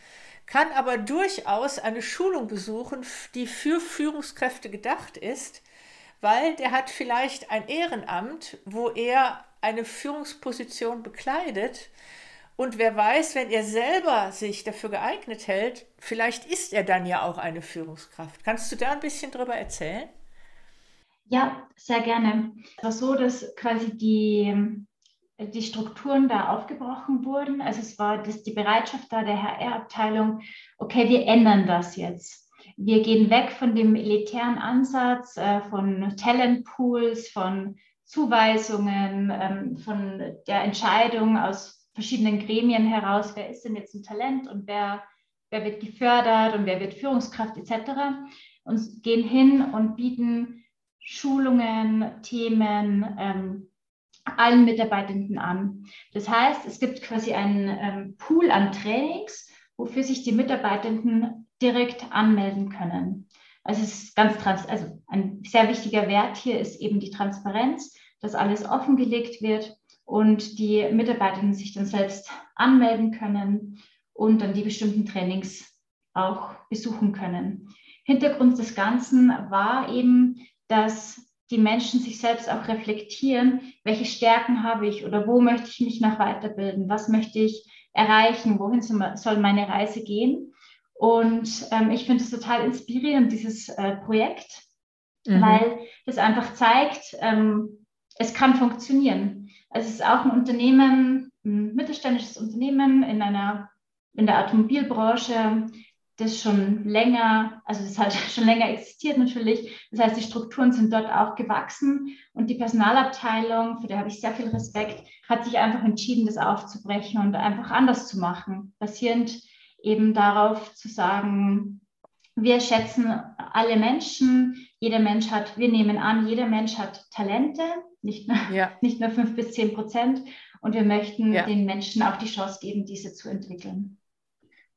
kann 0.46 0.70
aber 0.72 0.98
durchaus 0.98 1.78
eine 1.78 2.02
Schulung 2.02 2.48
besuchen, 2.48 3.06
die 3.34 3.46
für 3.46 3.80
Führungskräfte 3.80 4.68
gedacht 4.68 5.16
ist, 5.16 5.62
weil 6.20 6.56
der 6.56 6.72
hat 6.72 6.90
vielleicht 6.90 7.50
ein 7.50 7.68
Ehrenamt, 7.68 8.58
wo 8.64 8.90
er 8.90 9.44
eine 9.60 9.84
Führungsposition 9.84 11.02
bekleidet. 11.02 11.88
Und 12.56 12.76
wer 12.76 12.94
weiß, 12.96 13.34
wenn 13.36 13.50
er 13.50 13.64
selber 13.64 14.32
sich 14.32 14.64
dafür 14.64 14.90
geeignet 14.90 15.46
hält, 15.46 15.86
vielleicht 15.98 16.44
ist 16.46 16.72
er 16.72 16.82
dann 16.84 17.06
ja 17.06 17.22
auch 17.22 17.38
eine 17.38 17.62
Führungskraft. 17.62 18.44
Kannst 18.44 18.70
du 18.70 18.76
da 18.76 18.92
ein 18.92 19.00
bisschen 19.00 19.30
drüber 19.30 19.54
erzählen? 19.54 20.08
Ja, 21.32 21.68
sehr 21.76 22.00
gerne. 22.00 22.52
Es 22.76 22.82
war 22.82 22.92
so, 22.92 23.14
dass 23.14 23.54
quasi 23.54 23.96
die 23.96 24.84
die 25.38 25.62
Strukturen 25.62 26.28
da 26.28 26.50
aufgebrochen 26.50 27.24
wurden. 27.24 27.62
Also 27.62 27.80
es 27.80 27.98
war 27.98 28.22
das, 28.22 28.42
die 28.42 28.52
Bereitschaft 28.52 29.10
da 29.10 29.22
der 29.22 29.42
HR-Abteilung, 29.42 30.40
okay, 30.76 31.08
wir 31.08 31.26
ändern 31.26 31.66
das 31.66 31.96
jetzt. 31.96 32.50
Wir 32.76 33.02
gehen 33.02 33.30
weg 33.30 33.50
von 33.52 33.74
dem 33.74 33.94
elitären 33.96 34.58
Ansatz, 34.58 35.38
äh, 35.38 35.62
von 35.70 36.14
Talentpools, 36.18 37.28
von 37.28 37.76
Zuweisungen, 38.04 39.32
ähm, 39.32 39.76
von 39.78 40.18
der 40.46 40.62
Entscheidung 40.64 41.38
aus 41.38 41.88
verschiedenen 41.94 42.40
Gremien 42.40 42.86
heraus, 42.86 43.32
wer 43.34 43.48
ist 43.48 43.64
denn 43.64 43.76
jetzt 43.76 43.94
ein 43.94 44.02
Talent 44.02 44.46
und 44.46 44.66
wer, 44.66 45.02
wer 45.50 45.64
wird 45.64 45.80
gefördert 45.80 46.54
und 46.54 46.66
wer 46.66 46.80
wird 46.80 46.94
Führungskraft 46.94 47.56
etc. 47.56 47.92
Und 48.64 49.02
gehen 49.02 49.26
hin 49.26 49.72
und 49.72 49.96
bieten 49.96 50.59
Schulungen, 51.12 52.22
Themen, 52.22 53.04
ähm, 53.18 53.68
allen 54.24 54.64
Mitarbeitenden 54.64 55.38
an. 55.38 55.84
Das 56.12 56.28
heißt, 56.28 56.66
es 56.66 56.78
gibt 56.78 57.02
quasi 57.02 57.32
einen 57.32 57.68
ähm, 57.68 58.16
Pool 58.16 58.48
an 58.52 58.70
Trainings, 58.70 59.50
wofür 59.76 60.04
sich 60.04 60.22
die 60.22 60.30
Mitarbeitenden 60.30 61.48
direkt 61.60 62.12
anmelden 62.12 62.70
können. 62.70 63.28
Also 63.64 63.82
es 63.82 64.04
ist 64.04 64.14
ganz 64.14 64.38
trans 64.38 64.66
also 64.66 65.02
ein 65.08 65.42
sehr 65.44 65.68
wichtiger 65.68 66.06
Wert 66.06 66.36
hier 66.36 66.60
ist 66.60 66.80
eben 66.80 67.00
die 67.00 67.10
Transparenz, 67.10 67.92
dass 68.20 68.36
alles 68.36 68.64
offengelegt 68.64 69.42
wird 69.42 69.76
und 70.04 70.60
die 70.60 70.88
Mitarbeitenden 70.92 71.54
sich 71.54 71.74
dann 71.74 71.86
selbst 71.86 72.30
anmelden 72.54 73.10
können 73.10 73.82
und 74.12 74.40
dann 74.40 74.54
die 74.54 74.62
bestimmten 74.62 75.06
Trainings 75.06 75.76
auch 76.14 76.54
besuchen 76.68 77.12
können. 77.12 77.68
Hintergrund 78.04 78.58
des 78.58 78.76
Ganzen 78.76 79.30
war 79.50 79.92
eben, 79.92 80.46
dass 80.70 81.26
die 81.50 81.58
Menschen 81.58 82.00
sich 82.00 82.20
selbst 82.20 82.50
auch 82.50 82.68
reflektieren, 82.68 83.72
welche 83.84 84.04
Stärken 84.04 84.62
habe 84.62 84.86
ich 84.86 85.04
oder 85.04 85.26
wo 85.26 85.40
möchte 85.40 85.68
ich 85.68 85.80
mich 85.80 86.00
noch 86.00 86.18
weiterbilden, 86.18 86.88
was 86.88 87.08
möchte 87.08 87.40
ich 87.40 87.68
erreichen, 87.92 88.58
wohin 88.60 88.82
soll 88.82 89.38
meine 89.38 89.68
Reise 89.68 90.04
gehen. 90.04 90.54
Und 90.94 91.66
ähm, 91.72 91.90
ich 91.90 92.06
finde 92.06 92.22
es 92.22 92.30
total 92.30 92.64
inspirierend, 92.64 93.32
dieses 93.32 93.68
äh, 93.68 93.96
Projekt, 93.96 94.62
mhm. 95.26 95.40
weil 95.40 95.78
es 96.06 96.18
einfach 96.18 96.54
zeigt, 96.54 97.16
ähm, 97.20 97.86
es 98.16 98.32
kann 98.32 98.54
funktionieren. 98.54 99.50
Also 99.70 99.88
es 99.88 99.94
ist 99.94 100.06
auch 100.06 100.24
ein 100.24 100.32
Unternehmen, 100.32 101.32
ein 101.44 101.74
mittelständisches 101.74 102.36
Unternehmen 102.36 103.02
in 103.02 103.22
einer 103.22 103.70
in 104.14 104.26
der 104.26 104.44
Automobilbranche, 104.44 105.66
das 106.20 106.40
schon 106.40 106.84
länger, 106.84 107.62
also 107.64 107.82
das 107.82 107.98
hat 107.98 108.12
schon 108.30 108.44
länger 108.44 108.68
existiert 108.70 109.18
natürlich. 109.18 109.88
Das 109.90 110.00
heißt, 110.00 110.16
die 110.16 110.22
Strukturen 110.22 110.72
sind 110.72 110.92
dort 110.92 111.10
auch 111.10 111.34
gewachsen 111.34 112.16
und 112.32 112.48
die 112.48 112.56
Personalabteilung, 112.56 113.80
für 113.80 113.86
die 113.86 113.96
habe 113.96 114.08
ich 114.08 114.20
sehr 114.20 114.32
viel 114.32 114.48
Respekt, 114.48 115.02
hat 115.28 115.44
sich 115.44 115.58
einfach 115.58 115.84
entschieden, 115.84 116.26
das 116.26 116.36
aufzubrechen 116.36 117.20
und 117.20 117.34
einfach 117.34 117.70
anders 117.70 118.08
zu 118.08 118.18
machen, 118.18 118.74
basierend 118.78 119.40
eben 119.82 120.14
darauf 120.14 120.74
zu 120.74 120.88
sagen, 120.88 121.80
wir 122.36 122.60
schätzen 122.60 123.06
alle 123.52 123.76
Menschen, 123.76 124.66
jeder 124.78 124.98
Mensch 124.98 125.30
hat, 125.30 125.58
wir 125.58 125.68
nehmen 125.68 125.98
an, 125.98 126.26
jeder 126.26 126.46
Mensch 126.46 126.78
hat 126.78 127.04
Talente, 127.10 127.62
nicht 128.02 128.28
nur, 128.28 128.38
ja. 128.52 128.72
nicht 128.80 129.00
nur 129.00 129.10
fünf 129.10 129.36
bis 129.36 129.52
zehn 129.52 129.74
Prozent 129.74 130.22
und 130.60 130.74
wir 130.74 130.84
möchten 130.84 131.32
ja. 131.32 131.46
den 131.46 131.64
Menschen 131.64 132.02
auch 132.02 132.16
die 132.16 132.26
Chance 132.26 132.58
geben, 132.60 132.84
diese 132.84 133.12
zu 133.12 133.28
entwickeln. 133.28 133.99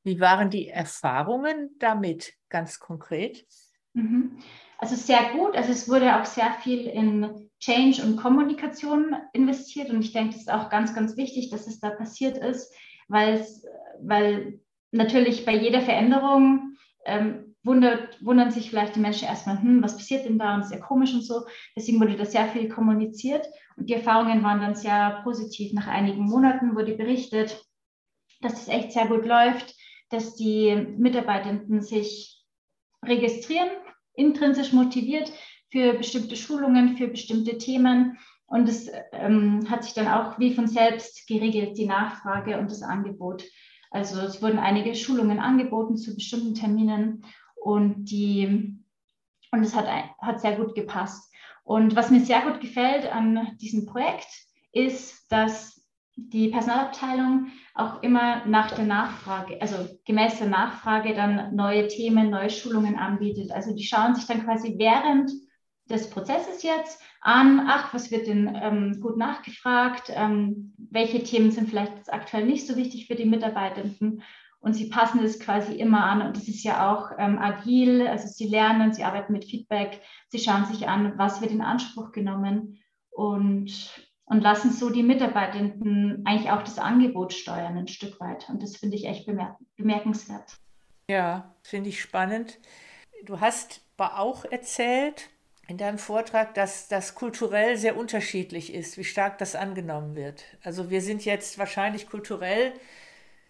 Wie 0.03 0.19
waren 0.19 0.49
die 0.49 0.67
Erfahrungen 0.67 1.71
damit 1.79 2.33
ganz 2.49 2.79
konkret? 2.79 3.45
Mhm. 3.93 4.37
Also 4.77 4.95
sehr 4.95 5.31
gut. 5.31 5.55
Also 5.55 5.71
es 5.71 5.87
wurde 5.87 6.19
auch 6.19 6.25
sehr 6.25 6.51
viel 6.61 6.87
in 6.87 7.49
Change 7.59 8.03
und 8.03 8.17
Kommunikation 8.17 9.15
investiert 9.31 9.89
und 9.89 10.01
ich 10.01 10.11
denke, 10.11 10.35
es 10.35 10.41
ist 10.41 10.51
auch 10.51 10.69
ganz, 10.69 10.93
ganz 10.93 11.15
wichtig, 11.15 11.49
dass 11.49 11.67
es 11.67 11.79
da 11.79 11.89
passiert 11.91 12.37
ist, 12.37 12.73
weil 13.07 13.35
es, 13.35 13.65
weil 14.01 14.59
natürlich 14.91 15.45
bei 15.45 15.55
jeder 15.55 15.81
Veränderung 15.81 16.75
ähm, 17.05 17.55
wundert, 17.63 18.23
wundern 18.23 18.51
sich 18.51 18.69
vielleicht 18.69 18.97
die 18.97 18.99
Menschen 18.99 19.27
erstmal, 19.27 19.61
hm, 19.61 19.81
was 19.81 19.95
passiert 19.95 20.25
denn 20.25 20.37
da 20.37 20.55
und 20.55 20.61
ist 20.61 20.73
ja 20.73 20.79
komisch 20.79 21.13
und 21.13 21.23
so. 21.23 21.45
Deswegen 21.77 22.01
wurde 22.01 22.17
da 22.17 22.25
sehr 22.25 22.47
viel 22.49 22.67
kommuniziert 22.67 23.47
und 23.77 23.89
die 23.89 23.93
Erfahrungen 23.93 24.43
waren 24.43 24.59
dann 24.59 24.75
sehr 24.75 25.21
positiv. 25.23 25.71
Nach 25.71 25.87
einigen 25.87 26.25
Monaten 26.25 26.75
wurde 26.75 26.95
berichtet, 26.95 27.63
dass 28.41 28.61
es 28.61 28.67
echt 28.67 28.91
sehr 28.91 29.07
gut 29.07 29.25
läuft, 29.25 29.75
dass 30.13 30.35
die 30.35 30.75
Mitarbeitenden 30.97 31.81
sich 31.81 32.43
registrieren, 33.03 33.69
intrinsisch 34.13 34.71
motiviert 34.71 35.31
für 35.71 35.93
bestimmte 35.93 36.35
Schulungen, 36.35 36.97
für 36.97 37.07
bestimmte 37.07 37.57
Themen. 37.57 38.17
Und 38.45 38.69
es 38.69 38.89
ähm, 39.11 39.67
hat 39.69 39.83
sich 39.83 39.93
dann 39.93 40.07
auch 40.07 40.37
wie 40.37 40.53
von 40.53 40.67
selbst 40.67 41.27
geregelt, 41.27 41.77
die 41.77 41.87
Nachfrage 41.87 42.59
und 42.59 42.69
das 42.69 42.83
Angebot. 42.83 43.43
Also 43.89 44.19
es 44.21 44.41
wurden 44.41 44.59
einige 44.59 44.95
Schulungen 44.95 45.39
angeboten 45.39 45.97
zu 45.97 46.15
bestimmten 46.15 46.53
Terminen 46.53 47.25
und, 47.55 48.05
die, 48.05 48.77
und 49.51 49.61
es 49.63 49.75
hat, 49.75 49.87
hat 50.19 50.41
sehr 50.41 50.55
gut 50.57 50.75
gepasst. 50.75 51.31
Und 51.63 51.95
was 51.95 52.11
mir 52.11 52.19
sehr 52.19 52.41
gut 52.41 52.59
gefällt 52.59 53.11
an 53.11 53.57
diesem 53.61 53.85
Projekt 53.85 54.27
ist, 54.73 55.31
dass 55.31 55.72
die 56.15 56.49
Personalabteilung 56.49 57.47
auch 57.73 58.03
immer 58.03 58.45
nach 58.45 58.71
der 58.71 58.85
Nachfrage, 58.85 59.59
also 59.61 59.75
gemäß 60.05 60.37
der 60.37 60.47
Nachfrage 60.47 61.13
dann 61.13 61.55
neue 61.55 61.87
Themen, 61.87 62.29
neue 62.29 62.49
Schulungen 62.49 62.97
anbietet. 62.97 63.51
Also 63.51 63.75
die 63.75 63.83
schauen 63.83 64.15
sich 64.15 64.25
dann 64.27 64.43
quasi 64.43 64.75
während 64.77 65.31
des 65.89 66.09
Prozesses 66.09 66.63
jetzt 66.63 67.01
an, 67.21 67.65
ach, 67.67 67.93
was 67.93 68.11
wird 68.11 68.27
denn 68.27 68.55
ähm, 68.61 69.01
gut 69.01 69.17
nachgefragt, 69.17 70.11
ähm, 70.13 70.73
welche 70.77 71.23
Themen 71.23 71.51
sind 71.51 71.69
vielleicht 71.69 72.11
aktuell 72.13 72.45
nicht 72.45 72.67
so 72.67 72.75
wichtig 72.75 73.07
für 73.07 73.15
die 73.15 73.25
Mitarbeitenden? 73.25 74.23
Und 74.59 74.75
sie 74.75 74.89
passen 74.89 75.21
das 75.21 75.41
quasi 75.41 75.73
immer 75.73 76.05
an 76.05 76.21
und 76.21 76.37
das 76.37 76.47
ist 76.47 76.63
ja 76.63 76.89
auch 76.89 77.11
ähm, 77.17 77.37
agil, 77.37 78.07
also 78.07 78.29
sie 78.29 78.47
lernen, 78.47 78.93
sie 78.93 79.03
arbeiten 79.03 79.33
mit 79.33 79.43
Feedback, 79.43 79.99
sie 80.29 80.39
schauen 80.39 80.65
sich 80.65 80.87
an, 80.87 81.17
was 81.17 81.41
wird 81.41 81.51
in 81.51 81.61
Anspruch 81.61 82.13
genommen. 82.13 82.79
Und 83.09 83.73
und 84.33 84.41
lassen 84.41 84.71
so 84.71 84.89
die 84.89 85.03
Mitarbeitenden 85.03 86.25
eigentlich 86.25 86.51
auch 86.51 86.63
das 86.63 86.79
Angebot 86.79 87.33
steuern 87.33 87.77
ein 87.77 87.87
Stück 87.87 88.19
weit. 88.19 88.49
Und 88.49 88.63
das 88.63 88.75
finde 88.77 88.95
ich 88.95 89.05
echt 89.05 89.27
bemerk 89.27 89.57
bemerkenswert. 89.75 90.57
Ja, 91.07 91.53
finde 91.61 91.89
ich 91.89 92.01
spannend. 92.01 92.59
Du 93.25 93.39
hast 93.39 93.81
auch 93.97 94.43
erzählt 94.43 95.29
in 95.67 95.77
deinem 95.77 95.97
Vortrag, 95.97 96.55
dass 96.55 96.87
das 96.87 97.15
kulturell 97.15 97.77
sehr 97.77 97.95
unterschiedlich 97.95 98.73
ist, 98.73 98.97
wie 98.97 99.03
stark 99.03 99.37
das 99.37 99.55
angenommen 99.55 100.15
wird. 100.15 100.43
Also 100.63 100.89
wir 100.89 101.01
sind 101.01 101.23
jetzt 101.23 101.57
wahrscheinlich 101.57 102.09
kulturell 102.09 102.73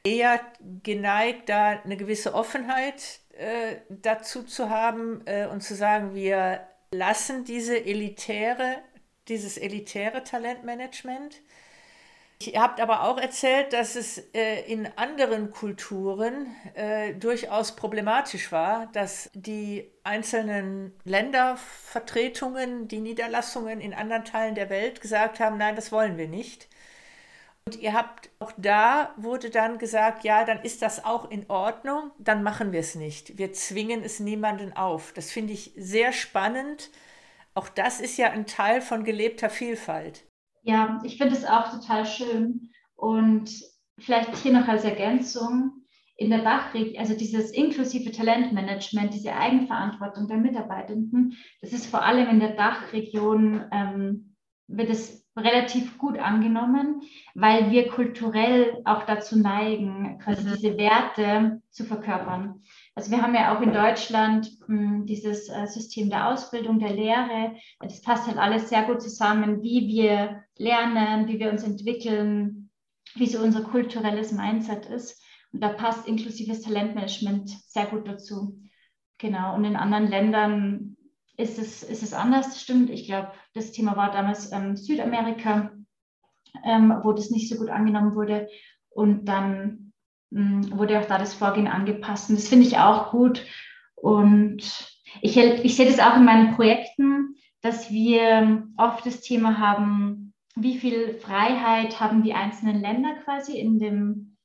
eher 0.04 0.42
geneigt, 0.84 1.50
da 1.50 1.82
eine 1.84 1.98
gewisse 1.98 2.34
Offenheit 2.36 3.22
äh, 3.38 3.78
dazu 3.90 4.44
zu 4.44 4.70
haben 4.70 5.22
äh, 5.26 5.48
und 5.48 5.64
zu 5.64 5.76
sagen, 5.76 6.14
wir 6.14 6.68
lassen 6.92 7.46
diese 7.46 7.84
elitäre 7.84 8.78
dieses 9.28 9.58
elitäre 9.58 10.24
Talentmanagement. 10.24 11.42
Ihr 12.42 12.62
habt 12.62 12.82
aber 12.82 13.04
auch 13.04 13.18
erzählt, 13.18 13.74
dass 13.74 13.96
es 13.96 14.18
äh, 14.34 14.62
in 14.70 14.88
anderen 14.98 15.52
Kulturen 15.52 16.48
äh, 16.74 17.14
durchaus 17.14 17.76
problematisch 17.76 18.52
war, 18.52 18.88
dass 18.88 19.30
die 19.34 19.90
einzelnen 20.04 20.94
Ländervertretungen, 21.06 22.88
die 22.88 23.00
Niederlassungen 23.00 23.80
in 23.80 23.94
anderen 23.94 24.26
Teilen 24.26 24.56
der 24.56 24.70
Welt 24.70 25.00
gesagt 25.00 25.40
haben, 25.40 25.58
nein, 25.58 25.76
das 25.76 25.92
wollen 25.92 26.18
wir 26.18 26.28
nicht. 26.28 26.68
Und 27.66 27.80
ihr 27.80 27.94
habt 27.94 28.30
auch 28.40 28.52
da 28.58 29.14
wurde 29.16 29.50
dann 29.50 29.78
gesagt, 29.78 30.26
ja, 30.26 30.44
dann 30.44 30.62
ist 30.64 30.82
das 30.82 31.06
auch 31.06 31.32
in 31.32 31.50
Ordnung, 31.50 32.12
dann 32.18 32.44
machen 32.44 32.74
wir 32.74 32.82
es 32.82 32.96
nicht. 32.96 33.38
Wir 33.38 33.54
zwingen 33.54 34.04
es 34.04 34.20
niemanden 34.20 34.74
auf. 34.76 35.14
Das 35.14 35.32
finde 35.32 35.54
ich 35.54 35.72
sehr 35.78 36.12
spannend 36.12 36.90
auch 37.54 37.70
das 37.70 38.02
ist 38.02 38.18
ja 38.18 38.32
ein 38.32 38.46
Teil 38.46 38.82
von 38.82 39.04
gelebter 39.04 39.50
Vielfalt. 39.50 40.26
Ja, 40.64 41.02
ich 41.04 41.18
finde 41.18 41.36
es 41.36 41.46
auch 41.46 41.72
total 41.72 42.06
schön. 42.06 42.70
Und 42.96 43.52
vielleicht 44.00 44.36
hier 44.38 44.54
noch 44.54 44.68
als 44.68 44.84
Ergänzung, 44.84 45.84
in 46.16 46.30
der 46.30 46.44
Dachregion, 46.44 46.98
also 47.00 47.16
dieses 47.16 47.52
inklusive 47.52 48.12
Talentmanagement, 48.12 49.14
diese 49.14 49.34
Eigenverantwortung 49.34 50.28
der 50.28 50.38
Mitarbeitenden, 50.38 51.36
das 51.62 51.74
ist 51.74 51.88
vor 51.88 52.04
allem 52.04 52.30
in 52.30 52.40
der 52.40 52.56
Dachregion, 52.56 53.66
ähm, 53.72 54.36
wird 54.68 54.90
es 54.90 55.28
relativ 55.36 55.98
gut 55.98 56.18
angenommen, 56.20 57.02
weil 57.34 57.72
wir 57.72 57.90
kulturell 57.90 58.82
auch 58.86 59.04
dazu 59.04 59.40
neigen, 59.40 60.20
quasi 60.20 60.48
mhm. 60.48 60.54
diese 60.54 60.78
Werte 60.78 61.62
zu 61.72 61.84
verkörpern. 61.84 62.62
Also 62.96 63.10
wir 63.10 63.22
haben 63.22 63.34
ja 63.34 63.56
auch 63.56 63.62
in 63.62 63.74
Deutschland 63.74 64.52
mh, 64.68 64.68
hm, 64.68 65.06
dieses 65.06 65.50
äh, 65.50 65.66
System 65.68 66.10
der 66.10 66.30
Ausbildung, 66.30 66.80
der 66.80 66.94
Lehre. 66.94 67.56
Das 67.80 68.02
passt 68.02 68.28
halt 68.28 68.38
alles 68.38 68.70
sehr 68.70 68.84
gut 68.84 69.02
zusammen, 69.02 69.64
wie 69.64 69.88
wir 69.88 70.44
lernen, 70.58 71.28
wie 71.28 71.40
wir 71.40 71.52
uns 71.52 71.64
entwickeln, 71.64 72.70
wie 73.16 73.26
so 73.26 73.42
unser 73.42 73.64
kulturelles 73.64 74.32
Mindset 74.32 74.86
ist. 74.86 75.24
Und 75.52 75.62
da 75.62 75.70
passt 75.70 76.08
inklusives 76.08 76.62
Talentmanagement 76.62 77.50
sehr 77.50 77.86
gut 77.88 78.08
dazu. 78.08 78.60
Genau. 79.18 79.56
Und 79.56 79.66
in 79.66 79.76
anderen 79.76 80.08
Ländern 80.08 80.98
ist 81.38 81.58
es, 81.58 81.82
ist 81.82 82.04
es 82.04 82.14
anders, 82.14 82.62
stimmt. 82.62 82.90
Ich 82.92 83.06
glaube, 83.06 83.32
das 83.54 83.72
Thema 83.72 83.96
war 83.98 84.12
damals 84.12 84.52
ähm, 84.52 84.76
Südamerika. 84.76 85.72
ähm, 86.64 86.94
wo 87.04 87.14
das 87.14 87.32
nicht 87.32 87.50
so 87.50 87.58
gut 87.58 87.70
angenommen 87.70 88.16
wurde. 88.16 88.48
Und 88.90 89.26
dann 89.26 89.83
wurde 90.34 91.00
auch 91.00 91.06
da 91.06 91.18
das 91.18 91.34
Vorgehen 91.34 91.68
angepasst. 91.68 92.30
Und 92.30 92.38
das 92.38 92.48
finde 92.48 92.66
ich 92.66 92.78
auch 92.78 93.12
gut. 93.12 93.46
Und 93.96 94.62
ich, 95.22 95.38
ich 95.38 95.76
sehe 95.76 95.86
das 95.86 96.00
auch 96.00 96.18
in 96.18 96.26
meinen 96.26 96.56
Projekten, 96.56 97.36
dass 97.62 97.92
wir 97.92 98.68
oft 98.78 99.06
das 99.06 99.22
Thema 99.22 99.58
haben, 99.58 100.34
wie 100.56 100.78
viel 100.78 101.16
Freiheit 101.16 102.00
haben 102.00 102.24
die 102.24 102.34
einzelnen 102.34 102.82
Länder 102.82 103.16
quasi 103.24 103.58
in, 103.58 103.80
dem, 103.80 104.38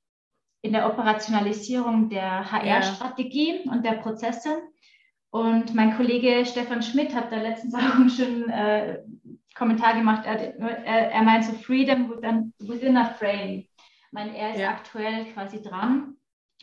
in 0.62 0.72
der 0.72 0.86
Operationalisierung 0.86 2.08
der 2.08 2.50
HR-Strategie 2.50 3.60
ja. 3.64 3.72
und 3.72 3.84
der 3.84 3.92
Prozesse. 3.92 4.62
Und 5.30 5.74
mein 5.74 5.96
Kollege 5.96 6.46
Stefan 6.46 6.82
Schmidt 6.82 7.14
hat 7.14 7.30
da 7.30 7.40
letztens 7.40 7.74
auch 7.74 7.96
einen 7.96 8.10
schönen 8.10 8.48
äh, 8.48 9.02
Kommentar 9.54 9.94
gemacht. 9.94 10.24
Er, 10.24 10.58
er, 10.58 11.10
er 11.10 11.22
meint 11.22 11.44
so 11.44 11.52
Freedom 11.52 12.10
within, 12.10 12.54
within 12.60 12.96
a 12.96 13.04
frame. 13.04 13.67
Meine, 14.12 14.36
er 14.36 14.52
ist 14.52 14.60
ja. 14.60 14.70
aktuell 14.70 15.26
quasi 15.32 15.62
dran. 15.62 16.16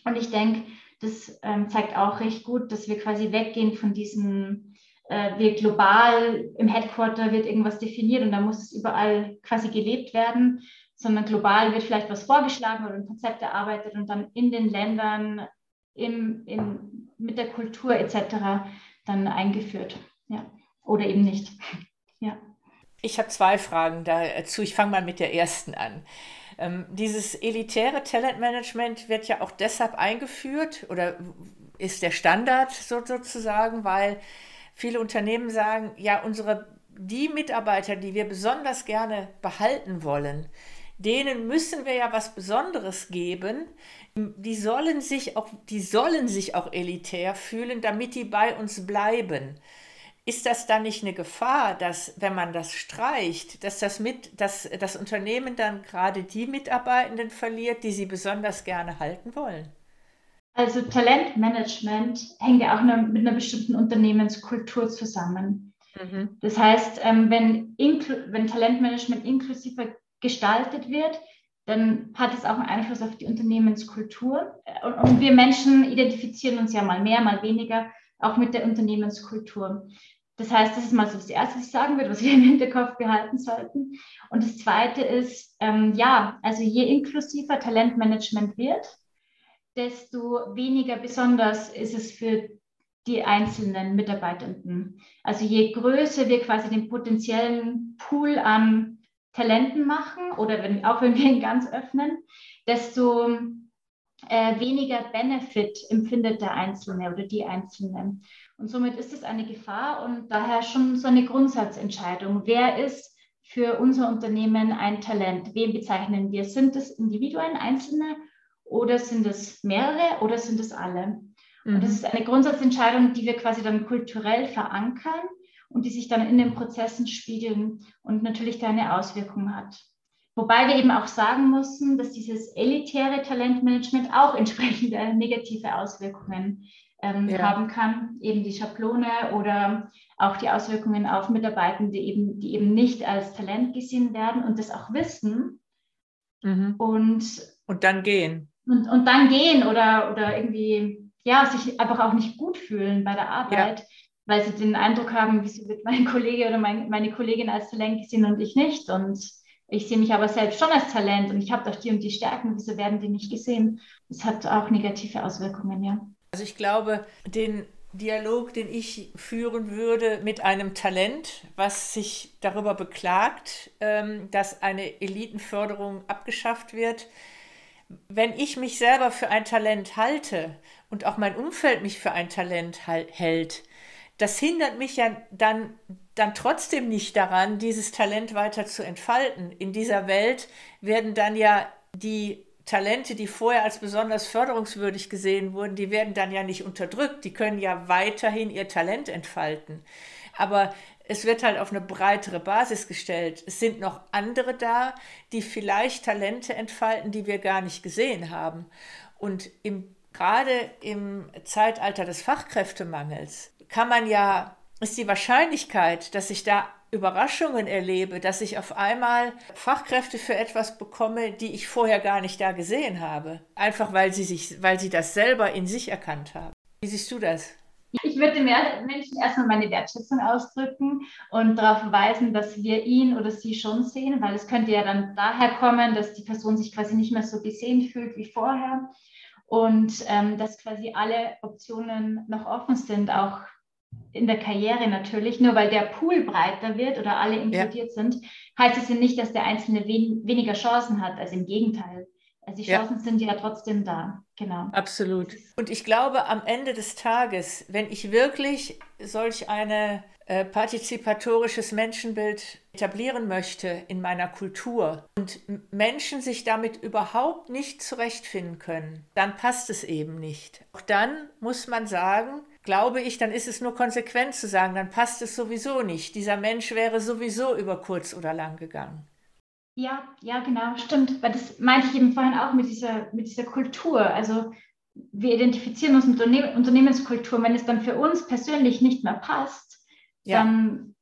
Und 0.04 0.18
ich 0.18 0.32
denke, 0.32 0.64
das 1.02 1.40
ähm, 1.44 1.70
zeigt 1.70 1.98
auch 1.98 2.20
recht 2.20 2.44
gut, 2.44 2.72
dass 2.72 2.88
wir 2.88 3.00
quasi 3.00 3.32
weggehen 3.32 3.74
von 3.74 3.94
diesem, 3.94 4.74
äh, 5.10 5.38
wir 5.38 5.56
global 5.56 6.46
im 6.58 6.68
Headquarter 6.68 7.32
wird 7.32 7.46
irgendwas 7.46 7.80
definiert 7.80 8.24
und 8.24 8.32
da 8.32 8.42
muss 8.42 8.60
es 8.60 8.72
überall 8.74 9.38
quasi 9.44 9.70
gelebt 9.70 10.14
werden, 10.14 10.62
sondern 10.96 11.26
global 11.26 11.74
wird 11.74 11.84
vielleicht 11.84 12.10
was 12.10 12.24
vorgeschlagen 12.24 12.86
oder 12.86 12.96
ein 12.96 13.08
Konzept 13.08 13.42
erarbeitet 13.42 13.94
und 13.96 14.10
dann 14.10 14.32
in 14.34 14.52
den 14.52 14.70
Ländern 14.70 15.48
im, 15.94 16.44
im, 16.46 17.12
mit 17.18 17.38
der 17.38 17.50
Kultur 17.50 17.96
etc. 17.96 18.66
dann 19.06 19.28
eingeführt. 19.28 19.98
Ja. 20.28 20.46
Oder 20.84 21.06
eben 21.06 21.24
nicht. 21.24 21.52
Ja. 22.20 22.38
Ich 23.02 23.20
habe 23.20 23.30
zwei 23.30 23.58
Fragen 23.58 24.04
dazu. 24.04 24.62
Ich 24.62 24.74
fange 24.74 24.92
mal 24.92 25.04
mit 25.04 25.20
der 25.20 25.34
ersten 25.34 25.74
an. 25.74 26.04
Ähm, 26.58 26.86
dieses 26.90 27.36
elitäre 27.36 28.04
Talentmanagement 28.04 29.10
wird 29.10 29.28
ja 29.28 29.42
auch 29.42 29.52
deshalb 29.52 29.96
eingeführt 29.96 30.86
oder 30.90 31.18
ist 31.78 32.02
der 32.02 32.12
Standard 32.12 32.72
so, 32.72 33.06
sozusagen, 33.06 33.84
weil 33.84 34.20
viele 34.74 35.00
Unternehmen 35.00 35.50
sagen, 35.50 35.92
ja, 35.98 36.24
unsere 36.24 36.68
die 36.98 37.30
Mitarbeiter, 37.30 37.96
die 37.96 38.14
wir 38.14 38.26
besonders 38.26 38.86
gerne 38.86 39.28
behalten 39.42 40.04
wollen, 40.04 40.48
denen 40.98 41.48
müssen 41.48 41.86
wir 41.86 41.94
ja 41.94 42.14
was 42.14 42.36
Besonderes 42.36 43.10
geben. 43.10 43.66
Die 44.16 44.56
sollen 44.56 45.02
sich 45.02 45.36
auch, 45.36 45.50
die 45.70 45.82
sollen 45.82 46.30
sich 46.30 46.56
auch 46.56 46.72
elitär 46.72 47.36
fühlen, 47.36 47.82
damit 47.82 48.16
die 48.16 48.24
bei 48.24 48.56
uns 48.56 48.86
bleiben. 48.88 49.60
Ist 50.28 50.48
das 50.48 50.66
dann 50.66 50.84
nicht 50.84 51.04
eine 51.04 51.14
Gefahr, 51.14 51.76
dass, 51.76 52.14
wenn 52.20 52.34
man 52.34 52.52
das 52.52 52.74
streicht, 52.74 53.64
dass 53.64 53.80
das, 53.80 54.00
mit, 54.00 54.42
dass 54.42 54.68
das 54.80 54.96
Unternehmen 54.96 55.56
dann 55.56 55.84
gerade 55.84 56.24
die 56.24 56.48
Mitarbeitenden 56.48 57.30
verliert, 57.30 57.84
die 57.84 57.92
sie 57.92 58.08
besonders 58.08 58.64
gerne 58.64 59.00
halten 59.00 59.36
wollen? 59.36 59.68
Also 60.56 60.82
Talentmanagement 60.82 62.20
hängt 62.40 62.62
ja 62.62 62.76
auch 62.76 62.82
mit 62.82 63.28
einer 63.28 63.34
bestimmten 63.34 63.76
Unternehmenskultur 63.76 64.90
zusammen. 64.90 65.74
Mhm. 66.02 66.38
Das 66.42 66.58
heißt, 66.58 67.02
ähm, 67.04 67.30
wenn, 67.30 67.76
wenn 67.78 68.48
Talentmanagement 68.48 69.26
inklusiver 69.26 69.96
gestaltet 70.22 70.90
wird, 70.90 71.20
dann 71.66 72.14
hat 72.16 72.34
es 72.34 72.46
auch 72.46 72.58
einen 72.58 72.70
Einfluss 72.70 73.02
auf 73.02 73.18
die 73.18 73.26
Unternehmenskultur. 73.26 74.62
Und 75.04 75.20
wir 75.20 75.34
Menschen 75.34 75.84
identifizieren 75.84 76.58
uns 76.58 76.74
ja 76.74 76.84
mal 76.84 77.02
mehr, 77.02 77.22
mal 77.22 77.44
weniger 77.44 77.92
auch 78.20 78.38
mit 78.38 78.54
der 78.54 78.64
Unternehmenskultur. 78.64 79.88
Das 80.38 80.52
heißt, 80.52 80.76
das 80.76 80.86
ist 80.86 80.92
mal 80.94 81.08
so 81.08 81.18
das 81.18 81.30
Erste, 81.30 81.58
was 81.58 81.66
ich 81.66 81.72
sagen 81.72 81.98
würde, 81.98 82.10
was 82.10 82.22
wir 82.22 82.34
im 82.34 82.42
Hinterkopf 82.42 82.98
behalten 82.98 83.38
sollten. 83.38 83.94
Und 84.30 84.44
das 84.44 84.58
Zweite 84.58 85.02
ist, 85.02 85.56
ähm, 85.60 85.94
ja, 85.96 86.40
also 86.42 86.62
je 86.62 86.84
inklusiver 86.84 87.60
Talentmanagement 87.60 88.58
wird, 88.58 88.86
desto 89.76 90.56
weniger 90.56 90.98
besonders 90.98 91.70
ist 91.70 91.96
es 91.96 92.12
für 92.12 92.50
die 93.08 93.24
einzelnen 93.24 93.96
Mitarbeitenden. 93.96 95.02
Also 95.24 95.46
je 95.46 95.72
größer 95.74 96.28
wir 96.28 96.42
quasi 96.42 96.70
den 96.70 96.90
potenziellen 96.90 97.98
Pool 97.98 98.40
an 98.40 99.00
Talenten 99.34 99.86
machen 99.86 100.32
oder 100.38 100.64
wenn, 100.64 100.86
auch 100.86 101.02
wenn 101.02 101.16
wir 101.16 101.26
ihn 101.26 101.42
ganz 101.42 101.72
öffnen, 101.72 102.18
desto 102.68 103.38
äh, 104.30 104.60
weniger 104.60 105.04
Benefit 105.12 105.78
empfindet 105.90 106.42
der 106.42 106.54
Einzelne 106.54 107.14
oder 107.14 107.24
die 107.24 107.46
Einzelne. 107.46 108.20
Und 108.58 108.70
somit 108.70 108.98
ist 108.98 109.14
es 109.14 109.24
eine 109.24 109.46
Gefahr 109.46 110.06
und 110.06 110.32
daher 110.32 110.64
schon 110.64 110.98
so 110.98 111.08
eine 111.08 111.26
Grundsatzentscheidung. 111.26 112.44
Wer 112.46 112.84
ist 112.84 113.16
für 113.44 113.80
unser 113.80 114.10
Unternehmen 114.10 114.72
ein 114.72 115.02
Talent? 115.02 115.54
Wen 115.54 115.74
bezeichnen 115.74 116.32
wir? 116.32 116.46
Sind 116.46 116.76
es 116.76 116.92
Individuen, 116.92 117.58
Einzelne 117.58 118.16
oder 118.64 118.98
sind 118.98 119.28
es 119.28 119.64
mehrere 119.64 120.22
oder 120.22 120.38
sind 120.38 120.60
es 120.60 120.72
alle? 120.72 121.20
Mhm. 121.66 121.76
Und 121.76 121.84
das 121.84 121.92
ist 121.92 122.06
eine 122.06 122.24
Grundsatzentscheidung, 122.24 123.14
die 123.14 123.26
wir 123.26 123.36
quasi 123.36 123.62
dann 123.62 123.86
kulturell 123.86 124.48
verankern 124.48 125.28
und 125.70 125.84
die 125.86 125.92
sich 125.92 126.08
dann 126.08 126.28
in 126.28 126.38
den 126.38 126.56
Prozessen 126.56 127.08
spiegeln 127.08 127.80
und 128.04 128.24
natürlich 128.24 128.60
da 128.60 128.70
eine 128.70 128.98
Auswirkung 128.98 129.54
hat. 129.54 129.76
Wobei 130.36 130.68
wir 130.68 130.76
eben 130.76 130.92
auch 130.92 131.08
sagen 131.08 131.50
mussten, 131.50 131.98
dass 131.98 132.12
dieses 132.12 132.50
elitäre 132.56 133.22
Talentmanagement 133.22 134.10
auch 134.14 134.36
entsprechende 134.38 135.14
negative 135.16 135.76
Auswirkungen 135.76 136.64
ähm, 137.02 137.30
ja. 137.30 137.40
haben 137.40 137.68
kann, 137.68 138.18
eben 138.22 138.44
die 138.44 138.54
Schablone 138.54 139.34
oder 139.34 139.92
auch 140.18 140.38
die 140.38 140.50
Auswirkungen 140.50 141.06
auf 141.06 141.30
Mitarbeitende, 141.30 141.98
eben, 141.98 142.40
die 142.40 142.54
eben 142.56 142.74
nicht 142.74 143.08
als 143.08 143.34
Talent 143.34 143.74
gesehen 143.74 144.14
werden 144.14 144.44
und 144.44 144.58
das 144.60 144.72
auch 144.72 144.94
wissen. 144.94 145.60
Mhm. 146.42 146.76
Und, 146.78 147.42
und 147.66 147.84
dann 147.84 148.04
gehen. 148.04 148.50
Und, 148.66 148.88
und 148.88 149.06
dann 149.06 149.30
gehen 149.30 149.68
oder, 149.68 150.12
oder 150.12 150.38
irgendwie, 150.38 151.12
ja, 151.24 151.46
sich 151.46 151.80
einfach 151.80 152.00
auch 152.00 152.14
nicht 152.14 152.38
gut 152.38 152.58
fühlen 152.58 153.04
bei 153.04 153.14
der 153.14 153.30
Arbeit, 153.30 153.80
ja. 153.80 153.86
weil 154.26 154.44
sie 154.44 154.54
den 154.54 154.76
Eindruck 154.76 155.14
haben, 155.14 155.44
wieso 155.44 155.68
wird 155.68 155.84
mein 155.84 156.06
Kollege 156.12 156.48
oder 156.48 156.58
mein, 156.58 156.90
meine 156.90 157.12
Kollegin 157.12 157.50
als 157.50 157.70
Talent 157.70 158.02
gesehen 158.02 158.26
und 158.26 158.40
ich 158.40 158.56
nicht. 158.56 158.90
Und 158.90 159.20
ich 159.68 159.88
sehe 159.88 159.98
mich 159.98 160.14
aber 160.14 160.28
selbst 160.28 160.60
schon 160.60 160.72
als 160.72 160.94
Talent 160.94 161.32
und 161.32 161.42
ich 161.42 161.52
habe 161.52 161.70
doch 161.70 161.80
die 161.80 161.90
und 161.90 162.02
die 162.02 162.12
Stärken, 162.12 162.56
wieso 162.56 162.78
werden 162.78 163.00
die 163.00 163.10
nicht 163.10 163.32
gesehen? 163.32 163.82
Das 164.10 164.24
hat 164.24 164.46
auch 164.46 164.70
negative 164.70 165.24
Auswirkungen, 165.24 165.84
ja. 165.84 166.00
Also 166.32 166.44
ich 166.44 166.56
glaube, 166.58 167.06
den 167.26 167.66
Dialog, 167.98 168.54
den 168.54 168.74
ich 168.74 169.12
führen 169.16 169.72
würde 169.72 170.20
mit 170.24 170.42
einem 170.42 170.74
Talent, 170.74 171.46
was 171.56 171.94
sich 171.94 172.34
darüber 172.42 172.74
beklagt, 172.74 173.72
ähm, 173.80 174.30
dass 174.32 174.62
eine 174.62 175.02
Elitenförderung 175.02 176.04
abgeschafft 176.08 176.74
wird. 176.74 177.08
Wenn 178.10 178.34
ich 178.34 178.58
mich 178.58 178.78
selber 178.78 179.12
für 179.12 179.30
ein 179.30 179.46
Talent 179.46 179.96
halte 179.96 180.56
und 180.90 181.06
auch 181.06 181.18
mein 181.18 181.36
Umfeld 181.36 181.84
mich 181.84 182.00
für 182.00 182.12
ein 182.12 182.30
Talent 182.30 182.86
hält, 182.86 183.64
das 184.18 184.40
hindert 184.40 184.78
mich 184.78 184.96
ja 184.98 185.16
dann, 185.32 185.78
dann 186.16 186.34
trotzdem 186.34 186.90
nicht 186.90 187.16
daran, 187.16 187.60
dieses 187.60 187.92
Talent 187.92 188.34
weiter 188.34 188.66
zu 188.66 188.84
entfalten. 188.84 189.52
In 189.52 189.74
dieser 189.74 190.08
Welt 190.08 190.48
werden 190.82 191.14
dann 191.14 191.36
ja 191.36 191.72
die 191.94 192.46
Talente, 192.66 193.14
die 193.14 193.28
vorher 193.28 193.64
als 193.64 193.80
besonders 193.80 194.26
förderungswürdig 194.28 195.10
gesehen 195.10 195.54
wurden, 195.54 195.76
die 195.76 195.92
werden 195.92 196.14
dann 196.14 196.32
ja 196.32 196.44
nicht 196.44 196.64
unterdrückt. 196.64 197.24
Die 197.24 197.34
können 197.34 197.60
ja 197.60 197.88
weiterhin 197.88 198.50
ihr 198.50 198.68
Talent 198.68 199.08
entfalten. 199.08 199.84
Aber 200.36 200.74
es 201.08 201.26
wird 201.26 201.44
halt 201.44 201.60
auf 201.60 201.70
eine 201.70 201.82
breitere 201.82 202.40
Basis 202.40 202.88
gestellt. 202.88 203.44
Es 203.46 203.60
sind 203.60 203.80
noch 203.80 204.02
andere 204.12 204.56
da, 204.56 204.96
die 205.32 205.44
vielleicht 205.44 206.06
Talente 206.06 206.56
entfalten, 206.56 207.12
die 207.12 207.28
wir 207.28 207.38
gar 207.38 207.62
nicht 207.62 207.84
gesehen 207.84 208.32
haben. 208.32 208.66
Und 209.20 209.52
im, 209.62 209.96
gerade 210.14 210.72
im 210.82 211.30
Zeitalter 211.44 212.06
des 212.06 212.24
Fachkräftemangels 212.24 213.52
kann 213.70 213.90
man 213.90 214.08
ja, 214.08 214.58
ist 214.80 214.98
die 214.98 215.08
Wahrscheinlichkeit, 215.08 216.16
dass 216.16 216.30
sich 216.30 216.44
da 216.44 216.68
Überraschungen 216.92 217.68
erlebe, 217.68 218.20
dass 218.20 218.42
ich 218.42 218.58
auf 218.58 218.78
einmal 218.78 219.34
Fachkräfte 219.54 220.18
für 220.18 220.36
etwas 220.36 220.78
bekomme, 220.78 221.32
die 221.32 221.54
ich 221.54 221.68
vorher 221.68 222.00
gar 222.00 222.22
nicht 222.22 222.40
da 222.40 222.52
gesehen 222.52 223.02
habe. 223.02 223.42
Einfach 223.56 223.94
weil 223.94 224.14
sie, 224.14 224.24
sich, 224.24 224.62
weil 224.62 224.80
sie 224.80 224.90
das 224.90 225.14
selber 225.14 225.52
in 225.54 225.68
sich 225.68 225.90
erkannt 225.90 226.34
haben. 226.36 226.54
Wie 226.82 226.88
siehst 226.88 227.12
du 227.12 227.20
das? 227.20 227.54
Ich 228.04 228.18
würde 228.18 228.34
dem 228.34 228.46
Menschen 228.46 229.18
erstmal 229.22 229.48
meine 229.48 229.70
Wertschätzung 229.72 230.20
ausdrücken 230.20 231.02
und 231.32 231.56
darauf 231.56 231.80
verweisen, 231.80 232.34
dass 232.34 232.62
wir 232.62 232.84
ihn 232.84 233.18
oder 233.18 233.32
sie 233.32 233.56
schon 233.56 233.84
sehen, 233.84 234.22
weil 234.22 234.36
es 234.36 234.48
könnte 234.48 234.72
ja 234.72 234.84
dann 234.84 235.16
daher 235.16 235.56
kommen, 235.56 235.96
dass 235.96 236.14
die 236.14 236.24
Person 236.24 236.58
sich 236.58 236.74
quasi 236.74 236.96
nicht 236.96 237.14
mehr 237.14 237.24
so 237.24 237.42
gesehen 237.42 237.84
fühlt 237.84 238.18
wie 238.18 238.26
vorher 238.26 238.90
und 239.48 240.04
ähm, 240.08 240.38
dass 240.38 240.58
quasi 240.58 240.94
alle 240.94 241.38
Optionen 241.42 242.26
noch 242.28 242.46
offen 242.46 242.76
sind, 242.76 243.10
auch 243.10 243.40
in 244.14 244.28
der 244.28 244.40
Karriere 244.40 244.88
natürlich, 244.88 245.40
nur 245.40 245.56
weil 245.56 245.70
der 245.70 245.82
Pool 245.82 246.24
breiter 246.24 246.78
wird 246.78 246.98
oder 246.98 247.18
alle 247.18 247.36
inkludiert 247.36 247.90
ja. 247.90 248.04
sind, 248.04 248.22
heißt 248.58 248.78
es 248.78 248.90
ja 248.90 248.96
nicht, 248.96 249.20
dass 249.20 249.34
der 249.34 249.44
Einzelne 249.44 249.86
wen 249.86 250.22
weniger 250.26 250.54
Chancen 250.54 251.02
hat. 251.02 251.18
Also 251.20 251.36
im 251.36 251.46
Gegenteil. 251.46 252.08
Also 252.42 252.62
die 252.62 252.70
Chancen 252.70 252.98
ja. 252.98 253.04
sind 253.04 253.22
ja 253.22 253.34
trotzdem 253.34 253.84
da. 253.84 254.24
Genau. 254.38 254.70
Absolut. 254.72 255.36
Und 255.58 255.70
ich 255.70 255.84
glaube, 255.84 256.26
am 256.26 256.44
Ende 256.46 256.74
des 256.74 256.96
Tages, 256.96 257.66
wenn 257.70 257.92
ich 257.92 258.12
wirklich 258.12 258.80
solch 259.00 259.50
ein 259.50 260.04
äh, 260.28 260.46
partizipatorisches 260.46 261.72
Menschenbild 261.72 262.60
etablieren 262.74 263.28
möchte 263.28 263.84
in 263.88 264.02
meiner 264.02 264.28
Kultur 264.28 265.06
und 265.18 265.40
Menschen 265.72 266.22
sich 266.22 266.44
damit 266.44 266.82
überhaupt 266.82 267.50
nicht 267.50 267.84
zurechtfinden 267.84 268.60
können, 268.60 269.06
dann 269.14 269.38
passt 269.38 269.70
es 269.70 269.84
eben 269.84 270.20
nicht. 270.20 270.66
Auch 270.74 270.82
dann 270.82 271.30
muss 271.40 271.68
man 271.68 271.86
sagen, 271.86 272.42
glaube 272.66 273.02
ich, 273.02 273.18
dann 273.18 273.32
ist 273.32 273.48
es 273.48 273.62
nur 273.62 273.76
konsequent 273.76 274.36
zu 274.36 274.48
sagen, 274.48 274.76
dann 274.76 274.90
passt 274.90 275.22
es 275.22 275.36
sowieso 275.36 275.82
nicht. 275.82 276.16
Dieser 276.16 276.38
Mensch 276.38 276.72
wäre 276.72 277.00
sowieso 277.00 277.56
über 277.56 277.82
kurz 277.82 278.14
oder 278.14 278.34
lang 278.34 278.58
gegangen. 278.58 279.08
Ja, 279.76 280.04
ja, 280.22 280.40
genau, 280.40 280.76
stimmt. 280.78 281.22
Weil 281.22 281.34
das 281.34 281.60
meinte 281.60 281.88
ich 281.88 281.96
eben 281.96 282.14
vorhin 282.14 282.34
auch 282.34 282.54
mit 282.54 282.68
dieser, 282.68 283.14
mit 283.14 283.28
dieser 283.28 283.44
Kultur. 283.44 284.02
Also 284.02 284.54
wir 284.94 285.36
identifizieren 285.36 285.96
uns 285.96 286.08
mit 286.08 286.20
Unterne 286.20 286.56
Unternehmenskultur. 286.56 287.42
Wenn 287.44 287.56
es 287.56 287.66
dann 287.66 287.82
für 287.82 287.96
uns 287.96 288.28
persönlich 288.28 288.82
nicht 288.82 289.04
mehr 289.04 289.16
passt, 289.16 289.86
ja. 290.24 290.40
dann 290.40 290.96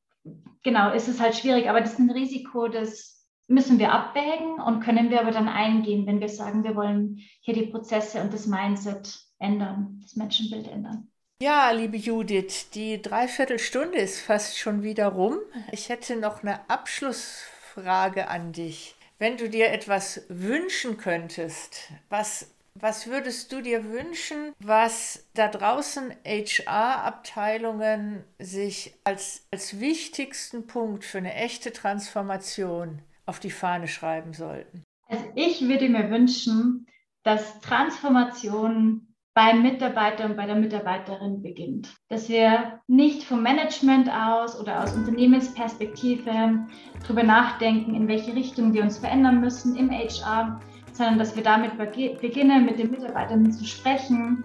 genau 0.62 0.92
ist 0.92 1.08
es 1.08 1.20
halt 1.20 1.34
schwierig. 1.36 1.68
Aber 1.68 1.80
das 1.80 1.92
ist 1.92 2.00
ein 2.00 2.10
Risiko, 2.10 2.68
das 2.68 3.26
müssen 3.46 3.78
wir 3.78 3.92
abwägen 3.92 4.60
und 4.60 4.80
können 4.80 5.10
wir 5.10 5.20
aber 5.20 5.30
dann 5.30 5.48
eingehen, 5.48 6.06
wenn 6.06 6.20
wir 6.20 6.28
sagen, 6.28 6.64
wir 6.64 6.74
wollen 6.74 7.20
hier 7.40 7.54
die 7.54 7.66
Prozesse 7.66 8.22
und 8.22 8.32
das 8.32 8.46
Mindset 8.46 9.20
ändern, 9.38 10.00
das 10.02 10.16
Menschenbild 10.16 10.66
ändern. 10.66 11.08
Ja, 11.42 11.72
liebe 11.72 11.96
Judith, 11.96 12.70
die 12.74 13.02
Dreiviertelstunde 13.02 13.98
ist 13.98 14.20
fast 14.20 14.56
schon 14.56 14.84
wieder 14.84 15.08
rum. 15.08 15.38
Ich 15.72 15.88
hätte 15.88 16.14
noch 16.14 16.42
eine 16.42 16.70
Abschlussfrage 16.70 18.28
an 18.28 18.52
dich. 18.52 18.94
Wenn 19.18 19.36
du 19.36 19.50
dir 19.50 19.72
etwas 19.72 20.26
wünschen 20.28 20.96
könntest, 20.96 21.90
was, 22.08 22.54
was 22.74 23.08
würdest 23.08 23.50
du 23.52 23.62
dir 23.62 23.90
wünschen, 23.90 24.52
was 24.60 25.26
da 25.34 25.48
draußen 25.48 26.14
HR-Abteilungen 26.24 28.22
sich 28.38 28.94
als, 29.02 29.44
als 29.50 29.80
wichtigsten 29.80 30.68
Punkt 30.68 31.04
für 31.04 31.18
eine 31.18 31.34
echte 31.34 31.72
Transformation 31.72 33.02
auf 33.26 33.40
die 33.40 33.50
Fahne 33.50 33.88
schreiben 33.88 34.34
sollten? 34.34 34.84
Also 35.08 35.24
ich 35.34 35.62
würde 35.62 35.88
mir 35.88 36.10
wünschen, 36.10 36.86
dass 37.24 37.60
Transformation 37.60 39.13
beim 39.34 39.62
Mitarbeiter 39.62 40.26
und 40.26 40.36
bei 40.36 40.46
der 40.46 40.54
Mitarbeiterin 40.54 41.42
beginnt. 41.42 41.92
Dass 42.08 42.28
wir 42.28 42.80
nicht 42.86 43.24
vom 43.24 43.42
Management 43.42 44.08
aus 44.08 44.58
oder 44.58 44.82
aus 44.82 44.94
Unternehmensperspektive 44.94 46.64
darüber 47.02 47.22
nachdenken, 47.24 47.94
in 47.94 48.06
welche 48.06 48.34
Richtung 48.34 48.72
wir 48.72 48.82
uns 48.82 48.98
verändern 48.98 49.40
müssen 49.40 49.76
im 49.76 49.90
HR, 49.90 50.60
sondern 50.92 51.18
dass 51.18 51.34
wir 51.34 51.42
damit 51.42 51.76
beginnen, 51.76 52.64
mit 52.64 52.78
den 52.78 52.92
Mitarbeitern 52.92 53.50
zu 53.50 53.64
sprechen, 53.64 54.44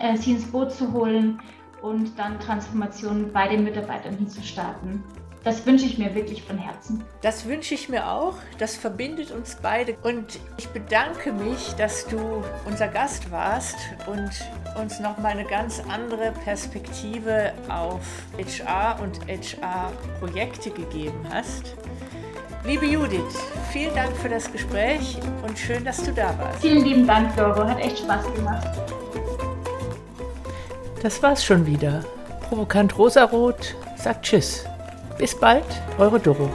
äh, 0.00 0.16
sie 0.16 0.32
ins 0.32 0.50
Boot 0.50 0.72
zu 0.72 0.90
holen 0.92 1.38
und 1.82 2.18
dann 2.18 2.40
Transformationen 2.40 3.30
bei 3.30 3.46
den 3.46 3.62
Mitarbeitern 3.62 4.16
hinzustarten. 4.16 5.04
Das 5.44 5.66
wünsche 5.66 5.84
ich 5.84 5.98
mir 5.98 6.14
wirklich 6.14 6.42
von 6.42 6.56
Herzen. 6.56 7.04
Das 7.20 7.44
wünsche 7.44 7.74
ich 7.74 7.90
mir 7.90 8.10
auch. 8.10 8.34
Das 8.56 8.76
verbindet 8.76 9.30
uns 9.30 9.58
beide. 9.60 9.94
Und 10.02 10.40
ich 10.56 10.68
bedanke 10.68 11.32
mich, 11.32 11.74
dass 11.76 12.06
du 12.06 12.42
unser 12.64 12.88
Gast 12.88 13.30
warst 13.30 13.76
und 14.06 14.30
uns 14.80 15.00
nochmal 15.00 15.32
eine 15.32 15.44
ganz 15.44 15.82
andere 15.86 16.32
Perspektive 16.44 17.52
auf 17.68 18.00
HR 18.38 19.00
und 19.02 19.20
HR-Projekte 19.28 20.70
gegeben 20.70 21.26
hast. 21.30 21.74
Liebe 22.64 22.86
Judith, 22.86 23.20
vielen 23.70 23.94
Dank 23.94 24.16
für 24.16 24.30
das 24.30 24.50
Gespräch 24.50 25.18
und 25.46 25.58
schön, 25.58 25.84
dass 25.84 26.02
du 26.02 26.12
da 26.12 26.34
warst. 26.38 26.62
Vielen 26.62 26.82
lieben 26.82 27.06
Dank, 27.06 27.36
Doro. 27.36 27.68
Hat 27.68 27.78
echt 27.80 27.98
Spaß 27.98 28.32
gemacht. 28.34 28.66
Das 31.02 31.22
war's 31.22 31.44
schon 31.44 31.66
wieder. 31.66 32.02
Provokant 32.48 32.96
Rosarot 32.96 33.74
sagt 33.98 34.24
Tschüss. 34.24 34.64
Bis 35.18 35.34
bald, 35.34 35.64
eure 35.98 36.18
Doro. 36.18 36.50